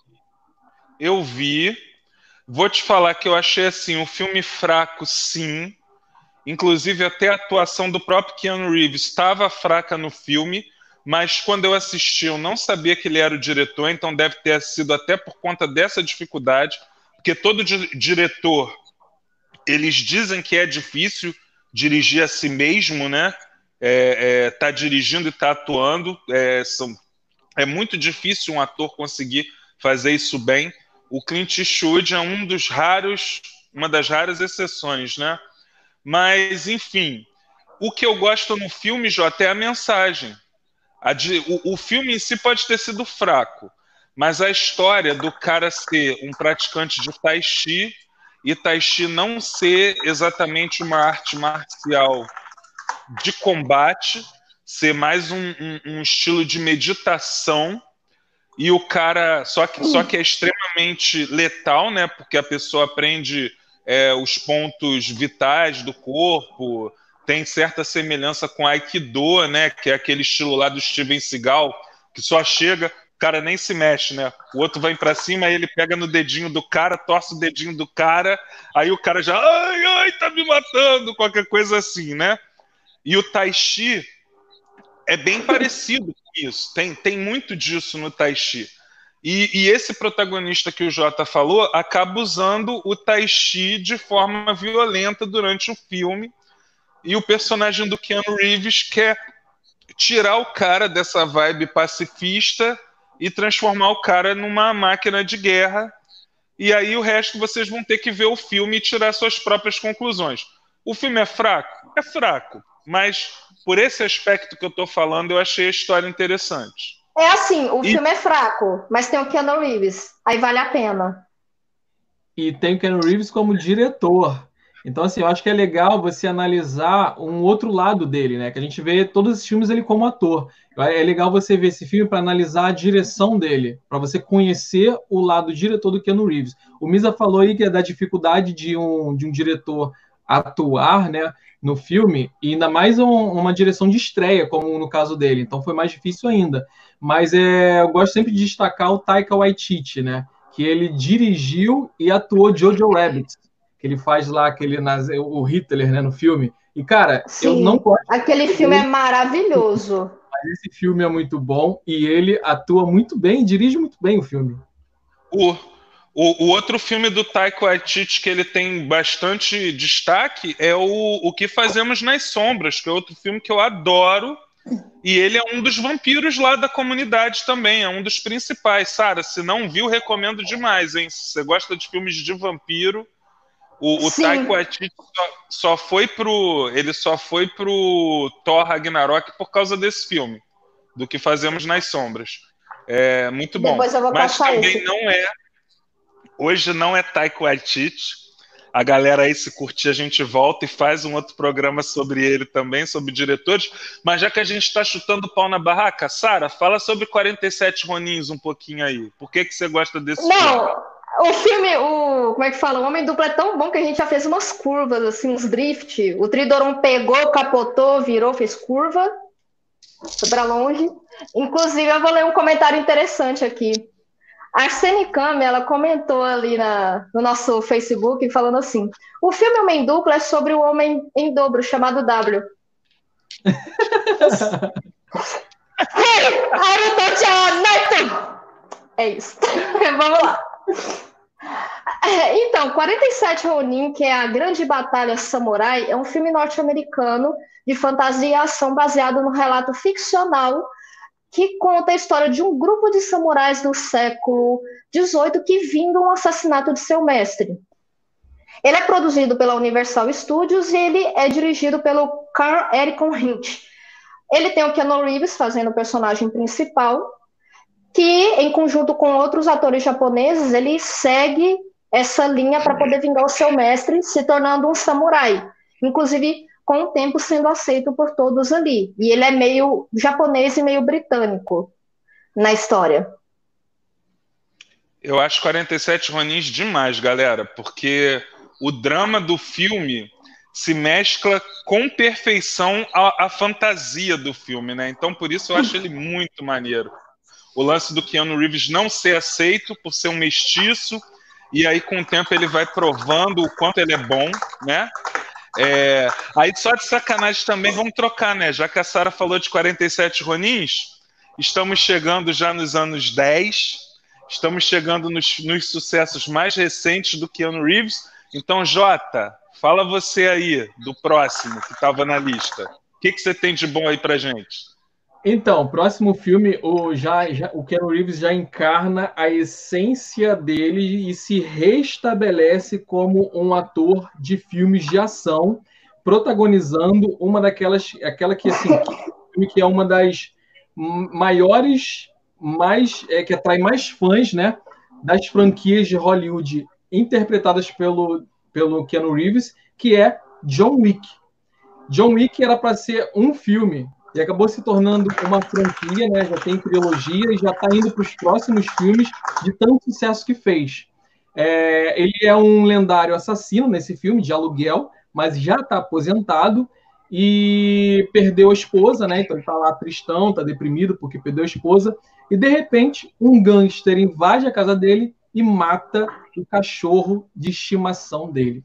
Eu 0.98 1.22
vi. 1.22 1.76
Vou 2.48 2.70
te 2.70 2.82
falar 2.82 3.14
que 3.16 3.28
eu 3.28 3.34
achei 3.34 3.66
assim 3.66 3.98
um 3.98 4.06
filme 4.06 4.40
fraco, 4.40 5.04
sim. 5.04 5.76
Inclusive 6.46 7.04
até 7.04 7.28
a 7.28 7.34
atuação 7.34 7.90
do 7.90 8.00
próprio 8.00 8.34
Keanu 8.36 8.70
Reeves 8.70 9.02
estava 9.02 9.50
fraca 9.50 9.98
no 9.98 10.08
filme, 10.08 10.64
mas 11.04 11.40
quando 11.40 11.64
eu 11.64 11.74
assisti 11.74 12.26
eu 12.26 12.38
não 12.38 12.56
sabia 12.56 12.94
que 12.94 13.08
ele 13.08 13.18
era 13.18 13.34
o 13.34 13.40
diretor, 13.40 13.88
então 13.90 14.14
deve 14.14 14.36
ter 14.36 14.60
sido 14.62 14.92
até 14.92 15.16
por 15.16 15.34
conta 15.40 15.66
dessa 15.66 16.02
dificuldade, 16.02 16.78
porque 17.16 17.34
todo 17.34 17.64
di 17.64 17.88
diretor 17.96 18.74
eles 19.66 19.94
dizem 19.94 20.42
que 20.42 20.56
é 20.56 20.66
difícil 20.66 21.34
dirigir 21.72 22.22
a 22.22 22.28
si 22.28 22.48
mesmo, 22.48 23.08
né? 23.08 23.32
É, 23.80 24.46
é, 24.46 24.50
tá 24.50 24.70
dirigindo 24.70 25.28
e 25.28 25.32
tá 25.32 25.52
atuando, 25.52 26.16
é, 26.30 26.62
são, 26.64 26.94
é 27.56 27.64
muito 27.66 27.96
difícil 27.96 28.54
um 28.54 28.60
ator 28.60 28.94
conseguir 28.94 29.46
fazer 29.78 30.12
isso 30.12 30.38
bem. 30.38 30.72
O 31.10 31.22
Clint 31.22 31.58
Eastwood 31.58 32.14
é 32.14 32.18
um 32.18 32.46
dos 32.46 32.68
raros, 32.68 33.42
uma 33.74 33.88
das 33.88 34.08
raras 34.08 34.40
exceções, 34.40 35.16
né? 35.16 35.38
Mas, 36.04 36.68
enfim, 36.68 37.26
o 37.80 37.90
que 37.90 38.06
eu 38.06 38.16
gosto 38.16 38.56
no 38.56 38.68
filme, 38.68 39.10
Jota, 39.10 39.44
é 39.44 39.48
a 39.48 39.54
mensagem. 39.54 40.36
De, 41.16 41.38
o, 41.48 41.72
o 41.72 41.76
filme 41.76 42.14
em 42.14 42.18
si 42.18 42.36
pode 42.36 42.66
ter 42.66 42.78
sido 42.78 43.04
fraco, 43.04 43.70
mas 44.14 44.40
a 44.40 44.50
história 44.50 45.14
do 45.14 45.32
cara 45.32 45.70
ser 45.70 46.16
um 46.22 46.30
praticante 46.30 47.00
de 47.00 47.10
Tai 47.20 47.42
Chi 47.42 47.92
e 48.44 48.54
Tai 48.54 48.80
Chi 48.80 49.08
não 49.08 49.40
ser 49.40 49.96
exatamente 50.04 50.82
uma 50.82 50.98
arte 50.98 51.36
marcial 51.36 52.24
de 53.22 53.32
combate, 53.32 54.24
ser 54.64 54.94
mais 54.94 55.30
um, 55.32 55.50
um, 55.50 55.80
um, 55.86 56.02
estilo 56.02 56.44
de 56.44 56.58
meditação 56.58 57.82
e 58.58 58.70
o 58.70 58.80
cara 58.80 59.44
só 59.44 59.66
que 59.66 59.84
só 59.84 60.04
que 60.04 60.16
é 60.16 60.20
extremamente 60.20 61.26
letal, 61.26 61.90
né? 61.90 62.06
Porque 62.06 62.36
a 62.36 62.42
pessoa 62.42 62.84
aprende 62.84 63.50
é, 63.86 64.14
os 64.14 64.38
pontos 64.38 65.08
vitais 65.08 65.82
do 65.82 65.92
corpo, 65.92 66.92
tem 67.26 67.44
certa 67.44 67.84
semelhança 67.84 68.48
com 68.48 68.66
Aikido, 68.66 69.46
né? 69.48 69.70
Que 69.70 69.90
é 69.90 69.94
aquele 69.94 70.22
estilo 70.22 70.56
lá 70.56 70.68
do 70.68 70.80
Steven 70.80 71.20
Seagal 71.20 71.74
que 72.14 72.20
só 72.20 72.44
chega 72.44 72.92
cara 73.22 73.40
nem 73.40 73.56
se 73.56 73.72
mexe, 73.72 74.14
né? 74.14 74.32
O 74.52 74.58
outro 74.58 74.80
vai 74.82 74.96
para 74.96 75.14
cima, 75.14 75.46
aí 75.46 75.54
ele 75.54 75.68
pega 75.68 75.94
no 75.94 76.08
dedinho 76.08 76.50
do 76.50 76.60
cara, 76.60 76.98
torce 76.98 77.36
o 77.36 77.38
dedinho 77.38 77.72
do 77.76 77.86
cara, 77.86 78.36
aí 78.74 78.90
o 78.90 78.98
cara 78.98 79.22
já, 79.22 79.38
ai, 79.38 79.84
ai, 79.84 80.12
tá 80.18 80.28
me 80.28 80.44
matando, 80.44 81.14
qualquer 81.14 81.46
coisa 81.46 81.76
assim, 81.76 82.16
né? 82.16 82.36
E 83.04 83.16
o 83.16 83.22
Tai 83.22 83.52
Chi 83.52 84.04
é 85.06 85.16
bem 85.16 85.40
parecido 85.46 86.06
com 86.06 86.48
isso, 86.48 86.74
tem, 86.74 86.96
tem 86.96 87.16
muito 87.16 87.54
disso 87.54 87.96
no 87.96 88.10
Tai 88.10 88.34
Chi. 88.34 88.68
E, 89.22 89.50
e, 89.54 89.68
esse 89.68 89.94
protagonista 89.94 90.72
que 90.72 90.82
o 90.82 90.90
Jota 90.90 91.24
falou 91.24 91.70
acaba 91.72 92.18
usando 92.18 92.82
o 92.84 92.96
Tai 92.96 93.28
Chi 93.28 93.78
de 93.78 93.96
forma 93.96 94.52
violenta 94.52 95.24
durante 95.24 95.70
o 95.70 95.76
filme. 95.76 96.32
E 97.04 97.16
o 97.16 97.22
personagem 97.22 97.88
do 97.88 97.98
Keanu 97.98 98.36
Reeves 98.36 98.82
quer 98.82 99.16
tirar 99.96 100.36
o 100.36 100.46
cara 100.46 100.88
dessa 100.88 101.26
vibe 101.26 101.66
pacifista 101.66 102.78
e 103.18 103.30
transformar 103.30 103.90
o 103.90 104.00
cara 104.00 104.34
numa 104.34 104.72
máquina 104.72 105.24
de 105.24 105.36
guerra. 105.36 105.92
E 106.58 106.72
aí 106.72 106.96
o 106.96 107.00
resto 107.00 107.38
vocês 107.38 107.68
vão 107.68 107.82
ter 107.82 107.98
que 107.98 108.10
ver 108.10 108.26
o 108.26 108.36
filme 108.36 108.76
e 108.76 108.80
tirar 108.80 109.12
suas 109.12 109.38
próprias 109.38 109.78
conclusões. 109.78 110.46
O 110.84 110.94
filme 110.94 111.20
é 111.20 111.26
fraco? 111.26 111.92
É 111.96 112.02
fraco. 112.02 112.62
Mas 112.86 113.30
por 113.64 113.78
esse 113.78 114.02
aspecto 114.02 114.56
que 114.56 114.64
eu 114.64 114.68
estou 114.68 114.86
falando, 114.86 115.30
eu 115.30 115.38
achei 115.38 115.66
a 115.66 115.70
história 115.70 116.08
interessante. 116.08 117.00
É 117.16 117.28
assim, 117.28 117.68
o 117.68 117.84
e... 117.84 117.92
filme 117.92 118.10
é 118.10 118.16
fraco, 118.16 118.84
mas 118.90 119.08
tem 119.08 119.20
o 119.20 119.26
Keanu 119.26 119.60
Reeves. 119.60 120.10
Aí 120.26 120.38
vale 120.38 120.58
a 120.58 120.70
pena. 120.70 121.26
E 122.36 122.52
tem 122.52 122.76
o 122.76 122.78
Keanu 122.78 123.00
Reeves 123.04 123.30
como 123.30 123.56
diretor. 123.56 124.48
Então, 124.84 125.04
assim, 125.04 125.20
eu 125.20 125.26
acho 125.28 125.42
que 125.42 125.50
é 125.50 125.52
legal 125.52 126.02
você 126.02 126.26
analisar 126.26 127.16
um 127.18 127.42
outro 127.42 127.70
lado 127.70 128.04
dele, 128.04 128.36
né? 128.36 128.50
Que 128.50 128.58
a 128.58 128.62
gente 128.62 128.80
vê 128.82 129.04
todos 129.04 129.38
os 129.38 129.46
filmes 129.46 129.70
ele 129.70 129.82
como 129.82 130.04
ator. 130.04 130.50
É 130.76 131.02
legal 131.02 131.30
você 131.30 131.56
ver 131.56 131.68
esse 131.68 131.86
filme 131.86 132.08
para 132.08 132.18
analisar 132.18 132.66
a 132.66 132.72
direção 132.72 133.38
dele, 133.38 133.78
para 133.88 133.98
você 133.98 134.18
conhecer 134.18 134.96
o 135.08 135.20
lado 135.20 135.54
diretor 135.54 135.90
do 135.92 136.02
Keanu 136.02 136.26
Reeves. 136.26 136.56
O 136.80 136.88
Misa 136.88 137.12
falou 137.12 137.40
aí 137.40 137.54
que 137.54 137.64
é 137.64 137.70
da 137.70 137.80
dificuldade 137.80 138.52
de 138.52 138.76
um, 138.76 139.14
de 139.14 139.26
um 139.26 139.30
diretor 139.30 139.92
atuar, 140.26 141.08
né? 141.10 141.32
No 141.62 141.76
filme, 141.76 142.28
e 142.42 142.54
ainda 142.54 142.68
mais 142.68 142.98
um, 142.98 143.08
uma 143.08 143.54
direção 143.54 143.88
de 143.88 143.96
estreia, 143.96 144.48
como 144.48 144.76
no 144.80 144.88
caso 144.88 145.16
dele. 145.16 145.42
Então 145.42 145.62
foi 145.62 145.74
mais 145.74 145.92
difícil 145.92 146.28
ainda. 146.28 146.66
Mas 146.98 147.32
é, 147.32 147.82
eu 147.82 147.88
gosto 147.90 148.14
sempre 148.14 148.32
de 148.32 148.44
destacar 148.44 148.92
o 148.92 148.98
Taika 148.98 149.36
Waititi, 149.36 150.02
né? 150.02 150.26
Que 150.52 150.64
ele 150.64 150.88
dirigiu 150.88 151.88
e 152.00 152.10
atuou 152.10 152.56
Jojo 152.56 152.90
Rabbit 152.90 153.36
que 153.82 153.88
ele 153.88 153.98
faz 153.98 154.28
lá 154.28 154.46
aquele 154.46 154.78
o 155.18 155.42
Hitler, 155.42 155.90
né, 155.90 156.00
no 156.00 156.12
filme. 156.12 156.52
E 156.74 156.84
cara, 156.84 157.24
Sim, 157.26 157.46
eu 157.48 157.56
não 157.56 157.78
gosto. 157.78 158.04
Aquele 158.08 158.46
filme 158.46 158.76
é 158.76 158.84
maravilhoso. 158.84 160.08
Mas 160.30 160.52
esse 160.52 160.78
filme 160.78 161.02
é 161.02 161.08
muito 161.08 161.36
bom 161.40 161.82
e 161.84 162.06
ele 162.06 162.40
atua 162.44 162.86
muito 162.86 163.18
bem, 163.18 163.44
dirige 163.44 163.76
muito 163.76 163.98
bem 164.00 164.20
o 164.20 164.22
filme. 164.22 164.56
O, 165.32 165.50
o, 166.14 166.44
o 166.44 166.48
outro 166.50 166.78
filme 166.78 167.10
do 167.10 167.24
Taika 167.24 167.64
Waititi 167.64 168.20
que 168.20 168.30
ele 168.30 168.44
tem 168.44 168.86
bastante 168.86 169.72
destaque 169.72 170.54
é 170.60 170.72
o, 170.76 171.20
o 171.20 171.32
que 171.32 171.48
fazemos 171.48 172.00
nas 172.02 172.22
sombras, 172.22 172.80
que 172.80 172.88
é 172.88 172.92
outro 172.92 173.16
filme 173.16 173.40
que 173.40 173.50
eu 173.50 173.58
adoro. 173.58 174.38
E 175.02 175.18
ele 175.18 175.36
é 175.36 175.42
um 175.52 175.60
dos 175.60 175.76
vampiros 175.76 176.38
lá 176.38 176.54
da 176.54 176.68
comunidade 176.68 177.44
também, 177.44 177.82
é 177.82 177.88
um 177.88 178.00
dos 178.00 178.20
principais. 178.20 178.90
Sara, 178.90 179.24
se 179.24 179.42
não 179.42 179.68
viu, 179.68 179.88
recomendo 179.88 180.44
demais, 180.44 180.94
hein? 180.94 181.10
Se 181.10 181.32
você 181.32 181.42
gosta 181.42 181.76
de 181.76 181.88
filmes 181.88 182.14
de 182.14 182.32
vampiro, 182.32 183.04
o, 183.82 184.06
o 184.06 184.10
Taika 184.12 184.48
Waititi 184.48 184.92
só, 184.96 185.28
só, 185.50 185.76
foi 185.76 186.06
pro. 186.06 186.70
Ele 186.72 186.92
só 186.92 187.18
foi 187.18 187.48
pro 187.48 188.30
Thor 188.44 188.64
Ragnarok 188.64 189.36
por 189.36 189.50
causa 189.50 189.76
desse 189.76 190.06
filme. 190.06 190.40
Do 190.94 191.08
que 191.08 191.18
fazemos 191.18 191.66
nas 191.66 191.86
sombras. 191.86 192.38
É 192.86 193.28
muito 193.30 193.58
bom. 193.58 193.76
Mas 193.76 194.38
também 194.38 194.76
esse. 194.76 194.84
não 194.84 195.10
é. 195.10 195.26
Hoje 196.38 196.72
não 196.72 196.96
é 196.96 197.02
Taika 197.02 197.42
Waititi. 197.42 198.22
A 198.72 198.84
galera 198.84 199.22
aí, 199.22 199.34
se 199.34 199.54
curtir, 199.54 199.88
a 199.88 199.92
gente 199.92 200.22
volta 200.22 200.64
e 200.64 200.68
faz 200.68 201.04
um 201.04 201.14
outro 201.14 201.34
programa 201.34 201.82
sobre 201.82 202.24
ele 202.24 202.46
também, 202.46 202.86
sobre 202.86 203.12
diretores. 203.12 203.98
Mas 204.04 204.20
já 204.20 204.30
que 204.30 204.38
a 204.38 204.44
gente 204.44 204.62
está 204.62 204.84
chutando 204.84 205.28
pau 205.34 205.48
na 205.48 205.58
barraca, 205.58 206.08
Sara, 206.08 206.48
fala 206.48 206.78
sobre 206.78 207.04
47 207.04 207.86
Ronins 207.86 208.30
um 208.30 208.38
pouquinho 208.38 208.84
aí. 208.84 209.10
Por 209.18 209.30
que, 209.30 209.44
que 209.44 209.54
você 209.54 209.66
gosta 209.66 210.00
desse 210.00 210.26
não. 210.26 210.38
filme? 210.38 210.91
O 211.20 211.32
filme, 211.34 211.76
o, 211.76 212.32
como 212.32 212.44
é 212.44 212.50
que 212.50 212.56
fala? 212.56 212.80
O 212.80 212.84
Homem 212.84 213.04
Duplo 213.04 213.24
é 213.24 213.28
tão 213.28 213.58
bom 213.58 213.70
que 213.70 213.78
a 213.78 213.82
gente 213.82 213.98
já 213.98 214.06
fez 214.06 214.24
umas 214.24 214.50
curvas, 214.52 215.02
assim, 215.02 215.28
uns 215.32 215.48
drift. 215.48 216.14
O 216.18 216.26
Tridoron 216.26 216.80
pegou, 216.80 217.30
capotou, 217.30 218.00
virou, 218.00 218.32
fez 218.32 218.54
curva. 218.54 219.10
Foi 220.18 220.28
pra 220.28 220.44
longe. 220.44 220.90
Inclusive, 221.34 221.86
eu 221.86 222.00
vou 222.00 222.10
ler 222.12 222.24
um 222.24 222.32
comentário 222.32 222.78
interessante 222.78 223.44
aqui. 223.44 223.72
A 224.54 224.64
Arsene 224.64 225.06
Kame, 225.06 225.44
ela 225.44 225.62
comentou 225.62 226.22
ali 226.22 226.58
na, 226.58 227.06
no 227.14 227.22
nosso 227.22 227.62
Facebook, 227.62 228.28
falando 228.30 228.58
assim: 228.58 228.90
o 229.20 229.32
filme 229.32 229.60
Homem 229.60 229.86
Duplo 229.86 230.12
é 230.12 230.18
sobre 230.18 230.52
o 230.52 230.60
homem 230.60 231.02
em 231.16 231.32
dobro, 231.32 231.62
chamado 231.62 232.04
W. 232.04 232.42
é 238.96 239.08
isso. 239.08 239.38
Vamos 239.98 240.22
lá. 240.22 240.51
Então, 242.04 242.70
47 242.70 243.46
Ronin, 243.46 243.92
que 243.92 244.04
é 244.04 244.12
a 244.12 244.26
Grande 244.26 244.64
Batalha 244.64 245.16
Samurai, 245.16 245.90
é 245.90 245.96
um 245.96 246.04
filme 246.04 246.30
norte-americano 246.30 247.34
de 247.66 247.74
fantasia 247.74 248.28
e 248.28 248.34
ação 248.34 248.74
baseado 248.74 249.22
no 249.22 249.30
relato 249.30 249.72
ficcional 249.72 250.62
que 251.30 251.56
conta 251.58 251.92
a 251.92 251.94
história 251.94 252.28
de 252.28 252.42
um 252.42 252.58
grupo 252.58 252.90
de 252.90 253.00
samurais 253.00 253.62
do 253.62 253.72
século 253.72 254.60
XVIII 254.94 255.42
que 255.46 255.60
vingam 255.60 256.02
o 256.02 256.10
assassinato 256.10 256.74
de 256.74 256.80
seu 256.80 257.02
mestre. 257.02 257.58
Ele 258.62 258.76
é 258.76 258.82
produzido 258.82 259.36
pela 259.36 259.54
Universal 259.54 260.12
Studios 260.12 260.72
e 260.72 260.76
ele 260.76 261.04
é 261.16 261.28
dirigido 261.28 261.80
pelo 261.80 262.08
Carl 262.34 262.74
Ericon 262.74 263.16
Hint. 263.16 263.62
Ele 264.30 264.50
tem 264.50 264.64
o 264.64 264.72
Keanu 264.72 265.02
Reeves 265.02 265.36
fazendo 265.36 265.70
o 265.70 265.74
personagem 265.74 266.28
principal 266.28 267.02
que, 267.94 268.02
em 268.40 268.50
conjunto 268.52 268.94
com 268.94 269.16
outros 269.16 269.46
atores 269.46 269.82
japoneses, 269.82 270.52
ele 270.52 270.78
segue 270.78 271.56
essa 271.90 272.26
linha 272.26 272.60
para 272.60 272.74
poder 272.74 273.00
vingar 273.00 273.24
o 273.24 273.28
seu 273.28 273.52
mestre, 273.52 274.02
se 274.02 274.24
tornando 274.24 274.68
um 274.68 274.74
samurai. 274.74 275.46
Inclusive, 275.82 276.46
com 276.64 276.84
o 276.84 276.86
tempo 276.88 277.18
sendo 277.18 277.48
aceito 277.48 277.92
por 277.92 278.14
todos 278.14 278.52
ali. 278.52 278.94
E 278.98 279.12
ele 279.12 279.24
é 279.24 279.30
meio 279.30 279.88
japonês 279.92 280.56
e 280.56 280.62
meio 280.62 280.80
britânico 280.80 281.72
na 282.34 282.52
história. 282.52 283.06
Eu 285.02 285.20
acho 285.20 285.42
47 285.42 286.12
Ronins 286.12 286.46
demais, 286.46 286.98
galera, 287.00 287.44
porque 287.44 288.24
o 288.60 288.70
drama 288.70 289.20
do 289.20 289.36
filme 289.36 290.08
se 290.54 290.72
mescla 290.72 291.42
com 291.64 291.88
perfeição 291.88 292.86
a, 292.94 293.26
a 293.26 293.28
fantasia 293.28 294.16
do 294.16 294.32
filme, 294.32 294.74
né? 294.74 294.88
Então, 294.88 295.12
por 295.12 295.32
isso 295.32 295.52
eu 295.52 295.56
acho 295.56 295.76
ele 295.76 295.88
muito 295.88 296.44
maneiro 296.44 296.90
o 297.54 297.62
lance 297.62 297.94
do 297.94 298.02
Keanu 298.02 298.38
Reeves 298.38 298.68
não 298.68 298.88
ser 298.88 299.16
aceito 299.16 299.76
por 299.82 299.92
ser 299.92 300.08
um 300.08 300.16
mestiço, 300.16 301.00
e 301.52 301.66
aí 301.66 301.80
com 301.80 302.00
o 302.00 302.04
tempo 302.04 302.32
ele 302.32 302.46
vai 302.46 302.66
provando 302.66 303.42
o 303.42 303.50
quanto 303.56 303.78
ele 303.78 303.92
é 303.92 303.98
bom, 303.98 304.30
né? 304.62 304.88
É, 305.58 306.08
aí 306.34 306.50
só 306.56 306.74
de 306.74 306.84
sacanagem 306.84 307.44
também 307.44 307.72
vamos 307.72 307.92
trocar, 307.94 308.34
né? 308.34 308.52
Já 308.52 308.68
que 308.68 308.78
a 308.78 308.84
Sara 308.84 309.10
falou 309.10 309.38
de 309.38 309.50
47 309.50 310.22
Ronins, 310.22 310.92
estamos 311.38 311.78
chegando 311.78 312.32
já 312.32 312.54
nos 312.54 312.74
anos 312.74 313.14
10, 313.14 313.78
estamos 314.30 314.64
chegando 314.64 315.10
nos, 315.10 315.38
nos 315.40 315.70
sucessos 315.70 316.26
mais 316.26 316.54
recentes 316.54 317.20
do 317.20 317.28
Keanu 317.28 317.62
Reeves. 317.64 318.10
Então, 318.34 318.64
Jota, 318.64 319.34
fala 319.60 319.84
você 319.84 320.28
aí 320.28 320.70
do 320.78 320.94
próximo 320.94 321.60
que 321.60 321.74
estava 321.74 322.06
na 322.06 322.18
lista. 322.18 322.64
O 322.64 323.00
que, 323.02 323.12
que 323.12 323.18
você 323.18 323.34
tem 323.34 323.54
de 323.54 323.66
bom 323.66 323.86
aí 323.86 323.98
pra 323.98 324.16
gente? 324.16 324.71
Então, 325.24 325.68
próximo 325.68 326.14
filme, 326.14 326.58
o, 326.62 326.94
já, 326.94 327.32
já, 327.32 327.50
o 327.54 327.62
Keanu 327.62 327.88
Reeves 327.88 328.18
já 328.18 328.32
encarna 328.32 329.12
a 329.14 329.28
essência 329.28 330.34
dele 330.34 331.08
e 331.08 331.14
se 331.14 331.38
restabelece 331.38 332.78
como 332.78 333.30
um 333.32 333.54
ator 333.54 334.10
de 334.18 334.36
filmes 334.36 334.84
de 334.84 334.98
ação, 334.98 335.60
protagonizando 336.02 337.16
uma 337.20 337.40
daquelas, 337.40 337.92
aquela 338.02 338.34
que 338.34 338.48
assim, 338.48 338.68
que, 339.32 339.46
que 339.46 339.60
é 339.60 339.66
uma 339.66 339.84
das 339.84 340.32
maiores, 340.74 342.08
mais 342.40 343.06
é, 343.08 343.22
que 343.22 343.32
atrai 343.32 343.58
mais 343.58 343.90
fãs, 343.90 344.32
né, 344.32 344.56
das 345.04 345.28
franquias 345.28 345.86
de 345.86 345.94
Hollywood 345.94 346.66
interpretadas 346.90 347.70
pelo 347.70 348.26
pelo 348.52 348.84
Keanu 348.84 349.12
Reeves, 349.12 349.54
que 349.76 349.96
é 349.96 350.20
John 350.44 350.76
Wick. 350.80 351.08
John 351.88 352.14
Wick 352.14 352.42
era 352.42 352.56
para 352.56 352.76
ser 352.76 353.10
um 353.14 353.34
filme, 353.34 353.88
e 354.14 354.20
acabou 354.20 354.48
se 354.48 354.62
tornando 354.62 355.08
uma 355.26 355.40
franquia, 355.40 356.08
né? 356.08 356.24
Já 356.24 356.36
tem 356.36 356.58
trilogia 356.58 357.32
e 357.32 357.36
já 357.36 357.50
está 357.50 357.68
indo 357.72 357.90
para 357.90 358.02
os 358.02 358.14
próximos 358.14 358.66
filmes 358.78 359.08
de 359.42 359.52
tanto 359.52 359.84
sucesso 359.84 360.24
que 360.24 360.34
fez. 360.34 360.86
É, 361.34 362.00
ele 362.00 362.12
é 362.22 362.36
um 362.36 362.64
lendário 362.64 363.14
assassino 363.14 363.66
nesse 363.66 363.96
filme 363.96 364.20
de 364.20 364.32
aluguel, 364.32 364.90
mas 365.12 365.38
já 365.38 365.56
está 365.56 365.78
aposentado 365.78 366.68
e 367.10 368.08
perdeu 368.12 368.50
a 368.50 368.54
esposa, 368.54 369.06
né? 369.06 369.20
Então 369.20 369.36
ele 369.36 369.44
tá 369.44 369.54
lá 369.54 369.72
tristão, 369.72 370.32
tá 370.32 370.42
deprimido 370.42 370.96
porque 370.96 371.18
perdeu 371.18 371.44
a 371.44 371.46
esposa. 371.46 371.96
E 372.30 372.36
de 372.36 372.48
repente, 372.48 373.14
um 373.20 373.42
gangster 373.42 373.98
invade 373.98 374.46
a 374.46 374.52
casa 374.52 374.74
dele 374.74 375.14
e 375.34 375.42
mata 375.42 376.06
o 376.36 376.46
cachorro 376.46 377.28
de 377.34 377.50
estimação 377.50 378.30
dele. 378.30 378.64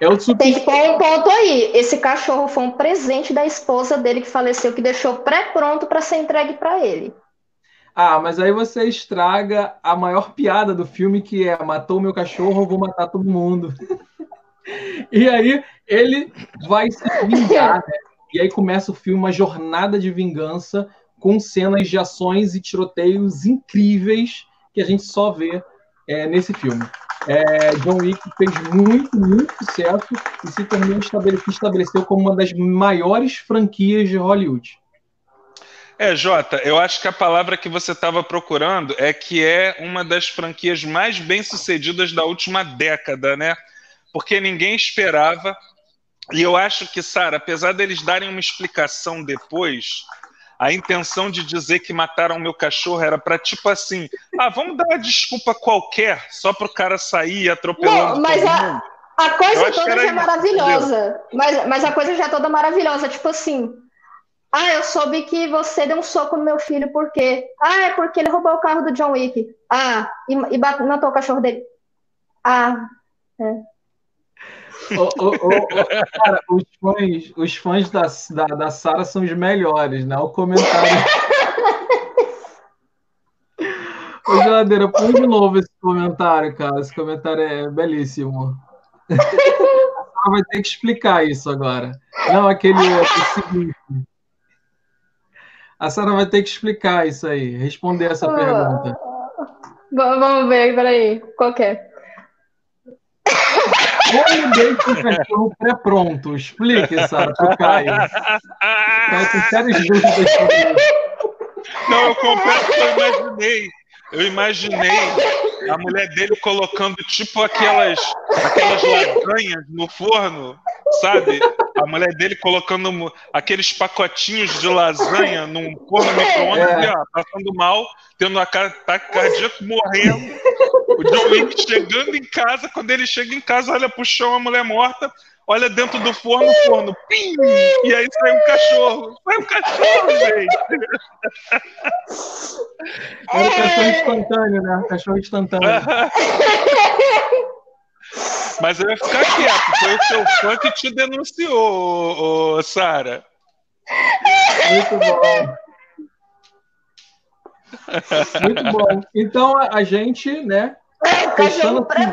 É 0.00 0.08
o 0.08 0.16
Tem 0.16 0.54
que 0.54 0.60
pôr 0.60 0.74
um 0.74 0.98
ponto 0.98 1.30
aí. 1.30 1.72
Esse 1.74 1.98
cachorro 1.98 2.48
foi 2.48 2.64
um 2.64 2.70
presente 2.70 3.34
da 3.34 3.44
esposa 3.44 3.98
dele 3.98 4.22
que 4.22 4.30
faleceu, 4.30 4.72
que 4.72 4.80
deixou 4.80 5.16
pré-pronto 5.16 5.86
para 5.86 6.00
ser 6.00 6.16
entregue 6.16 6.54
para 6.54 6.84
ele. 6.84 7.12
Ah, 7.94 8.18
mas 8.18 8.38
aí 8.38 8.50
você 8.50 8.84
estraga 8.84 9.74
a 9.82 9.94
maior 9.94 10.32
piada 10.32 10.74
do 10.74 10.86
filme, 10.86 11.20
que 11.20 11.46
é 11.46 11.62
matou 11.62 12.00
meu 12.00 12.14
cachorro, 12.14 12.66
vou 12.66 12.78
matar 12.78 13.08
todo 13.08 13.28
mundo. 13.28 13.74
e 15.12 15.28
aí 15.28 15.62
ele 15.86 16.32
vai 16.66 16.90
se 16.90 17.04
vingar, 17.26 17.84
né? 17.86 17.98
E 18.32 18.40
aí 18.40 18.48
começa 18.48 18.92
o 18.92 18.94
filme, 18.94 19.18
uma 19.18 19.32
jornada 19.32 19.98
de 19.98 20.10
vingança 20.10 20.88
com 21.18 21.38
cenas 21.38 21.88
de 21.88 21.98
ações 21.98 22.54
e 22.54 22.60
tiroteios 22.60 23.44
incríveis 23.44 24.46
que 24.72 24.80
a 24.80 24.84
gente 24.86 25.02
só 25.02 25.32
vê 25.32 25.62
é, 26.08 26.26
nesse 26.26 26.54
filme. 26.54 26.88
É, 27.26 27.70
John 27.82 27.98
Wick 27.98 28.20
fez 28.36 28.50
muito, 28.72 29.14
muito 29.16 29.52
sucesso 29.58 30.06
e 30.44 30.52
se 30.52 30.64
tornou 30.64 30.98
estabelecido, 30.98 31.50
estabeleceu 31.50 32.04
como 32.04 32.22
uma 32.22 32.36
das 32.36 32.52
maiores 32.52 33.36
franquias 33.36 34.08
de 34.08 34.16
Hollywood. 34.16 34.78
É, 35.98 36.16
Jota, 36.16 36.56
eu 36.64 36.78
acho 36.78 37.02
que 37.02 37.08
a 37.08 37.12
palavra 37.12 37.58
que 37.58 37.68
você 37.68 37.92
estava 37.92 38.24
procurando 38.24 38.94
é 38.96 39.12
que 39.12 39.44
é 39.44 39.76
uma 39.80 40.02
das 40.02 40.28
franquias 40.28 40.82
mais 40.82 41.18
bem 41.18 41.42
sucedidas 41.42 42.10
da 42.12 42.24
última 42.24 42.62
década, 42.62 43.36
né? 43.36 43.54
Porque 44.10 44.40
ninguém 44.40 44.74
esperava. 44.74 45.54
E 46.32 46.40
eu 46.40 46.56
acho 46.56 46.86
que, 46.86 47.02
Sara, 47.02 47.36
apesar 47.36 47.72
deles 47.72 48.00
darem 48.02 48.30
uma 48.30 48.40
explicação 48.40 49.22
depois, 49.22 50.04
a 50.60 50.70
intenção 50.70 51.30
de 51.30 51.42
dizer 51.42 51.78
que 51.78 51.90
mataram 51.90 52.38
meu 52.38 52.52
cachorro 52.52 53.00
era 53.00 53.16
para 53.16 53.38
tipo 53.38 53.66
assim, 53.70 54.10
ah, 54.38 54.50
vamos 54.50 54.76
dar 54.76 54.84
uma 54.84 54.98
desculpa 54.98 55.54
qualquer 55.54 56.26
só 56.30 56.52
para 56.52 56.66
o 56.66 56.74
cara 56.74 56.98
sair 56.98 57.48
atropelando 57.48 58.16
Não, 58.16 58.20
mas 58.20 58.44
a, 58.44 58.82
a 59.16 59.30
coisa 59.30 59.72
toda 59.72 59.96
já 59.96 60.08
é 60.08 60.12
maravilhosa. 60.12 61.20
Mas, 61.32 61.66
mas 61.66 61.82
a 61.82 61.92
coisa 61.92 62.14
já 62.14 62.26
é 62.26 62.28
toda 62.28 62.50
maravilhosa, 62.50 63.08
tipo 63.08 63.26
assim. 63.28 63.72
Ah, 64.52 64.74
eu 64.74 64.82
soube 64.82 65.22
que 65.22 65.48
você 65.48 65.86
deu 65.86 65.98
um 65.98 66.02
soco 66.02 66.36
no 66.36 66.44
meu 66.44 66.58
filho, 66.58 66.92
por 66.92 67.10
quê? 67.10 67.48
Ah, 67.58 67.84
é 67.84 67.90
porque 67.94 68.20
ele 68.20 68.28
roubou 68.28 68.52
o 68.52 68.60
carro 68.60 68.82
do 68.82 68.92
John 68.92 69.12
Wick. 69.12 69.48
Ah, 69.70 70.12
e, 70.28 70.34
e 70.34 70.58
matou 70.58 71.08
o 71.08 71.12
cachorro 71.12 71.40
dele. 71.40 71.62
Ah, 72.44 72.86
é. 73.40 73.54
Cara, 74.88 76.40
os 76.50 76.64
fãs, 76.80 77.32
os 77.36 77.56
fãs 77.56 77.90
da, 77.90 78.02
da, 78.30 78.54
da 78.56 78.70
Sara 78.70 79.04
são 79.04 79.22
os 79.22 79.32
melhores, 79.32 80.04
né? 80.04 80.16
O 80.16 80.30
comentário. 80.30 80.90
Ô, 84.28 84.42
Geladeira, 84.42 84.88
põe 84.90 85.12
de 85.12 85.26
novo 85.26 85.58
esse 85.58 85.70
comentário, 85.80 86.54
cara. 86.56 86.80
Esse 86.80 86.94
comentário 86.94 87.42
é 87.42 87.68
belíssimo. 87.68 88.56
A 89.10 89.16
Sara 89.16 90.30
vai 90.30 90.42
ter 90.44 90.62
que 90.62 90.68
explicar 90.68 91.24
isso 91.24 91.50
agora. 91.50 91.92
Não, 92.32 92.48
aquele 92.48 92.78
seguinte. 93.34 93.74
A 95.78 95.90
Sara 95.90 96.12
vai 96.12 96.26
ter 96.26 96.42
que 96.42 96.48
explicar 96.48 97.06
isso 97.08 97.26
aí, 97.26 97.56
responder 97.56 98.10
essa 98.10 98.32
pergunta. 98.32 98.96
Vamos 99.92 100.48
ver, 100.48 100.74
peraí. 100.74 101.20
Qual 101.36 101.54
que 101.54 101.62
é? 101.62 101.89
Como 104.10 104.52
deixa 104.52 104.90
o 104.90 105.02
cachorro 105.02 105.56
pré-pronto? 105.58 106.36
Explique, 106.36 107.08
Sara, 107.08 107.32
pro 107.34 107.56
Caio. 107.56 107.86
Caio 107.86 109.30
tem 109.32 109.40
sérias 109.48 109.86
dúvidas. 109.86 110.30
Não, 111.88 112.08
eu 112.08 112.14
confesso 112.16 112.66
que 112.66 112.80
eu 112.80 112.96
imaginei. 112.96 113.68
Eu 114.12 114.26
imaginei 114.26 114.98
a 115.70 115.78
mulher 115.78 116.08
dele 116.08 116.34
colocando 116.40 116.96
tipo 116.96 117.42
aquelas, 117.42 117.98
aquelas 118.44 118.82
lasanhas 118.82 119.64
no 119.68 119.88
forno, 119.88 120.58
sabe? 121.00 121.38
A 121.82 121.86
mulher 121.86 122.14
dele 122.14 122.36
colocando 122.36 123.12
aqueles 123.32 123.72
pacotinhos 123.72 124.60
de 124.60 124.68
lasanha 124.68 125.46
num 125.46 125.74
forno 125.88 126.12
micro-ondas, 126.12 126.84
é. 126.84 126.92
passando 127.12 127.54
mal, 127.54 127.86
tendo 128.18 128.38
a 128.38 128.42
ataque 128.42 129.12
cardíaco, 129.12 129.64
morrendo. 129.64 130.38
O 130.88 131.04
John 131.04 131.30
Wick 131.30 131.62
chegando 131.62 132.14
em 132.14 132.24
casa, 132.24 132.68
quando 132.68 132.90
ele 132.90 133.06
chega 133.06 133.34
em 133.34 133.40
casa, 133.40 133.72
olha 133.72 133.88
pro 133.88 134.04
chão, 134.04 134.34
a 134.34 134.38
mulher 134.38 134.62
morta, 134.62 135.10
olha 135.46 135.70
dentro 135.70 135.98
do 136.00 136.12
forno, 136.12 136.52
forno, 136.66 136.94
pim! 137.08 137.34
E 137.84 137.94
aí 137.94 138.06
sai 138.12 138.36
um 138.36 138.44
cachorro. 138.44 139.16
Sai 139.24 139.36
um 139.38 139.44
cachorro, 139.44 140.10
gente! 140.10 140.56
Era 143.32 143.48
o 143.48 143.56
cachorro 143.56 143.88
instantâneo, 143.88 144.62
né? 144.62 144.84
Cachorro 144.88 145.18
instantâneo. 145.18 145.70
Mas 148.60 148.78
eu 148.78 148.88
ia 148.90 148.96
ficar 148.96 149.24
quieto, 149.36 149.78
foi 149.80 149.94
o 149.94 150.02
seu 150.02 150.26
fã 150.40 150.56
que 150.56 150.70
te 150.72 150.94
denunciou, 150.94 152.56
ô, 152.58 152.62
Sara. 152.62 153.24
Muito 154.70 154.98
bom. 154.98 155.56
Muito 158.42 158.62
bom. 158.72 159.00
Então 159.14 159.56
a 159.58 159.82
gente, 159.82 160.44
né? 160.44 160.76
Fechando 161.36 161.86
assim, 161.88 162.06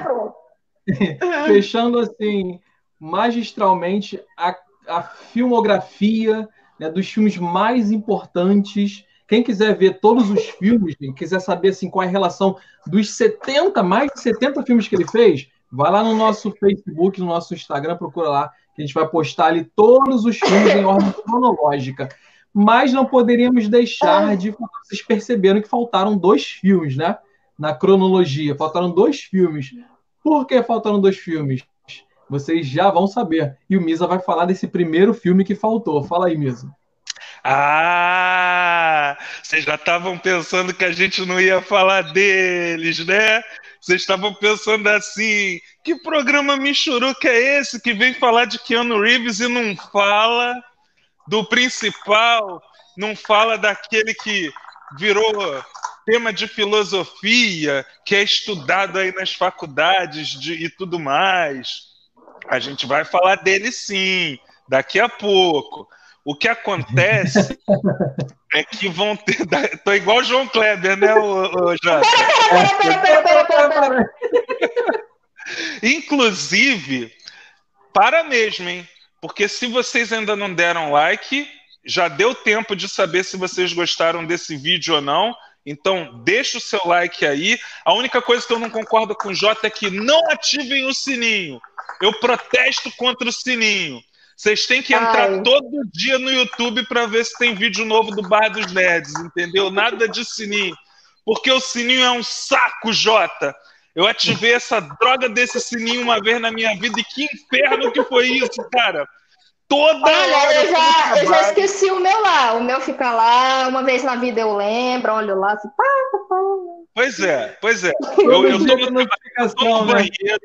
fechando 1.47 1.99
assim 1.99 2.59
magistralmente 2.99 4.19
a, 4.37 4.55
a 4.87 5.03
filmografia 5.03 6.47
né, 6.79 6.89
dos 6.89 7.07
filmes 7.09 7.37
mais 7.37 7.91
importantes. 7.91 9.05
Quem 9.27 9.43
quiser 9.43 9.75
ver 9.77 9.99
todos 9.99 10.29
os 10.29 10.45
filmes, 10.51 10.95
quem 10.95 11.13
quiser 11.13 11.41
saber 11.41 11.69
assim, 11.69 11.89
qual 11.89 12.03
é 12.03 12.07
a 12.07 12.11
relação 12.11 12.57
dos 12.85 13.15
70, 13.15 13.83
mais 13.83 14.09
de 14.13 14.21
70 14.21 14.63
filmes 14.63 14.87
que 14.87 14.95
ele 14.95 15.07
fez, 15.07 15.49
vai 15.71 15.91
lá 15.91 16.03
no 16.03 16.15
nosso 16.15 16.51
Facebook, 16.51 17.19
no 17.19 17.27
nosso 17.27 17.53
Instagram, 17.53 17.97
procura 17.97 18.29
lá, 18.29 18.49
que 18.75 18.81
a 18.81 18.85
gente 18.85 18.93
vai 18.93 19.07
postar 19.07 19.47
ali 19.47 19.65
todos 19.75 20.25
os 20.25 20.37
filmes 20.37 20.75
em 20.75 20.85
ordem 20.85 21.11
cronológica. 21.11 22.09
Mas 22.53 22.91
não 22.91 23.05
poderíamos 23.05 23.67
deixar 23.67 24.35
de. 24.35 24.55
Vocês 24.83 25.01
perceberam 25.01 25.61
que 25.61 25.67
faltaram 25.67 26.17
dois 26.17 26.45
filmes, 26.45 26.95
né? 26.95 27.17
Na 27.57 27.73
cronologia. 27.73 28.55
Faltaram 28.55 28.89
dois 28.91 29.21
filmes. 29.21 29.71
Por 30.23 30.45
que 30.45 30.61
faltaram 30.63 30.99
dois 30.99 31.17
filmes? 31.17 31.63
Vocês 32.29 32.65
já 32.67 32.89
vão 32.89 33.07
saber. 33.07 33.57
E 33.69 33.77
o 33.77 33.81
Misa 33.81 34.07
vai 34.07 34.19
falar 34.19 34.45
desse 34.45 34.67
primeiro 34.67 35.13
filme 35.13 35.43
que 35.43 35.55
faltou. 35.55 36.03
Fala 36.03 36.27
aí, 36.27 36.37
Misa. 36.37 36.69
Ah, 37.43 39.17
vocês 39.41 39.63
já 39.63 39.75
estavam 39.75 40.17
pensando 40.17 40.73
que 40.73 40.83
a 40.83 40.91
gente 40.91 41.25
não 41.25 41.39
ia 41.39 41.61
falar 41.61 42.11
deles, 42.11 43.05
né? 43.05 43.41
Vocês 43.87 44.01
estavam 44.01 44.33
pensando 44.33 44.85
assim: 44.89 45.61
que 45.81 45.95
programa 45.95 46.57
Michuruca 46.57 47.29
é 47.29 47.59
esse 47.59 47.81
que 47.81 47.93
vem 47.93 48.13
falar 48.13 48.43
de 48.43 48.59
Keanu 48.59 48.99
Reeves 48.99 49.39
e 49.39 49.47
não 49.47 49.77
fala 49.77 50.61
do 51.25 51.45
principal, 51.45 52.61
não 52.97 53.15
fala 53.15 53.57
daquele 53.57 54.13
que 54.13 54.51
virou 54.97 55.63
tema 56.05 56.33
de 56.33 56.49
filosofia, 56.49 57.85
que 58.03 58.13
é 58.13 58.23
estudado 58.23 58.99
aí 58.99 59.13
nas 59.13 59.33
faculdades 59.33 60.37
de, 60.37 60.65
e 60.65 60.69
tudo 60.69 60.99
mais. 60.99 61.83
A 62.49 62.59
gente 62.59 62.85
vai 62.85 63.05
falar 63.05 63.35
dele 63.35 63.71
sim, 63.71 64.37
daqui 64.67 64.99
a 64.99 65.07
pouco. 65.07 65.87
O 66.27 66.35
que 66.35 66.49
acontece 66.49 67.57
é 68.53 68.61
que 68.61 68.89
vão 68.89 69.15
ter. 69.15 69.47
Tô 69.85 69.93
igual 69.93 70.17
o 70.17 70.23
João 70.25 70.45
Kleber, 70.45 70.97
né, 70.97 71.15
o, 71.15 71.69
o 71.69 71.75
Jota? 71.81 72.05
Inclusive, 75.81 77.13
para 77.93 78.25
mesmo, 78.25 78.67
hein? 78.67 78.85
Porque 79.21 79.47
se 79.47 79.67
vocês 79.67 80.11
ainda 80.11 80.35
não 80.35 80.53
deram 80.53 80.91
like, 80.91 81.49
já 81.85 82.09
deu 82.09 82.35
tempo 82.35 82.75
de 82.75 82.89
saber 82.89 83.23
se 83.23 83.37
vocês 83.37 83.71
gostaram 83.71 84.25
desse 84.25 84.57
vídeo 84.57 84.95
ou 84.95 85.01
não. 85.01 85.33
Então, 85.65 86.21
deixa 86.25 86.57
o 86.57 86.61
seu 86.61 86.81
like 86.83 87.25
aí. 87.25 87.57
A 87.85 87.93
única 87.93 88.21
coisa 88.21 88.45
que 88.45 88.51
eu 88.51 88.59
não 88.59 88.69
concordo 88.69 89.15
com 89.15 89.29
o 89.29 89.33
Jota 89.33 89.67
é 89.67 89.69
que 89.69 89.89
não 89.89 90.29
ativem 90.29 90.85
o 90.87 90.93
sininho. 90.93 91.61
Eu 92.01 92.11
protesto 92.19 92.91
contra 92.97 93.29
o 93.29 93.31
sininho. 93.31 94.01
Vocês 94.37 94.67
têm 94.67 94.83
que 94.83 94.93
entrar 94.93 95.31
Ai. 95.31 95.41
todo 95.41 95.81
dia 95.91 96.19
no 96.19 96.31
YouTube 96.31 96.85
para 96.85 97.07
ver 97.07 97.25
se 97.25 97.35
tem 97.39 97.55
vídeo 97.55 97.83
novo 97.83 98.11
do 98.11 98.21
Bar 98.21 98.51
dos 98.51 98.71
Nerds, 98.71 99.11
entendeu? 99.15 99.71
Nada 99.71 100.07
de 100.07 100.23
sininho. 100.23 100.75
Porque 101.25 101.51
o 101.51 101.59
sininho 101.59 102.03
é 102.03 102.11
um 102.11 102.21
saco, 102.21 102.93
Jota. 102.93 103.55
Eu 103.95 104.05
ativei 104.05 104.53
essa 104.53 104.79
droga 104.79 105.27
desse 105.27 105.59
sininho 105.59 106.03
uma 106.03 106.21
vez 106.21 106.39
na 106.39 106.51
minha 106.51 106.77
vida 106.77 106.99
e 106.99 107.03
que 107.03 107.25
inferno 107.25 107.91
que 107.91 108.03
foi 108.03 108.27
isso, 108.27 108.63
cara. 108.71 109.07
Toda 109.67 110.05
Olha, 110.05 110.37
hora. 110.37 110.53
Eu 110.53 110.71
já, 110.71 111.17
eu 111.17 111.27
já 111.27 111.41
esqueci 111.41 111.89
o 111.89 111.99
meu 111.99 112.21
lá. 112.21 112.53
O 112.53 112.63
meu 112.63 112.79
fica 112.79 113.11
lá, 113.11 113.67
uma 113.67 113.83
vez 113.83 114.03
na 114.03 114.17
vida 114.17 114.39
eu 114.39 114.55
lembro, 114.55 115.13
olho 115.13 115.39
lá, 115.39 115.53
assim, 115.53 115.67
pá, 115.69 115.83
pá, 116.11 116.17
pá. 116.29 116.35
Pois 116.93 117.19
é, 117.19 117.57
pois 117.59 117.83
é. 117.83 117.91
Eu, 118.19 118.47
eu 118.47 118.59
tô 118.59 118.77
no, 118.77 118.91
no 118.91 118.99
né? 118.99 119.07
banheiro. 119.93 120.41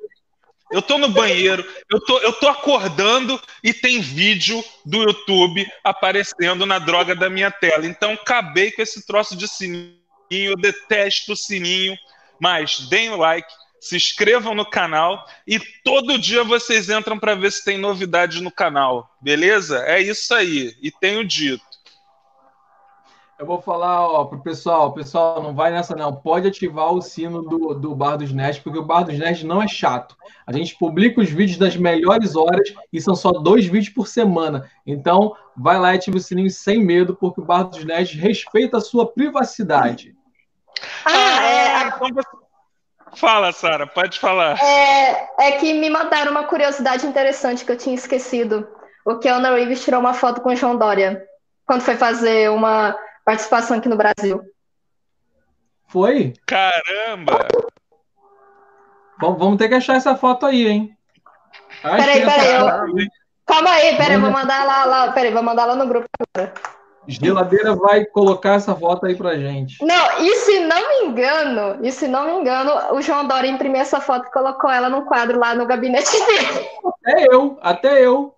Eu 0.72 0.80
tô 0.80 0.96
no 0.96 1.10
banheiro, 1.10 1.64
eu 1.90 2.00
tô, 2.00 2.18
eu 2.20 2.32
tô 2.32 2.48
acordando 2.48 3.38
e 3.62 3.74
tem 3.74 4.00
vídeo 4.00 4.64
do 4.84 5.02
YouTube 5.02 5.66
aparecendo 5.84 6.64
na 6.64 6.78
droga 6.78 7.14
da 7.14 7.28
minha 7.28 7.50
tela. 7.50 7.86
Então, 7.86 8.12
acabei 8.12 8.72
com 8.72 8.80
esse 8.80 9.06
troço 9.06 9.36
de 9.36 9.46
sininho, 9.46 9.94
eu 10.30 10.56
detesto 10.56 11.32
o 11.32 11.36
sininho, 11.36 11.94
mas 12.40 12.88
deem 12.88 13.10
o 13.10 13.16
like, 13.16 13.52
se 13.78 13.96
inscrevam 13.96 14.54
no 14.54 14.64
canal 14.64 15.26
e 15.46 15.60
todo 15.84 16.18
dia 16.18 16.42
vocês 16.42 16.88
entram 16.88 17.18
para 17.18 17.34
ver 17.34 17.52
se 17.52 17.64
tem 17.64 17.76
novidade 17.76 18.40
no 18.40 18.50
canal, 18.50 19.14
beleza? 19.20 19.84
É 19.86 20.00
isso 20.00 20.32
aí, 20.32 20.74
e 20.80 20.90
tenho 20.90 21.24
dito. 21.24 21.71
Eu 23.42 23.46
vou 23.46 23.60
falar 23.60 24.06
ó, 24.06 24.24
pro 24.24 24.40
pessoal, 24.40 24.92
pessoal, 24.92 25.42
não 25.42 25.52
vai 25.52 25.72
nessa 25.72 25.96
não, 25.96 26.14
pode 26.14 26.46
ativar 26.46 26.92
o 26.92 27.02
sino 27.02 27.42
do, 27.42 27.74
do 27.74 27.92
Bar 27.92 28.14
dos 28.14 28.30
Nerds, 28.32 28.60
porque 28.62 28.78
o 28.78 28.84
Bar 28.84 29.02
dos 29.02 29.18
Nerds 29.18 29.42
não 29.42 29.60
é 29.60 29.66
chato. 29.66 30.16
A 30.46 30.52
gente 30.52 30.78
publica 30.78 31.20
os 31.20 31.28
vídeos 31.28 31.58
das 31.58 31.76
melhores 31.76 32.36
horas 32.36 32.72
e 32.92 33.00
são 33.00 33.16
só 33.16 33.32
dois 33.32 33.66
vídeos 33.66 33.92
por 33.92 34.06
semana. 34.06 34.70
Então, 34.86 35.34
vai 35.56 35.76
lá 35.76 35.92
e 35.92 35.96
ativa 35.96 36.18
o 36.18 36.20
sininho 36.20 36.50
sem 36.50 36.84
medo, 36.84 37.16
porque 37.16 37.40
o 37.40 37.44
Bar 37.44 37.64
dos 37.64 37.84
Nerds 37.84 38.14
respeita 38.16 38.76
a 38.76 38.80
sua 38.80 39.08
privacidade. 39.12 40.14
Ah, 41.04 41.44
é, 41.44 41.88
Então 41.88 42.08
você- 42.14 42.42
Fala, 43.16 43.50
Sara, 43.50 43.88
pode 43.88 44.20
falar. 44.20 44.56
é, 44.62 45.48
é 45.48 45.52
que 45.58 45.74
me 45.74 45.90
mandaram 45.90 46.30
uma 46.30 46.44
curiosidade 46.44 47.04
interessante 47.08 47.64
que 47.64 47.72
eu 47.72 47.76
tinha 47.76 47.96
esquecido. 47.96 48.68
O 49.04 49.18
Keanu 49.18 49.52
Reeves 49.56 49.82
tirou 49.82 49.98
uma 49.98 50.14
foto 50.14 50.40
com 50.40 50.50
o 50.50 50.54
João 50.56 50.76
Dória 50.76 51.24
quando 51.66 51.80
foi 51.80 51.96
fazer 51.96 52.48
uma 52.50 52.96
participação 53.24 53.78
aqui 53.78 53.88
no 53.88 53.96
Brasil. 53.96 54.42
Foi? 55.88 56.32
Caramba! 56.46 57.46
Vamos, 59.20 59.38
vamos 59.38 59.58
ter 59.58 59.68
que 59.68 59.74
achar 59.74 59.96
essa 59.96 60.16
foto 60.16 60.46
aí, 60.46 60.66
hein? 60.66 60.96
Acho 61.84 61.96
Peraí, 61.96 62.24
peraí, 62.24 62.54
eu- 62.54 63.06
Calma 63.46 63.70
aí, 63.70 63.96
peraí, 63.96 64.16
vou 64.18 64.30
mandar 64.30 64.64
lá, 64.64 64.84
lá, 64.84 65.12
peraí, 65.12 65.32
vou 65.32 65.42
mandar 65.42 65.66
lá 65.66 65.74
no 65.76 65.86
grupo 65.86 66.06
agora. 66.36 66.54
Geladeira 67.06 67.74
vai 67.74 68.04
colocar 68.04 68.54
essa 68.54 68.74
foto 68.74 69.06
aí 69.06 69.16
pra 69.16 69.36
gente. 69.36 69.84
Não, 69.84 70.20
e 70.20 70.34
se 70.36 70.60
não 70.60 70.88
me 70.88 71.08
engano, 71.08 71.84
e 71.84 71.90
se 71.90 72.06
não 72.06 72.26
me 72.26 72.32
engano, 72.40 72.94
o 72.94 73.02
João 73.02 73.26
Dória 73.26 73.48
imprimiu 73.48 73.80
essa 73.80 74.00
foto 74.00 74.28
e 74.28 74.32
colocou 74.32 74.70
ela 74.70 74.88
num 74.88 75.04
quadro 75.04 75.38
lá 75.38 75.54
no 75.54 75.66
gabinete 75.66 76.10
dele. 76.12 76.68
Até 76.86 77.26
eu, 77.28 77.58
até 77.60 78.06
eu. 78.06 78.34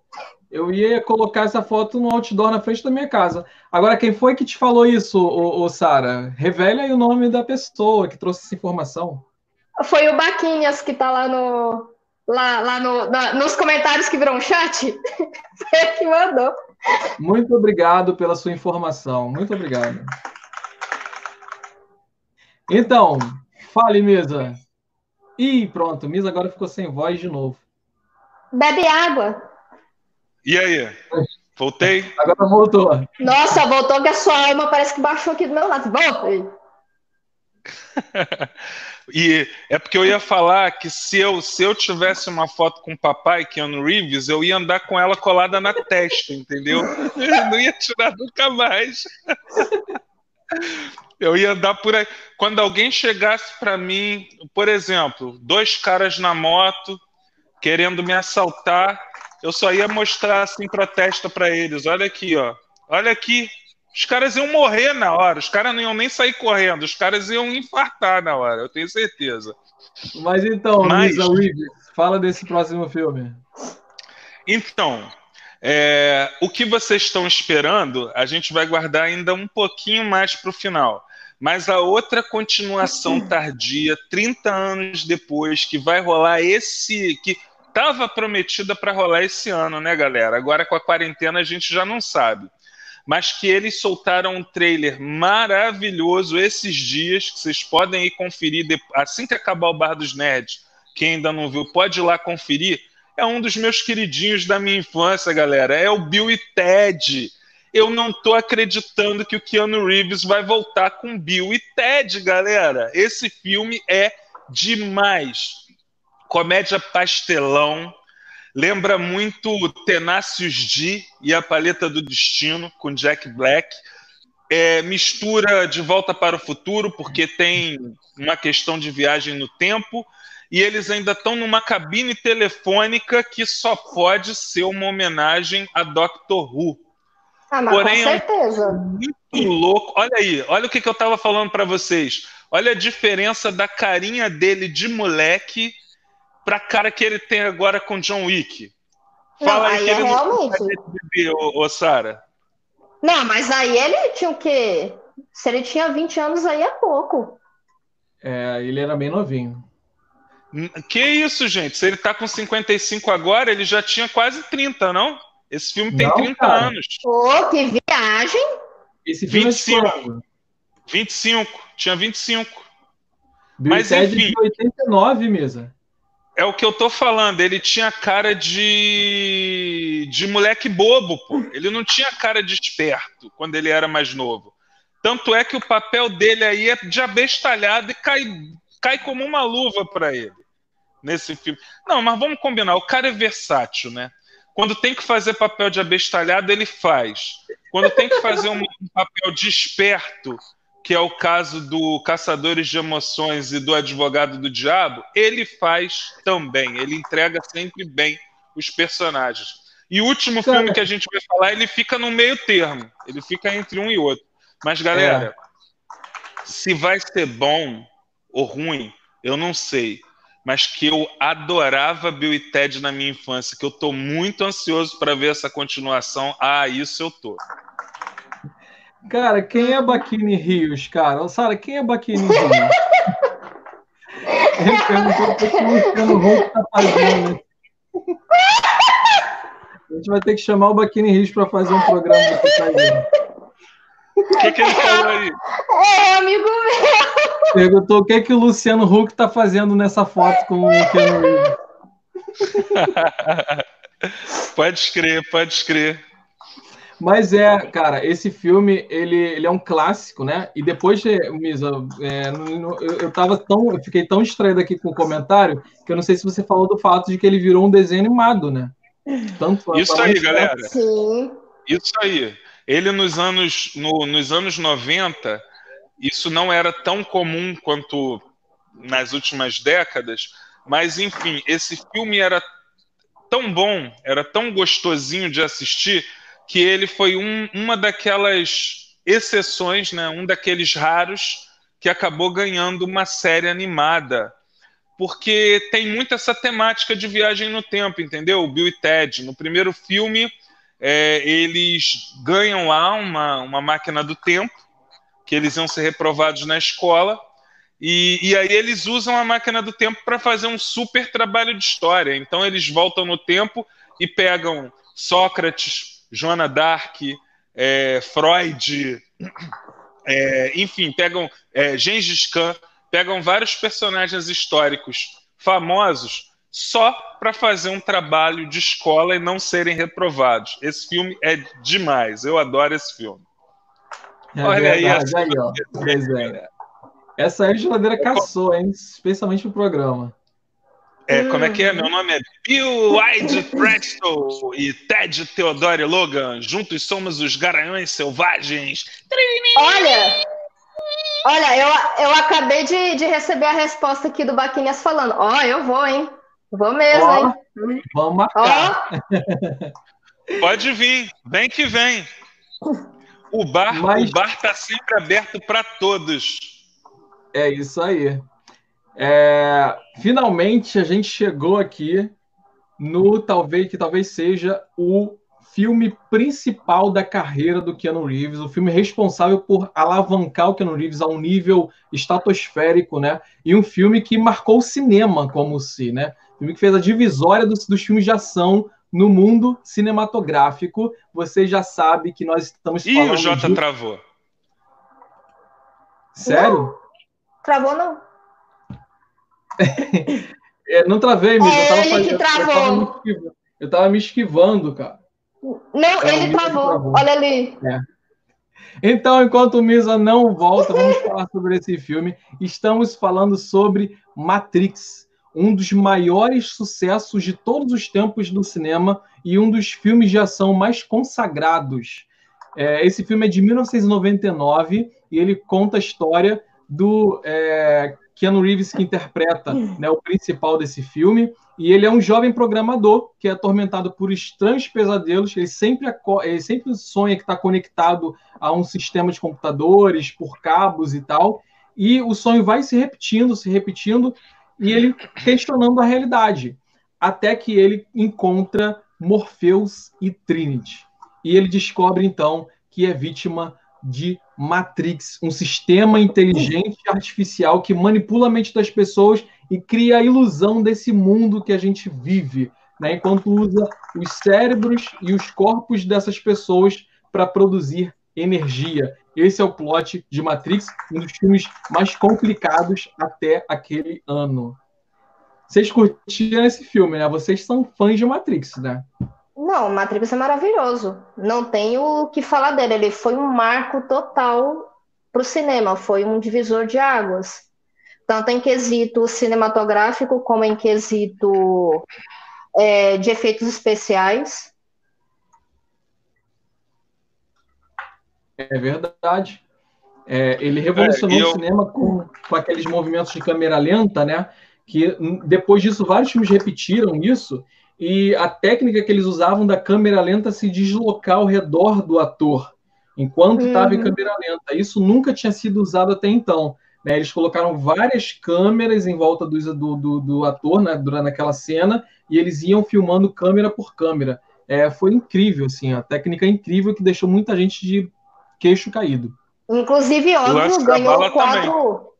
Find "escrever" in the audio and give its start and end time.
254.79-255.29, 255.53-256.03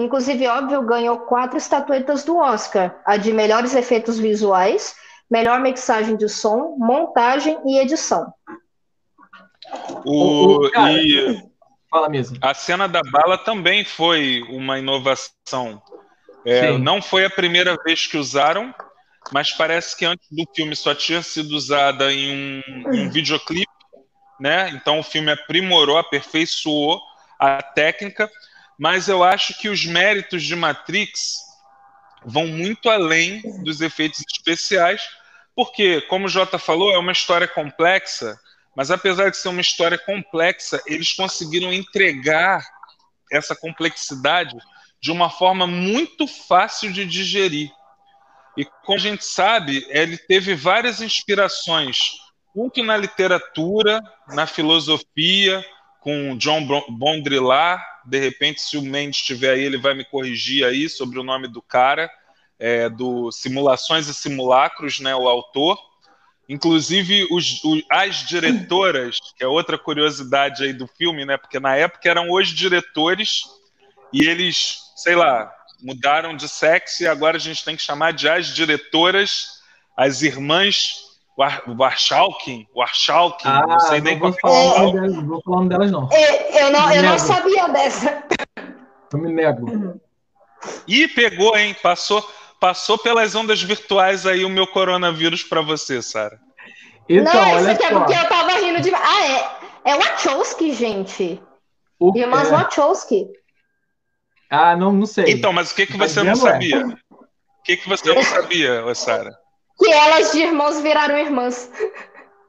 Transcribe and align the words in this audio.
Inclusive, 0.00 0.46
óbvio, 0.46 0.82
ganhou 0.82 1.18
quatro 1.20 1.56
estatuetas 1.56 2.24
do 2.24 2.36
Oscar: 2.36 3.00
a 3.04 3.16
de 3.16 3.32
melhores 3.32 3.74
efeitos 3.74 4.18
visuais, 4.18 4.94
melhor 5.30 5.60
mixagem 5.60 6.16
de 6.16 6.28
som, 6.28 6.76
montagem 6.78 7.58
e 7.66 7.78
edição. 7.78 8.32
O, 10.04 10.66
o 10.66 10.70
cara, 10.70 10.92
e 10.92 11.42
fala 11.90 12.08
mesmo. 12.08 12.38
A 12.40 12.54
cena 12.54 12.88
da 12.88 13.02
bala 13.02 13.36
também 13.38 13.84
foi 13.84 14.42
uma 14.48 14.78
inovação. 14.78 15.82
É, 16.44 16.78
não 16.78 17.02
foi 17.02 17.24
a 17.24 17.30
primeira 17.30 17.76
vez 17.84 18.06
que 18.06 18.16
usaram, 18.16 18.74
mas 19.32 19.52
parece 19.52 19.96
que 19.96 20.04
antes 20.04 20.26
do 20.30 20.46
filme 20.54 20.74
só 20.74 20.94
tinha 20.94 21.22
sido 21.22 21.52
usada 21.52 22.12
em 22.12 22.62
um, 22.66 22.94
em 22.94 23.06
um 23.06 23.10
videoclipe, 23.10 23.66
né? 24.40 24.70
Então 24.70 25.00
o 25.00 25.02
filme 25.02 25.30
aprimorou, 25.30 25.98
aperfeiçoou 25.98 27.00
a 27.38 27.62
técnica, 27.62 28.30
mas 28.78 29.08
eu 29.08 29.22
acho 29.22 29.58
que 29.58 29.68
os 29.68 29.84
méritos 29.84 30.42
de 30.42 30.56
Matrix 30.56 31.36
vão 32.24 32.46
muito 32.46 32.88
além 32.88 33.42
dos 33.62 33.80
efeitos 33.80 34.20
especiais, 34.20 35.02
porque, 35.58 36.00
como 36.02 36.26
o 36.26 36.28
Jota 36.28 36.56
falou, 36.56 36.92
é 36.92 36.98
uma 36.98 37.10
história 37.10 37.48
complexa, 37.48 38.38
mas 38.76 38.92
apesar 38.92 39.28
de 39.28 39.36
ser 39.36 39.48
uma 39.48 39.60
história 39.60 39.98
complexa, 39.98 40.80
eles 40.86 41.12
conseguiram 41.12 41.72
entregar 41.72 42.64
essa 43.32 43.56
complexidade 43.56 44.56
de 45.02 45.10
uma 45.10 45.28
forma 45.28 45.66
muito 45.66 46.28
fácil 46.28 46.92
de 46.92 47.04
digerir. 47.04 47.72
E 48.56 48.64
como 48.84 48.98
a 48.98 49.00
gente 49.00 49.24
sabe, 49.24 49.84
ele 49.90 50.16
teve 50.16 50.54
várias 50.54 51.00
inspirações, 51.00 51.98
tanto 52.54 52.84
na 52.84 52.96
literatura, 52.96 54.00
na 54.28 54.46
filosofia, 54.46 55.64
com 55.98 56.38
John 56.38 56.68
Bondrillard. 56.88 57.82
De 58.06 58.20
repente, 58.20 58.60
se 58.60 58.76
o 58.76 58.82
Mendes 58.82 59.18
estiver 59.18 59.54
aí, 59.54 59.64
ele 59.64 59.76
vai 59.76 59.94
me 59.94 60.04
corrigir 60.04 60.64
aí 60.64 60.88
sobre 60.88 61.18
o 61.18 61.24
nome 61.24 61.48
do 61.48 61.60
cara, 61.60 62.08
é, 62.58 62.88
do 62.88 63.30
Simulações 63.30 64.08
e 64.08 64.14
Simulacros, 64.14 65.00
né, 65.00 65.14
o 65.14 65.28
autor. 65.28 65.78
Inclusive, 66.48 67.28
os, 67.30 67.62
os, 67.62 67.82
as 67.90 68.26
diretoras, 68.26 69.18
que 69.36 69.44
é 69.44 69.46
outra 69.46 69.76
curiosidade 69.76 70.64
aí 70.64 70.72
do 70.72 70.86
filme, 70.86 71.26
né? 71.26 71.36
Porque 71.36 71.60
na 71.60 71.76
época 71.76 72.08
eram 72.08 72.32
os 72.32 72.48
diretores 72.48 73.42
e 74.12 74.26
eles, 74.26 74.78
sei 74.96 75.14
lá, 75.14 75.52
mudaram 75.82 76.34
de 76.34 76.48
sexo 76.48 77.02
e 77.02 77.06
agora 77.06 77.36
a 77.36 77.40
gente 77.40 77.62
tem 77.62 77.76
que 77.76 77.82
chamar 77.82 78.12
de 78.12 78.28
as 78.28 78.46
diretoras, 78.46 79.60
as 79.94 80.22
irmãs 80.22 81.06
Warchalkin, 81.38 82.66
Warchalkin, 82.74 83.48
ah, 83.48 83.64
não 83.66 83.78
sei 83.78 84.00
nem 84.00 84.18
como 84.18 84.34
é 84.34 84.40
falar 84.40 84.90
delas, 84.90 85.14
Não 85.14 85.26
vou 85.26 85.42
falar 85.42 85.68
delas, 85.68 85.90
não. 85.90 86.08
Eu, 86.10 86.60
eu 86.60 86.72
não, 86.72 86.92
eu 86.92 87.02
não 87.02 87.18
sabia 87.18 87.68
dessa. 87.68 88.24
Eu 89.12 89.18
me 89.20 89.32
nego. 89.32 90.00
Ih, 90.88 91.06
pegou, 91.08 91.56
hein? 91.56 91.76
Passou, 91.80 92.28
passou 92.60 92.98
pelas 92.98 93.34
ondas 93.34 93.62
virtuais 93.62 94.26
aí 94.26 94.44
o 94.44 94.50
meu 94.50 94.66
coronavírus 94.66 95.42
para 95.42 95.60
você, 95.60 96.02
Sara. 96.02 96.38
Então, 97.08 97.32
não, 97.32 97.58
isso 97.60 97.70
aqui 97.70 97.84
é 97.84 97.90
porque 97.90 98.12
eu 98.12 98.28
tava 98.28 98.52
rindo 98.58 98.80
de. 98.80 98.94
Ah, 98.94 99.26
é. 99.26 99.58
É 99.84 99.96
Wachowski, 99.96 100.74
gente. 100.74 101.40
O 101.98 102.16
Irmãs 102.16 102.48
é... 102.48 102.50
Wachowski. 102.50 103.26
Ah, 104.50 104.76
não, 104.76 104.92
não 104.92 105.06
sei. 105.06 105.32
Então, 105.32 105.52
mas 105.52 105.70
o 105.70 105.74
que, 105.74 105.86
que 105.86 105.96
você 105.96 106.22
não 106.22 106.36
sabia? 106.36 106.86
O 107.10 107.62
que, 107.64 107.76
que 107.76 107.88
você 107.88 108.14
não 108.14 108.22
sabia, 108.22 108.94
Sara? 108.94 109.30
Que 109.78 109.90
elas 109.90 110.32
de 110.32 110.40
irmãos 110.40 110.80
viraram 110.80 111.16
irmãs. 111.18 111.70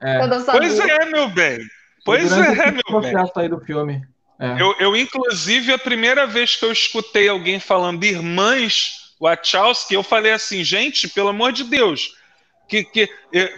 É. 0.01 0.27
Pois 0.27 0.79
é, 0.79 1.05
meu 1.05 1.29
bem. 1.29 1.59
Pois 2.05 2.31
é, 2.31 2.71
meu 2.71 3.01
bem. 3.01 3.13
aí 3.35 3.49
do 3.49 3.59
filme. 3.59 4.01
É. 4.39 4.61
Eu, 4.61 4.73
eu, 4.79 4.95
inclusive, 4.95 5.73
a 5.73 5.77
primeira 5.77 6.25
vez 6.25 6.55
que 6.55 6.63
eu 6.63 6.71
escutei 6.71 7.27
alguém 7.27 7.59
falando 7.59 8.05
irmãs 8.05 8.98
Wachowski, 9.19 9.93
eu 9.93 10.03
falei 10.03 10.31
assim, 10.31 10.63
gente, 10.63 11.07
pelo 11.09 11.29
amor 11.29 11.51
de 11.51 11.63
Deus, 11.65 12.15
que, 12.67 12.83
que, 12.83 13.09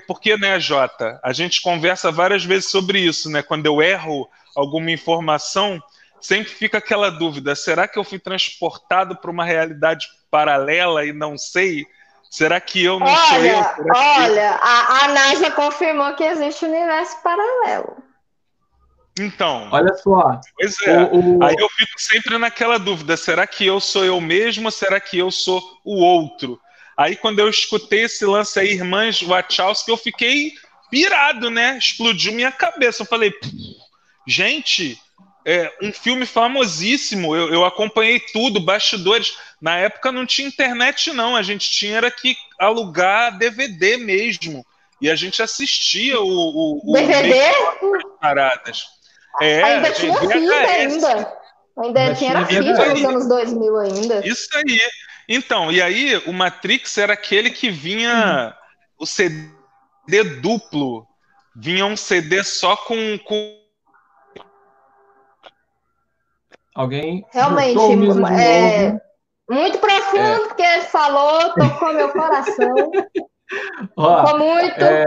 porque, 0.08 0.38
né, 0.38 0.60
Jota, 0.60 1.20
a 1.22 1.34
gente 1.34 1.62
conversa 1.62 2.12
várias 2.12 2.46
vezes 2.46 2.72
sobre 2.72 3.00
isso, 3.00 3.30
né? 3.30 3.44
Quando 3.44 3.66
eu 3.66 3.82
erro 3.82 4.28
alguma 4.56 4.90
informação, 4.90 5.82
sempre 6.20 6.52
fica 6.52 6.78
aquela 6.78 7.12
dúvida: 7.12 7.54
será 7.54 7.88
que 7.88 8.00
eu 8.00 8.04
fui 8.04 8.18
transportado 8.18 9.16
para 9.18 9.30
uma 9.30 9.44
realidade 9.44 10.08
paralela 10.32 11.06
e 11.06 11.12
não 11.12 11.38
sei? 11.38 11.86
Será 12.30 12.62
que 12.62 12.82
eu 12.82 12.98
não 12.98 13.08
olha, 13.08 13.18
sou 13.18 13.38
eu? 13.38 13.64
Será 13.64 14.20
olha, 14.24 14.40
eu... 14.40 14.60
a, 14.64 15.04
a 15.04 15.08
NASA 15.10 15.52
confirmou 15.52 16.14
que 16.14 16.24
existe 16.24 16.66
um 16.66 16.70
universo 16.70 17.22
paralelo. 17.22 18.11
Então. 19.20 19.68
Olha 19.72 19.94
só. 19.96 20.40
Pois 20.58 20.82
é. 20.84 21.04
O, 21.04 21.38
o... 21.38 21.44
Aí 21.44 21.56
eu 21.58 21.70
fico 21.70 21.94
sempre 21.98 22.38
naquela 22.38 22.78
dúvida: 22.78 23.18
será 23.18 23.46
que 23.46 23.66
eu 23.66 23.80
sou 23.80 24.06
eu 24.06 24.20
mesmo 24.22 24.66
ou 24.66 24.72
será 24.72 25.00
que 25.00 25.18
eu 25.18 25.30
sou 25.32 25.62
o 25.84 26.02
outro? 26.02 26.60
Aí 26.98 27.16
quando 27.16 27.40
eu 27.40 27.50
escutei 27.50 28.04
esse 28.04 28.26
lance 28.26 28.60
aí, 28.60 28.74
Irmãs 28.74 29.22
Wachowski, 29.22 29.90
eu 29.90 29.98
fiquei 29.98 30.54
pirado, 30.90 31.50
né? 31.50 31.78
Explodiu 31.78 32.34
minha 32.34 32.52
cabeça. 32.52 33.02
Eu 33.02 33.08
falei, 33.08 33.34
gente, 34.28 35.00
é 35.46 35.72
um 35.82 35.92
filme 35.92 36.26
famosíssimo. 36.26 37.36
Eu, 37.36 37.52
eu, 37.52 37.66
acompanhei 37.66 38.20
tudo, 38.20 38.60
bastidores. 38.60 39.36
Na 39.60 39.78
época 39.78 40.12
não 40.12 40.26
tinha 40.26 40.48
internet, 40.48 41.12
não. 41.12 41.36
A 41.36 41.42
gente 41.42 41.70
tinha 41.72 41.98
era 41.98 42.12
que 42.12 42.36
alugar 42.60 43.38
DVD 43.38 43.98
mesmo. 43.98 44.66
E 45.02 45.10
a 45.10 45.16
gente 45.16 45.42
assistia 45.42 46.20
o. 46.20 46.28
o, 46.28 46.92
o 46.92 46.94
DVD? 46.94 47.34
Paradas. 48.22 49.01
É, 49.40 49.64
ainda 49.64 49.92
tinha 49.92 50.14
fita 50.14 50.34
ainda. 50.34 51.42
Ainda 51.78 52.16
tinha 52.16 52.46
fita 52.46 52.86
nos 52.86 53.04
anos 53.04 53.28
2000 53.28 53.80
ainda. 53.80 54.28
Isso 54.28 54.50
aí. 54.56 54.80
Então, 55.30 55.72
e 55.72 55.82
aí 55.82 56.18
o 56.26 56.34
Matrix 56.34 56.98
era 56.98 57.14
aquele 57.14 57.50
que 57.50 57.70
vinha 57.70 58.56
o 58.98 59.06
CD 59.06 60.24
duplo. 60.42 61.08
Vinha 61.56 61.86
um 61.86 61.96
CD 61.96 62.44
só 62.44 62.76
com, 62.76 63.18
com 63.20 63.62
Alguém. 66.74 67.26
Realmente, 67.32 67.78
é, 68.40 68.98
muito 69.50 69.78
profundo, 69.80 70.20
é. 70.20 70.48
porque 70.48 70.64
ele 70.64 70.84
falou, 70.84 71.54
tocou 71.54 71.94
meu 71.94 72.10
coração. 72.10 72.92
Ó, 73.98 74.24
tocou 74.24 74.40
muito. 74.40 74.82
É, 74.82 75.04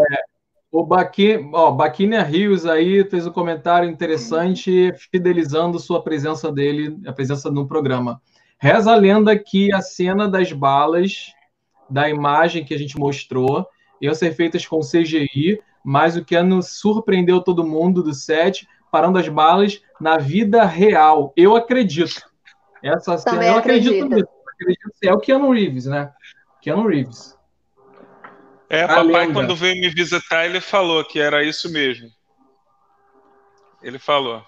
o 0.74 0.84
Baquinha, 0.84 1.38
ó, 1.52 1.70
Baquinha 1.70 2.20
Rios 2.24 2.66
aí 2.66 3.08
fez 3.08 3.28
um 3.28 3.30
comentário 3.30 3.88
interessante, 3.88 4.92
fidelizando 5.12 5.78
sua 5.78 6.02
presença 6.02 6.50
dele, 6.50 6.98
a 7.06 7.12
presença 7.12 7.48
no 7.48 7.64
programa. 7.64 8.20
Reza 8.58 8.90
a 8.90 8.96
lenda 8.96 9.38
que 9.38 9.72
a 9.72 9.80
cena 9.80 10.28
das 10.28 10.50
balas, 10.50 11.32
da 11.88 12.10
imagem 12.10 12.64
que 12.64 12.74
a 12.74 12.76
gente 12.76 12.98
mostrou, 12.98 13.64
iam 14.00 14.12
ser 14.16 14.34
feitas 14.34 14.66
com 14.66 14.80
CGI, 14.80 15.62
mas 15.84 16.16
o 16.16 16.24
que 16.24 16.42
nos 16.42 16.80
surpreendeu 16.80 17.40
todo 17.40 17.64
mundo 17.64 18.02
do 18.02 18.12
set 18.12 18.66
parando 18.90 19.20
as 19.20 19.28
balas 19.28 19.80
na 20.00 20.18
vida 20.18 20.64
real. 20.64 21.32
Eu 21.36 21.54
acredito. 21.54 22.20
Essa 22.82 23.16
cena, 23.16 23.46
eu 23.46 23.58
acredito 23.58 24.08
nisso. 24.08 24.28
Acredito 24.54 24.92
é 25.04 25.12
o 25.12 25.20
Keanu 25.20 25.52
Reeves, 25.52 25.86
né? 25.86 26.12
Keanu 26.60 26.88
Reeves. 26.88 27.33
É, 28.74 28.84
a 28.84 28.88
papai, 28.88 29.04
lenda. 29.04 29.32
quando 29.32 29.56
veio 29.56 29.80
me 29.80 29.88
visitar, 29.88 30.46
ele 30.46 30.60
falou 30.60 31.04
que 31.04 31.20
era 31.20 31.44
isso 31.44 31.70
mesmo. 31.70 32.08
Ele 33.82 33.98
falou. 33.98 34.42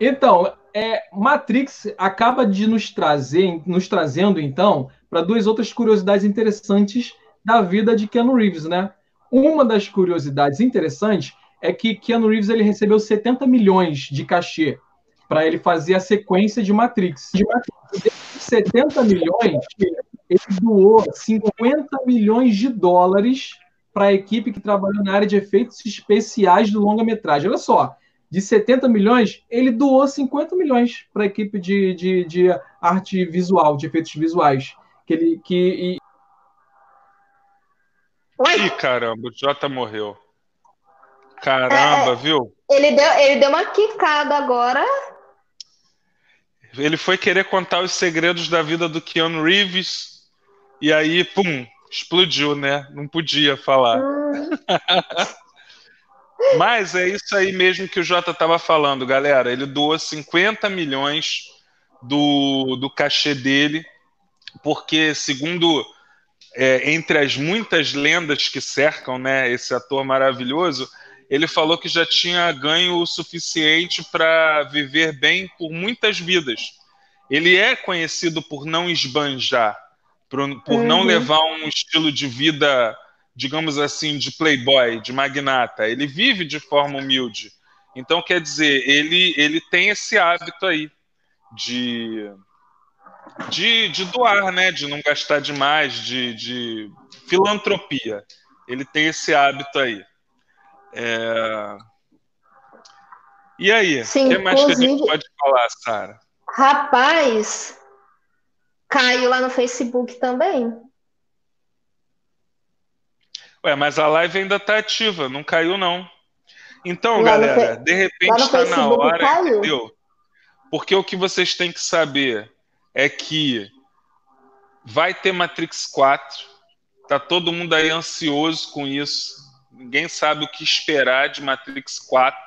Então, 0.00 0.52
é, 0.74 1.02
Matrix 1.12 1.94
acaba 1.96 2.46
de 2.46 2.66
nos 2.66 2.90
trazer, 2.90 3.62
nos 3.66 3.88
trazendo, 3.88 4.40
então, 4.40 4.90
para 5.08 5.22
duas 5.22 5.46
outras 5.46 5.72
curiosidades 5.72 6.24
interessantes 6.24 7.14
da 7.44 7.62
vida 7.62 7.96
de 7.96 8.06
Keanu 8.06 8.34
Reeves, 8.34 8.64
né? 8.64 8.92
Uma 9.30 9.64
das 9.64 9.88
curiosidades 9.88 10.60
interessantes 10.60 11.32
é 11.62 11.72
que 11.72 11.94
Keanu 11.94 12.28
Reeves 12.28 12.48
ele 12.48 12.62
recebeu 12.62 12.98
70 12.98 13.46
milhões 13.46 14.00
de 14.00 14.24
cachê 14.24 14.78
para 15.28 15.46
ele 15.46 15.58
fazer 15.58 15.94
a 15.94 16.00
sequência 16.00 16.62
de 16.62 16.72
Matrix. 16.72 17.30
De 17.34 17.44
Matrix. 17.44 18.14
70 18.38 19.02
milhões, 19.04 19.64
ele 20.28 20.60
doou 20.60 21.04
50 21.12 21.98
milhões 22.04 22.56
de 22.56 22.68
dólares 22.68 23.50
para 23.92 24.06
a 24.06 24.12
equipe 24.12 24.52
que 24.52 24.60
trabalhou 24.60 25.02
na 25.02 25.12
área 25.12 25.26
de 25.26 25.36
efeitos 25.36 25.84
especiais 25.86 26.70
do 26.70 26.80
longa-metragem. 26.80 27.48
Olha 27.48 27.58
só, 27.58 27.96
de 28.30 28.40
70 28.42 28.88
milhões, 28.88 29.42
ele 29.48 29.70
doou 29.70 30.06
50 30.06 30.54
milhões 30.56 31.06
para 31.12 31.22
a 31.22 31.26
equipe 31.26 31.58
de, 31.58 31.94
de, 31.94 32.24
de, 32.24 32.60
arte 32.80 33.24
visual, 33.24 33.76
de 33.76 33.86
efeitos 33.86 34.12
visuais. 34.14 34.74
Que 35.06 35.14
ele, 35.14 35.40
que, 35.42 35.54
e... 35.54 35.98
Ih, 38.58 38.70
caramba, 38.70 39.28
o 39.28 39.32
Jota 39.32 39.68
morreu. 39.68 40.16
Caramba, 41.40 42.10
é, 42.10 42.12
é, 42.12 42.14
viu? 42.16 42.52
Ele 42.70 42.92
deu, 42.92 43.12
ele 43.12 43.40
deu 43.40 43.48
uma 43.48 43.64
quicada 43.66 44.36
agora. 44.36 44.84
ele 46.76 46.96
foi 46.96 47.16
querer 47.16 47.44
contar 47.44 47.80
os 47.82 47.92
segredos 47.92 48.48
da 48.48 48.60
vida 48.60 48.88
do 48.88 49.00
Keanu 49.00 49.42
Reeves 49.42 50.15
e 50.80 50.92
aí, 50.92 51.24
pum, 51.24 51.66
explodiu, 51.90 52.54
né? 52.54 52.86
Não 52.92 53.08
podia 53.08 53.56
falar. 53.56 54.00
Mas 56.58 56.94
é 56.94 57.08
isso 57.08 57.34
aí 57.36 57.50
mesmo 57.52 57.88
que 57.88 57.98
o 58.00 58.04
Jota 58.04 58.30
estava 58.30 58.58
falando, 58.58 59.06
galera. 59.06 59.50
Ele 59.52 59.66
doou 59.66 59.98
50 59.98 60.68
milhões 60.68 61.44
do, 62.02 62.76
do 62.76 62.90
cachê 62.90 63.34
dele, 63.34 63.84
porque, 64.62 65.14
segundo 65.14 65.84
é, 66.54 66.90
entre 66.92 67.18
as 67.18 67.36
muitas 67.36 67.92
lendas 67.92 68.48
que 68.48 68.60
cercam 68.60 69.18
né, 69.18 69.50
esse 69.50 69.74
ator 69.74 70.04
maravilhoso, 70.04 70.88
ele 71.28 71.46
falou 71.46 71.76
que 71.76 71.88
já 71.88 72.06
tinha 72.06 72.50
ganho 72.52 72.96
o 72.96 73.06
suficiente 73.06 74.04
para 74.04 74.62
viver 74.64 75.18
bem 75.18 75.50
por 75.58 75.70
muitas 75.70 76.18
vidas. 76.18 76.76
Ele 77.30 77.56
é 77.56 77.74
conhecido 77.74 78.40
por 78.40 78.64
não 78.64 78.88
esbanjar, 78.88 79.76
por, 80.28 80.62
por 80.64 80.74
uhum. 80.74 80.86
não 80.86 81.02
levar 81.02 81.40
um 81.40 81.68
estilo 81.68 82.10
de 82.10 82.26
vida, 82.26 82.96
digamos 83.34 83.78
assim, 83.78 84.18
de 84.18 84.32
playboy, 84.32 85.00
de 85.00 85.12
magnata. 85.12 85.88
Ele 85.88 86.06
vive 86.06 86.44
de 86.44 86.58
forma 86.58 86.98
humilde. 86.98 87.50
Então, 87.94 88.22
quer 88.22 88.40
dizer, 88.40 88.88
ele, 88.88 89.34
ele 89.36 89.60
tem 89.70 89.88
esse 89.88 90.18
hábito 90.18 90.66
aí 90.66 90.90
de, 91.54 92.30
de, 93.48 93.88
de 93.88 94.04
doar, 94.06 94.52
né? 94.52 94.70
de 94.70 94.86
não 94.86 95.00
gastar 95.00 95.40
demais, 95.40 95.94
de, 95.94 96.34
de 96.34 96.90
filantropia. 97.26 98.22
Ele 98.68 98.84
tem 98.84 99.06
esse 99.06 99.34
hábito 99.34 99.78
aí. 99.78 100.04
É... 100.92 101.78
E 103.58 103.72
aí, 103.72 104.02
o 104.02 104.06
que 104.06 104.38
mais 104.38 104.62
que 104.62 104.72
a 104.72 104.74
gente 104.74 105.06
pode 105.06 105.24
falar, 105.40 105.66
Sara? 105.82 106.20
Rapaz, 106.54 107.78
caiu 108.88 109.28
lá 109.28 109.40
no 109.40 109.50
Facebook 109.50 110.14
também. 110.14 110.72
Ué, 113.64 113.74
mas 113.74 113.98
a 113.98 114.06
live 114.06 114.38
ainda 114.38 114.60
tá 114.60 114.78
ativa, 114.78 115.28
não 115.28 115.42
caiu 115.42 115.76
não. 115.76 116.08
Então, 116.84 117.20
lá 117.20 117.32
galera, 117.32 117.76
de 117.76 117.92
repente 117.92 118.40
está 118.42 118.64
na 118.64 118.88
hora, 118.88 119.18
caiu. 119.18 119.58
entendeu? 119.58 119.96
Porque 120.70 120.94
o 120.94 121.02
que 121.02 121.16
vocês 121.16 121.54
têm 121.54 121.72
que 121.72 121.80
saber 121.80 122.52
é 122.94 123.08
que 123.08 123.68
vai 124.84 125.12
ter 125.12 125.32
Matrix 125.32 125.86
4. 125.86 126.46
Tá 127.08 127.18
todo 127.18 127.52
mundo 127.52 127.74
aí 127.74 127.90
ansioso 127.90 128.70
com 128.72 128.86
isso. 128.86 129.34
Ninguém 129.72 130.08
sabe 130.08 130.44
o 130.44 130.48
que 130.48 130.62
esperar 130.62 131.28
de 131.28 131.42
Matrix 131.42 131.98
4. 131.98 132.38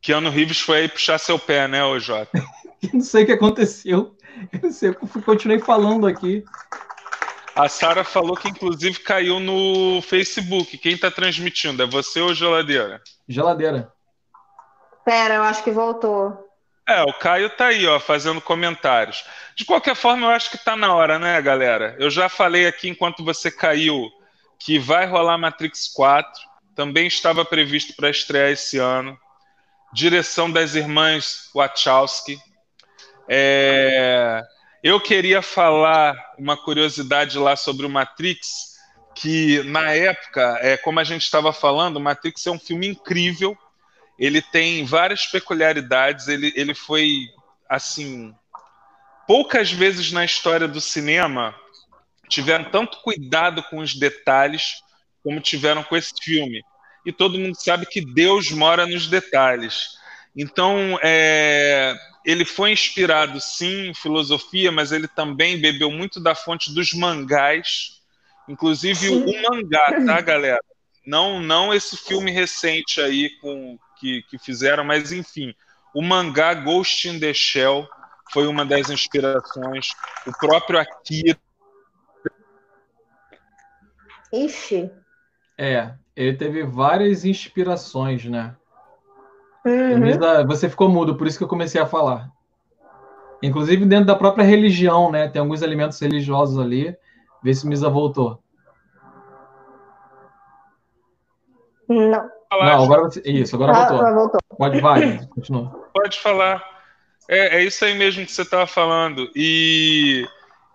Keanu 0.00 0.30
Reeves 0.30 0.60
foi 0.60 0.78
aí 0.78 0.88
puxar 0.88 1.18
seu 1.18 1.38
pé, 1.38 1.68
né, 1.68 1.84
ô 1.84 1.98
Jota? 1.98 2.42
não 2.92 3.00
sei 3.00 3.24
o 3.24 3.26
que 3.26 3.32
aconteceu. 3.32 4.16
Eu 4.52 4.60
não 4.62 4.72
sei, 4.72 4.90
eu 4.90 5.22
continuei 5.22 5.58
falando 5.58 6.06
aqui. 6.06 6.44
A 7.54 7.68
Sara 7.68 8.04
falou 8.04 8.36
que 8.36 8.48
inclusive 8.48 9.00
caiu 9.00 9.40
no 9.40 10.00
Facebook. 10.02 10.78
Quem 10.78 10.92
está 10.94 11.10
transmitindo? 11.10 11.82
É 11.82 11.86
você 11.86 12.20
ou 12.20 12.32
geladeira? 12.32 13.02
Geladeira. 13.28 13.92
Pera, 15.04 15.34
eu 15.34 15.42
acho 15.42 15.62
que 15.62 15.70
voltou. 15.70 16.48
É, 16.88 17.02
o 17.02 17.12
Caio 17.12 17.50
tá 17.50 17.66
aí, 17.66 17.86
ó, 17.86 18.00
fazendo 18.00 18.40
comentários. 18.40 19.24
De 19.54 19.64
qualquer 19.64 19.94
forma, 19.94 20.26
eu 20.26 20.30
acho 20.30 20.50
que 20.50 20.58
tá 20.58 20.76
na 20.76 20.94
hora, 20.94 21.18
né, 21.18 21.40
galera? 21.42 21.94
Eu 21.98 22.10
já 22.10 22.28
falei 22.28 22.66
aqui 22.66 22.88
enquanto 22.88 23.24
você 23.24 23.50
caiu 23.50 24.10
que 24.58 24.78
vai 24.78 25.06
rolar 25.06 25.38
Matrix 25.38 25.88
4, 25.88 26.30
também 26.74 27.06
estava 27.06 27.44
previsto 27.44 27.94
para 27.94 28.10
estrear 28.10 28.50
esse 28.50 28.78
ano. 28.78 29.18
Direção 29.92 30.50
das 30.50 30.74
irmãs 30.74 31.50
Wachowski. 31.54 32.38
É... 33.28 34.42
Eu 34.82 35.00
queria 35.00 35.42
falar 35.42 36.14
uma 36.38 36.56
curiosidade 36.56 37.38
lá 37.38 37.54
sobre 37.54 37.84
o 37.84 37.90
Matrix, 37.90 38.76
que 39.14 39.62
na 39.64 39.92
época, 39.92 40.58
é, 40.62 40.76
como 40.78 41.00
a 41.00 41.04
gente 41.04 41.22
estava 41.22 41.52
falando, 41.52 42.00
Matrix 42.00 42.46
é 42.46 42.50
um 42.50 42.58
filme 42.58 42.86
incrível 42.86 43.56
ele 44.20 44.42
tem 44.42 44.84
várias 44.84 45.26
peculiaridades. 45.26 46.28
Ele, 46.28 46.52
ele 46.54 46.74
foi, 46.74 47.30
assim, 47.66 48.34
poucas 49.26 49.72
vezes 49.72 50.12
na 50.12 50.26
história 50.26 50.68
do 50.68 50.80
cinema 50.80 51.54
tiveram 52.28 52.70
tanto 52.70 53.00
cuidado 53.00 53.62
com 53.64 53.78
os 53.78 53.94
detalhes 53.94 54.82
como 55.24 55.40
tiveram 55.40 55.82
com 55.82 55.96
esse 55.96 56.12
filme. 56.22 56.62
E 57.04 57.12
todo 57.12 57.38
mundo 57.38 57.54
sabe 57.54 57.86
que 57.86 58.00
Deus 58.00 58.50
mora 58.50 58.86
nos 58.86 59.06
detalhes. 59.06 59.98
Então, 60.36 60.98
é, 61.02 61.96
ele 62.24 62.44
foi 62.44 62.72
inspirado, 62.72 63.40
sim, 63.40 63.88
em 63.88 63.94
filosofia, 63.94 64.70
mas 64.70 64.92
ele 64.92 65.08
também 65.08 65.60
bebeu 65.60 65.90
muito 65.90 66.20
da 66.20 66.34
fonte 66.34 66.72
dos 66.72 66.92
mangás, 66.92 68.00
inclusive 68.48 69.08
sim. 69.08 69.24
o 69.24 69.42
mangá, 69.50 70.04
tá, 70.06 70.20
galera? 70.20 70.60
Não, 71.06 71.40
não 71.40 71.72
esse 71.72 71.96
filme 71.96 72.30
recente 72.30 73.00
aí 73.00 73.30
com 73.40 73.78
que, 73.98 74.22
que 74.30 74.38
fizeram, 74.38 74.84
mas 74.84 75.12
enfim, 75.12 75.54
o 75.94 76.02
mangá 76.02 76.54
Ghost 76.54 77.08
in 77.08 77.18
the 77.18 77.32
Shell 77.32 77.88
foi 78.32 78.46
uma 78.46 78.64
das 78.64 78.90
inspirações, 78.90 79.88
o 80.26 80.32
próprio 80.38 80.78
Akira. 80.78 81.38
Ixi. 84.32 84.90
É, 85.58 85.92
ele 86.20 86.36
teve 86.36 86.62
várias 86.62 87.24
inspirações, 87.24 88.26
né? 88.26 88.54
Uhum. 89.64 90.46
Você 90.46 90.68
ficou 90.68 90.88
mudo, 90.88 91.16
por 91.16 91.26
isso 91.26 91.38
que 91.38 91.44
eu 91.44 91.48
comecei 91.48 91.80
a 91.80 91.86
falar. 91.86 92.30
Inclusive 93.42 93.86
dentro 93.86 94.04
da 94.06 94.14
própria 94.14 94.44
religião, 94.44 95.10
né? 95.10 95.28
Tem 95.28 95.40
alguns 95.40 95.62
elementos 95.62 95.98
religiosos 95.98 96.58
ali. 96.58 96.94
Vê 97.42 97.54
se 97.54 97.66
Misa 97.66 97.88
voltou. 97.88 98.38
Não. 101.88 102.28
Não, 102.52 102.82
agora 102.84 103.08
isso, 103.24 103.54
agora 103.56 103.72
ah, 103.72 103.88
voltou. 103.88 104.14
voltou. 104.14 104.40
Pode, 104.58 104.80
vai, 104.80 105.26
continua. 105.28 105.88
Pode 105.94 106.18
falar. 106.20 106.62
É, 107.28 107.58
é 107.58 107.64
isso 107.64 107.84
aí 107.84 107.94
mesmo 107.96 108.26
que 108.26 108.32
você 108.32 108.42
estava 108.42 108.66
falando. 108.66 109.30
E, 109.34 110.26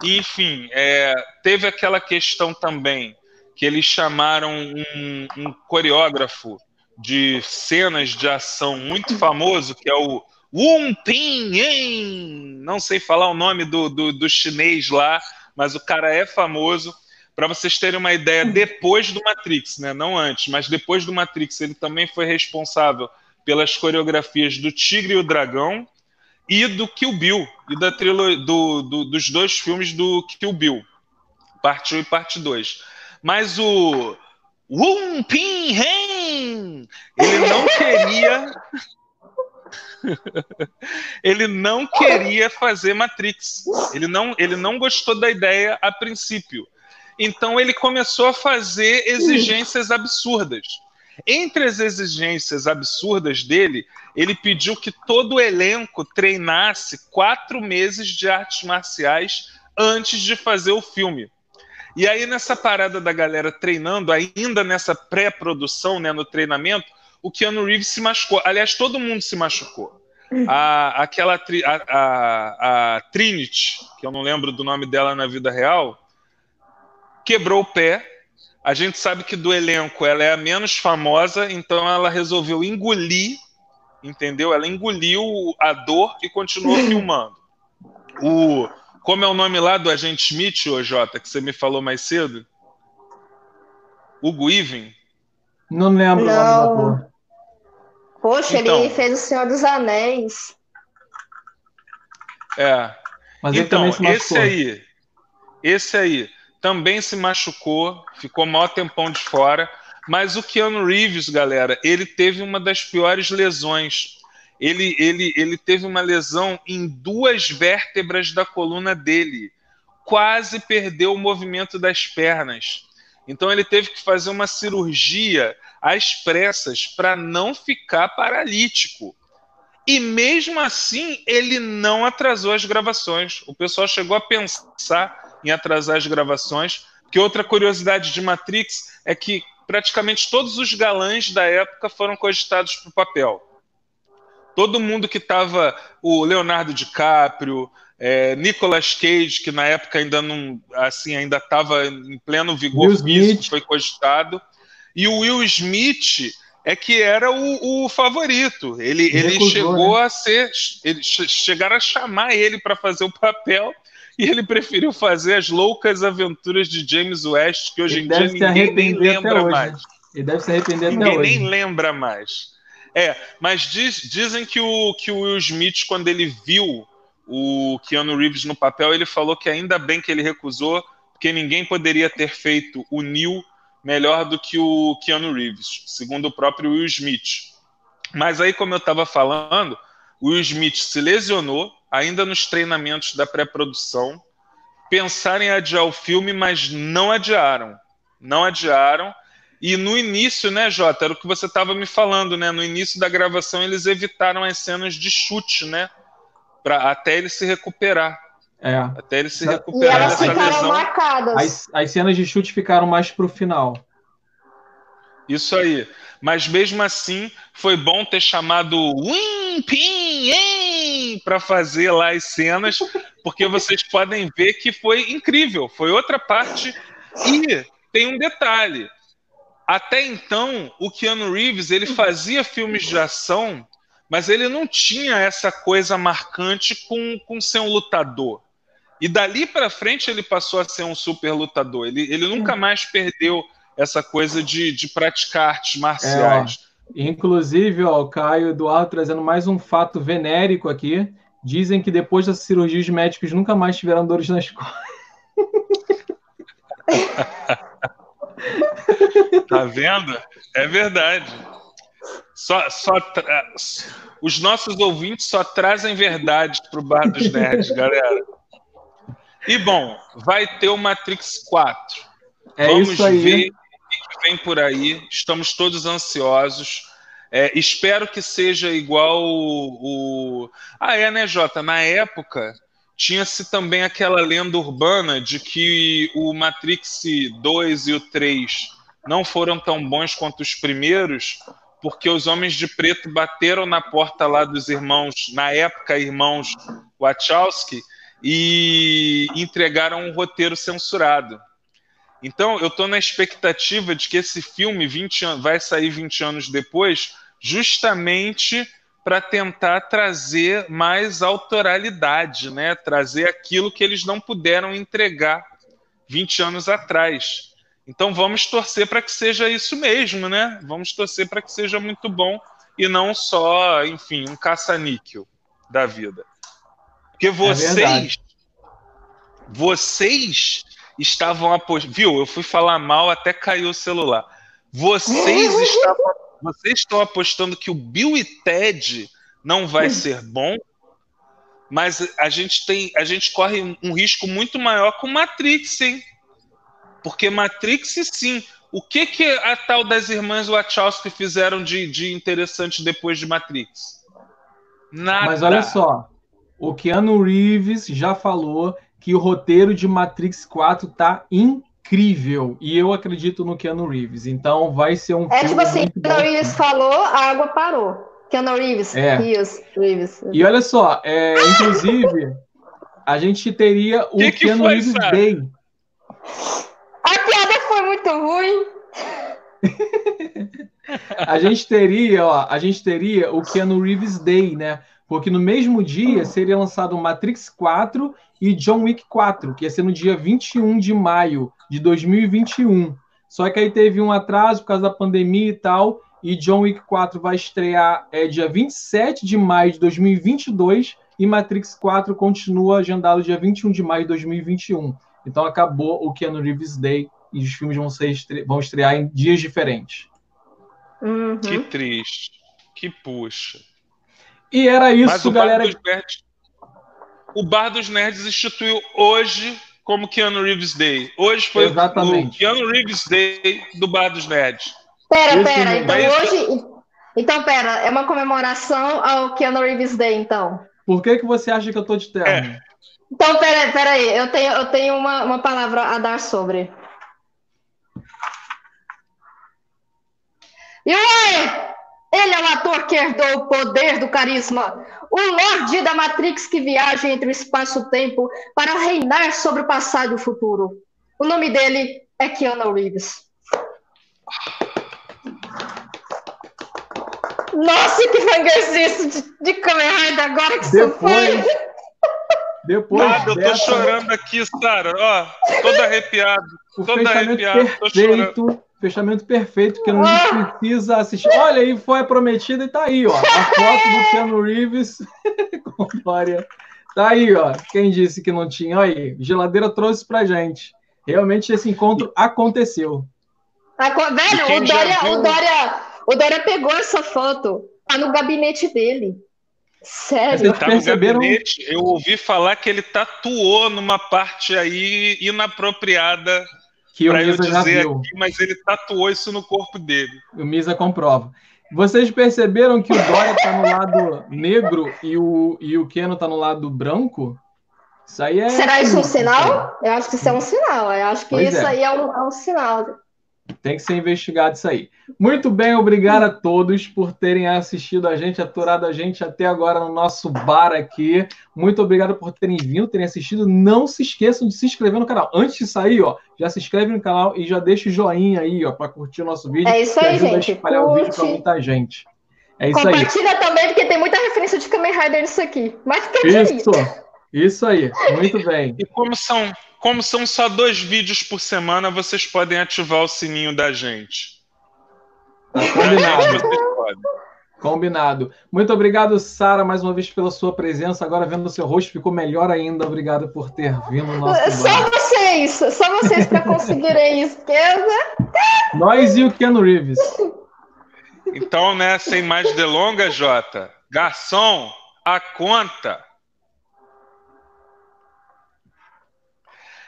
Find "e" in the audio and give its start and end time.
25.14-25.18, 26.48-26.66, 27.70-27.78, 32.00-32.04, 61.96-62.08, 86.22-86.30, 129.88-130.00, 154.96-155.08, 164.18-164.24, 199.68-199.78, 209.44-209.48, 209.48-209.50, 227.26-227.66, 239.02-239.08, 269.48-269.58, 287.88-287.94, 298.24-299.28, 322.80-322.88, 338.18-338.24, 362.60-362.78, 370.34-370.44, 388.46-388.54, 395.50-395.54, 396.22-396.36, 401.20-401.26, 407.34-407.44, 414.52-414.68, 440.86-440.94, 450.14-450.16, 472.64-472.68, 505.04-505.18, 505.60-505.78, 527.38-527.46, 538.80-538.86, 559.18-559.24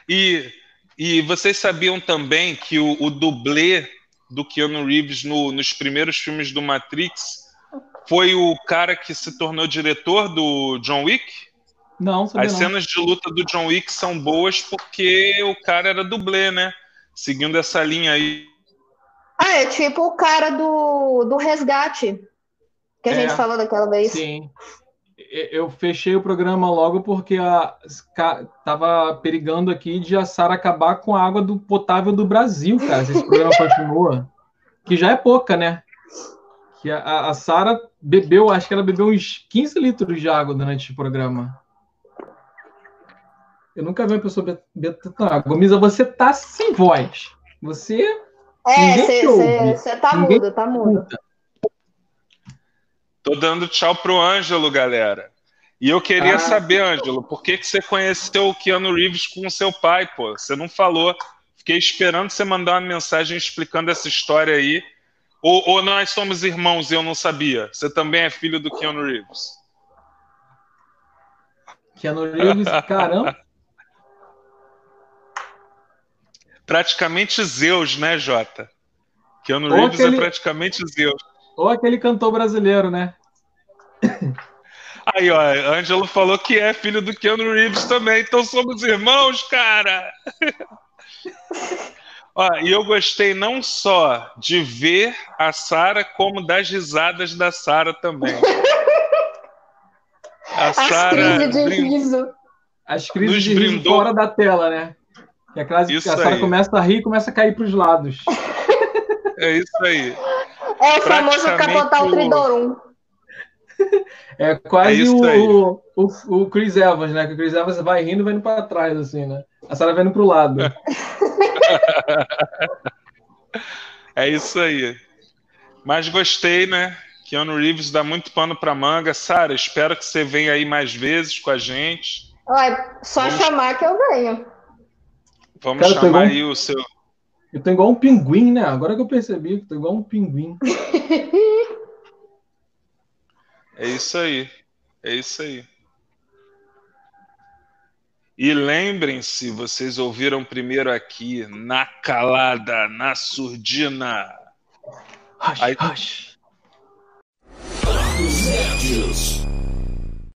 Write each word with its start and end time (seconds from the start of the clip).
E, 0.08 0.50
e 0.96 1.20
vocês 1.22 1.56
sabiam 1.58 2.00
também 2.00 2.56
que 2.56 2.78
o, 2.78 2.96
o 3.02 3.10
dublê 3.10 3.88
do 4.30 4.44
Keanu 4.44 4.84
Reeves 4.86 5.24
no- 5.24 5.52
nos 5.52 5.72
primeiros 5.72 6.16
filmes 6.18 6.52
do 6.52 6.60
Matrix 6.62 7.46
foi 8.08 8.34
o 8.34 8.56
cara 8.66 8.96
que 8.96 9.14
se 9.14 9.36
tornou 9.38 9.66
diretor 9.66 10.28
do 10.28 10.78
John 10.78 11.04
Wick? 11.04 11.24
Não, 12.00 12.26
sabia 12.26 12.46
As 12.46 12.52
não. 12.52 12.58
cenas 12.60 12.84
de 12.84 13.00
luta 13.00 13.30
do 13.30 13.44
John 13.44 13.66
Wick 13.66 13.92
são 13.92 14.18
boas 14.18 14.62
porque 14.62 15.42
o 15.42 15.54
cara 15.62 15.88
era 15.88 16.04
dublê, 16.04 16.50
né? 16.50 16.72
Seguindo 17.14 17.58
essa 17.58 17.82
linha 17.82 18.12
aí. 18.12 18.46
Ah, 19.36 19.50
é 19.58 19.66
tipo 19.66 20.02
o 20.06 20.16
cara 20.16 20.50
do, 20.50 21.24
do 21.24 21.36
resgate. 21.36 22.18
Que 23.02 23.10
a 23.10 23.12
É. 23.12 23.20
gente 23.20 23.36
falou 23.36 23.56
daquela 23.56 23.88
vez. 23.90 24.12
Sim. 24.12 24.48
Eu 25.50 25.68
fechei 25.68 26.14
o 26.14 26.22
programa 26.22 26.70
logo 26.70 27.00
porque 27.02 27.36
tava 28.64 29.14
perigando 29.20 29.68
aqui 29.70 29.98
de 29.98 30.16
a 30.16 30.24
Sara 30.24 30.54
acabar 30.54 30.96
com 30.96 31.14
a 31.16 31.20
água 31.22 31.42
do 31.42 31.58
potável 31.58 32.12
do 32.12 32.24
Brasil, 32.24 32.76
cara, 32.78 33.04
se 33.04 33.10
esse 33.12 33.26
programa 33.26 33.50
continua. 33.58 34.28
Que 34.84 34.96
já 34.96 35.10
é 35.10 35.16
pouca, 35.16 35.56
né? 35.56 35.82
Que 36.80 36.88
a- 36.90 37.28
a, 37.28 37.34
Sara 37.34 37.80
bebeu, 38.00 38.48
acho 38.48 38.68
que 38.68 38.74
ela 38.74 38.82
bebeu 38.82 39.06
uns 39.08 39.44
15 39.50 39.80
litros 39.80 40.20
de 40.20 40.28
água 40.28 40.54
durante 40.54 40.92
o 40.92 40.96
programa. 40.96 41.58
Eu 43.74 43.82
nunca 43.82 44.06
vi 44.06 44.14
uma 44.14 44.20
pessoa 44.20 44.46
be- 44.46 44.58
beber 44.74 44.98
tanta 44.98 45.26
água. 45.34 45.56
Misa, 45.56 45.78
você 45.78 46.04
tá 46.04 46.32
sem 46.32 46.72
voz. 46.72 47.32
Você 47.60 48.02
É, 48.66 48.96
você 49.76 49.96
tá 49.96 50.16
Ninguém 50.16 50.38
mudo, 50.38 50.52
tá 50.52 50.66
mudo. 50.66 51.06
Tô 53.28 53.34
dando 53.34 53.68
tchau 53.68 53.94
pro 53.94 54.18
Ângelo, 54.18 54.70
galera. 54.70 55.30
E 55.78 55.90
eu 55.90 56.00
queria 56.00 56.36
Ah. 56.36 56.38
saber, 56.38 56.80
Ângelo, 56.80 57.22
por 57.22 57.42
que, 57.42 57.58
que 57.58 57.66
você 57.66 57.82
conheceu 57.82 58.48
o 58.48 58.54
Keanu 58.54 58.94
Reeves 58.94 59.26
com 59.26 59.46
o 59.46 59.50
seu 59.50 59.70
pai, 59.70 60.08
pô? 60.16 60.30
Você 60.32 60.56
não 60.56 60.66
falou. 60.66 61.14
Fiquei 61.54 61.76
esperando 61.76 62.30
você 62.30 62.42
mandar 62.42 62.72
uma 62.80 62.80
mensagem 62.88 63.36
explicando 63.36 63.90
essa 63.90 64.08
história 64.08 64.54
aí. 64.56 64.82
Ou, 65.42 65.62
ou 65.68 65.82
nós 65.82 66.08
somos 66.08 66.42
irmãos 66.42 66.90
e 66.90 66.94
eu 66.94 67.02
não 67.02 67.14
sabia. 67.14 67.68
Você 67.70 67.92
também 67.92 68.22
é 68.22 68.30
filho 68.30 68.58
do 68.58 68.70
Keanu 68.70 69.04
Reeves. 69.04 69.50
Keanu 72.00 72.32
Reeves, 72.32 72.66
caramba. 72.88 73.36
Praticamente 76.64 77.44
Zeus, 77.44 77.98
né, 77.98 78.18
Jota? 78.18 78.70
Keanu 79.44 79.68
Reeves 79.68 80.00
aquele- 80.00 80.16
é 80.16 80.20
praticamente 80.20 80.82
Zeus. 80.94 81.22
Ou 81.58 81.68
aquele 81.68 81.98
cantor 81.98 82.30
brasileiro, 82.30 82.88
né? 82.88 83.14
Aí, 85.12 85.28
ó, 85.28 85.40
Ângelo 85.74 86.06
falou 86.06 86.38
que 86.38 86.56
é 86.56 86.72
filho 86.72 87.02
do 87.02 87.12
Keanu 87.12 87.52
Reeves 87.52 87.84
também, 87.86 88.20
então 88.20 88.44
somos 88.44 88.82
irmãos, 88.84 89.42
cara! 89.48 90.08
ó, 92.32 92.48
e 92.62 92.70
eu 92.70 92.84
gostei 92.84 93.34
não 93.34 93.60
só 93.60 94.30
de 94.38 94.62
ver 94.62 95.16
a 95.36 95.50
Sara, 95.52 96.04
como 96.04 96.46
das 96.46 96.70
risadas 96.70 97.34
da 97.34 97.50
Sara 97.50 97.92
também. 97.92 98.36
A 100.54 100.68
As 100.68 100.76
Sara 100.76 101.10
crises 101.38 101.50
de 101.56 101.64
brin- 101.64 101.88
riso. 101.90 102.28
As 102.86 103.08
crises 103.10 103.34
Nos 103.34 103.42
de 103.44 103.54
riso 103.54 103.72
brindou. 103.72 103.96
fora 103.96 104.14
da 104.14 104.28
tela, 104.28 104.70
né? 104.70 104.94
Que 105.54 105.60
a, 105.60 105.64
classe, 105.64 105.92
Isso 105.92 106.08
a 106.12 106.16
Sara 106.16 106.38
começa 106.38 106.70
a 106.76 106.80
rir 106.80 106.98
e 106.98 107.02
começa 107.02 107.30
a 107.30 107.34
cair 107.34 107.54
para 107.56 107.64
os 107.64 107.74
lados. 107.74 108.18
é 109.38 109.52
isso 109.56 109.84
aí. 109.84 110.14
É 110.80 110.98
o 110.98 111.02
famoso 111.02 111.44
capotar 111.56 112.04
o 112.06 112.10
Tridorum. 112.10 112.76
É 114.38 114.54
quase 114.56 115.02
É 115.06 115.08
o, 115.08 115.80
o, 115.96 116.08
o 116.42 116.50
Chris 116.50 116.76
Evans, 116.76 117.12
né? 117.12 117.26
Que 117.26 117.34
o 117.34 117.36
Chris 117.36 117.54
Evans 117.54 117.76
vai 117.78 118.02
rindo 118.02 118.20
e 118.20 118.24
vai 118.24 118.32
indo 118.34 118.42
para 118.42 118.62
trás, 118.62 118.96
assim, 118.98 119.26
né? 119.26 119.42
A 119.68 119.76
Sara 119.76 119.92
vai 119.94 120.02
indo 120.04 120.12
para 120.12 120.22
o 120.22 120.26
lado. 120.26 120.58
É 124.14 124.28
isso 124.28 124.58
aí. 124.58 124.96
Mas 125.84 126.08
gostei, 126.08 126.66
né? 126.66 126.96
Keanu 127.24 127.56
Reeves 127.56 127.90
dá 127.92 128.02
muito 128.02 128.32
pano 128.32 128.56
pra 128.56 128.74
manga. 128.74 129.14
Sara, 129.14 129.54
espero 129.54 129.94
que 129.96 130.04
você 130.04 130.24
venha 130.24 130.52
aí 130.52 130.64
mais 130.64 130.92
vezes 130.92 131.38
com 131.38 131.50
a 131.50 131.58
gente. 131.58 132.34
Ué, 132.48 132.96
só 133.02 133.22
Vamos- 133.22 133.38
chamar 133.38 133.78
que 133.78 133.84
eu 133.84 133.96
venho. 134.10 134.44
Vamos 135.62 135.82
Cara, 135.82 135.94
chamar 136.00 136.02
pegou 136.02 136.20
aí 136.20 136.42
o 136.42 136.54
seu. 136.56 136.74
Eu 137.52 137.62
tô 137.62 137.70
igual 137.70 137.88
um 137.90 137.94
pinguim, 137.94 138.52
né? 138.52 138.62
Agora 138.64 138.94
que 138.94 139.00
eu 139.00 139.06
percebi 139.06 139.60
que 139.60 139.66
tô 139.66 139.74
igual 139.74 139.94
um 139.94 140.02
pinguim. 140.02 140.58
É 143.76 143.86
isso 143.86 144.18
aí. 144.18 144.50
É 145.02 145.14
isso 145.14 145.40
aí. 145.40 145.64
E 148.36 148.52
lembrem-se, 148.54 149.50
vocês 149.50 149.98
ouviram 149.98 150.44
primeiro 150.44 150.92
aqui, 150.92 151.46
na 151.46 151.86
calada, 151.86 152.88
na 152.88 153.14
surdina. 153.14 154.32
Hush, 155.40 155.62
Aí- 155.62 155.76
hush. 155.80 156.28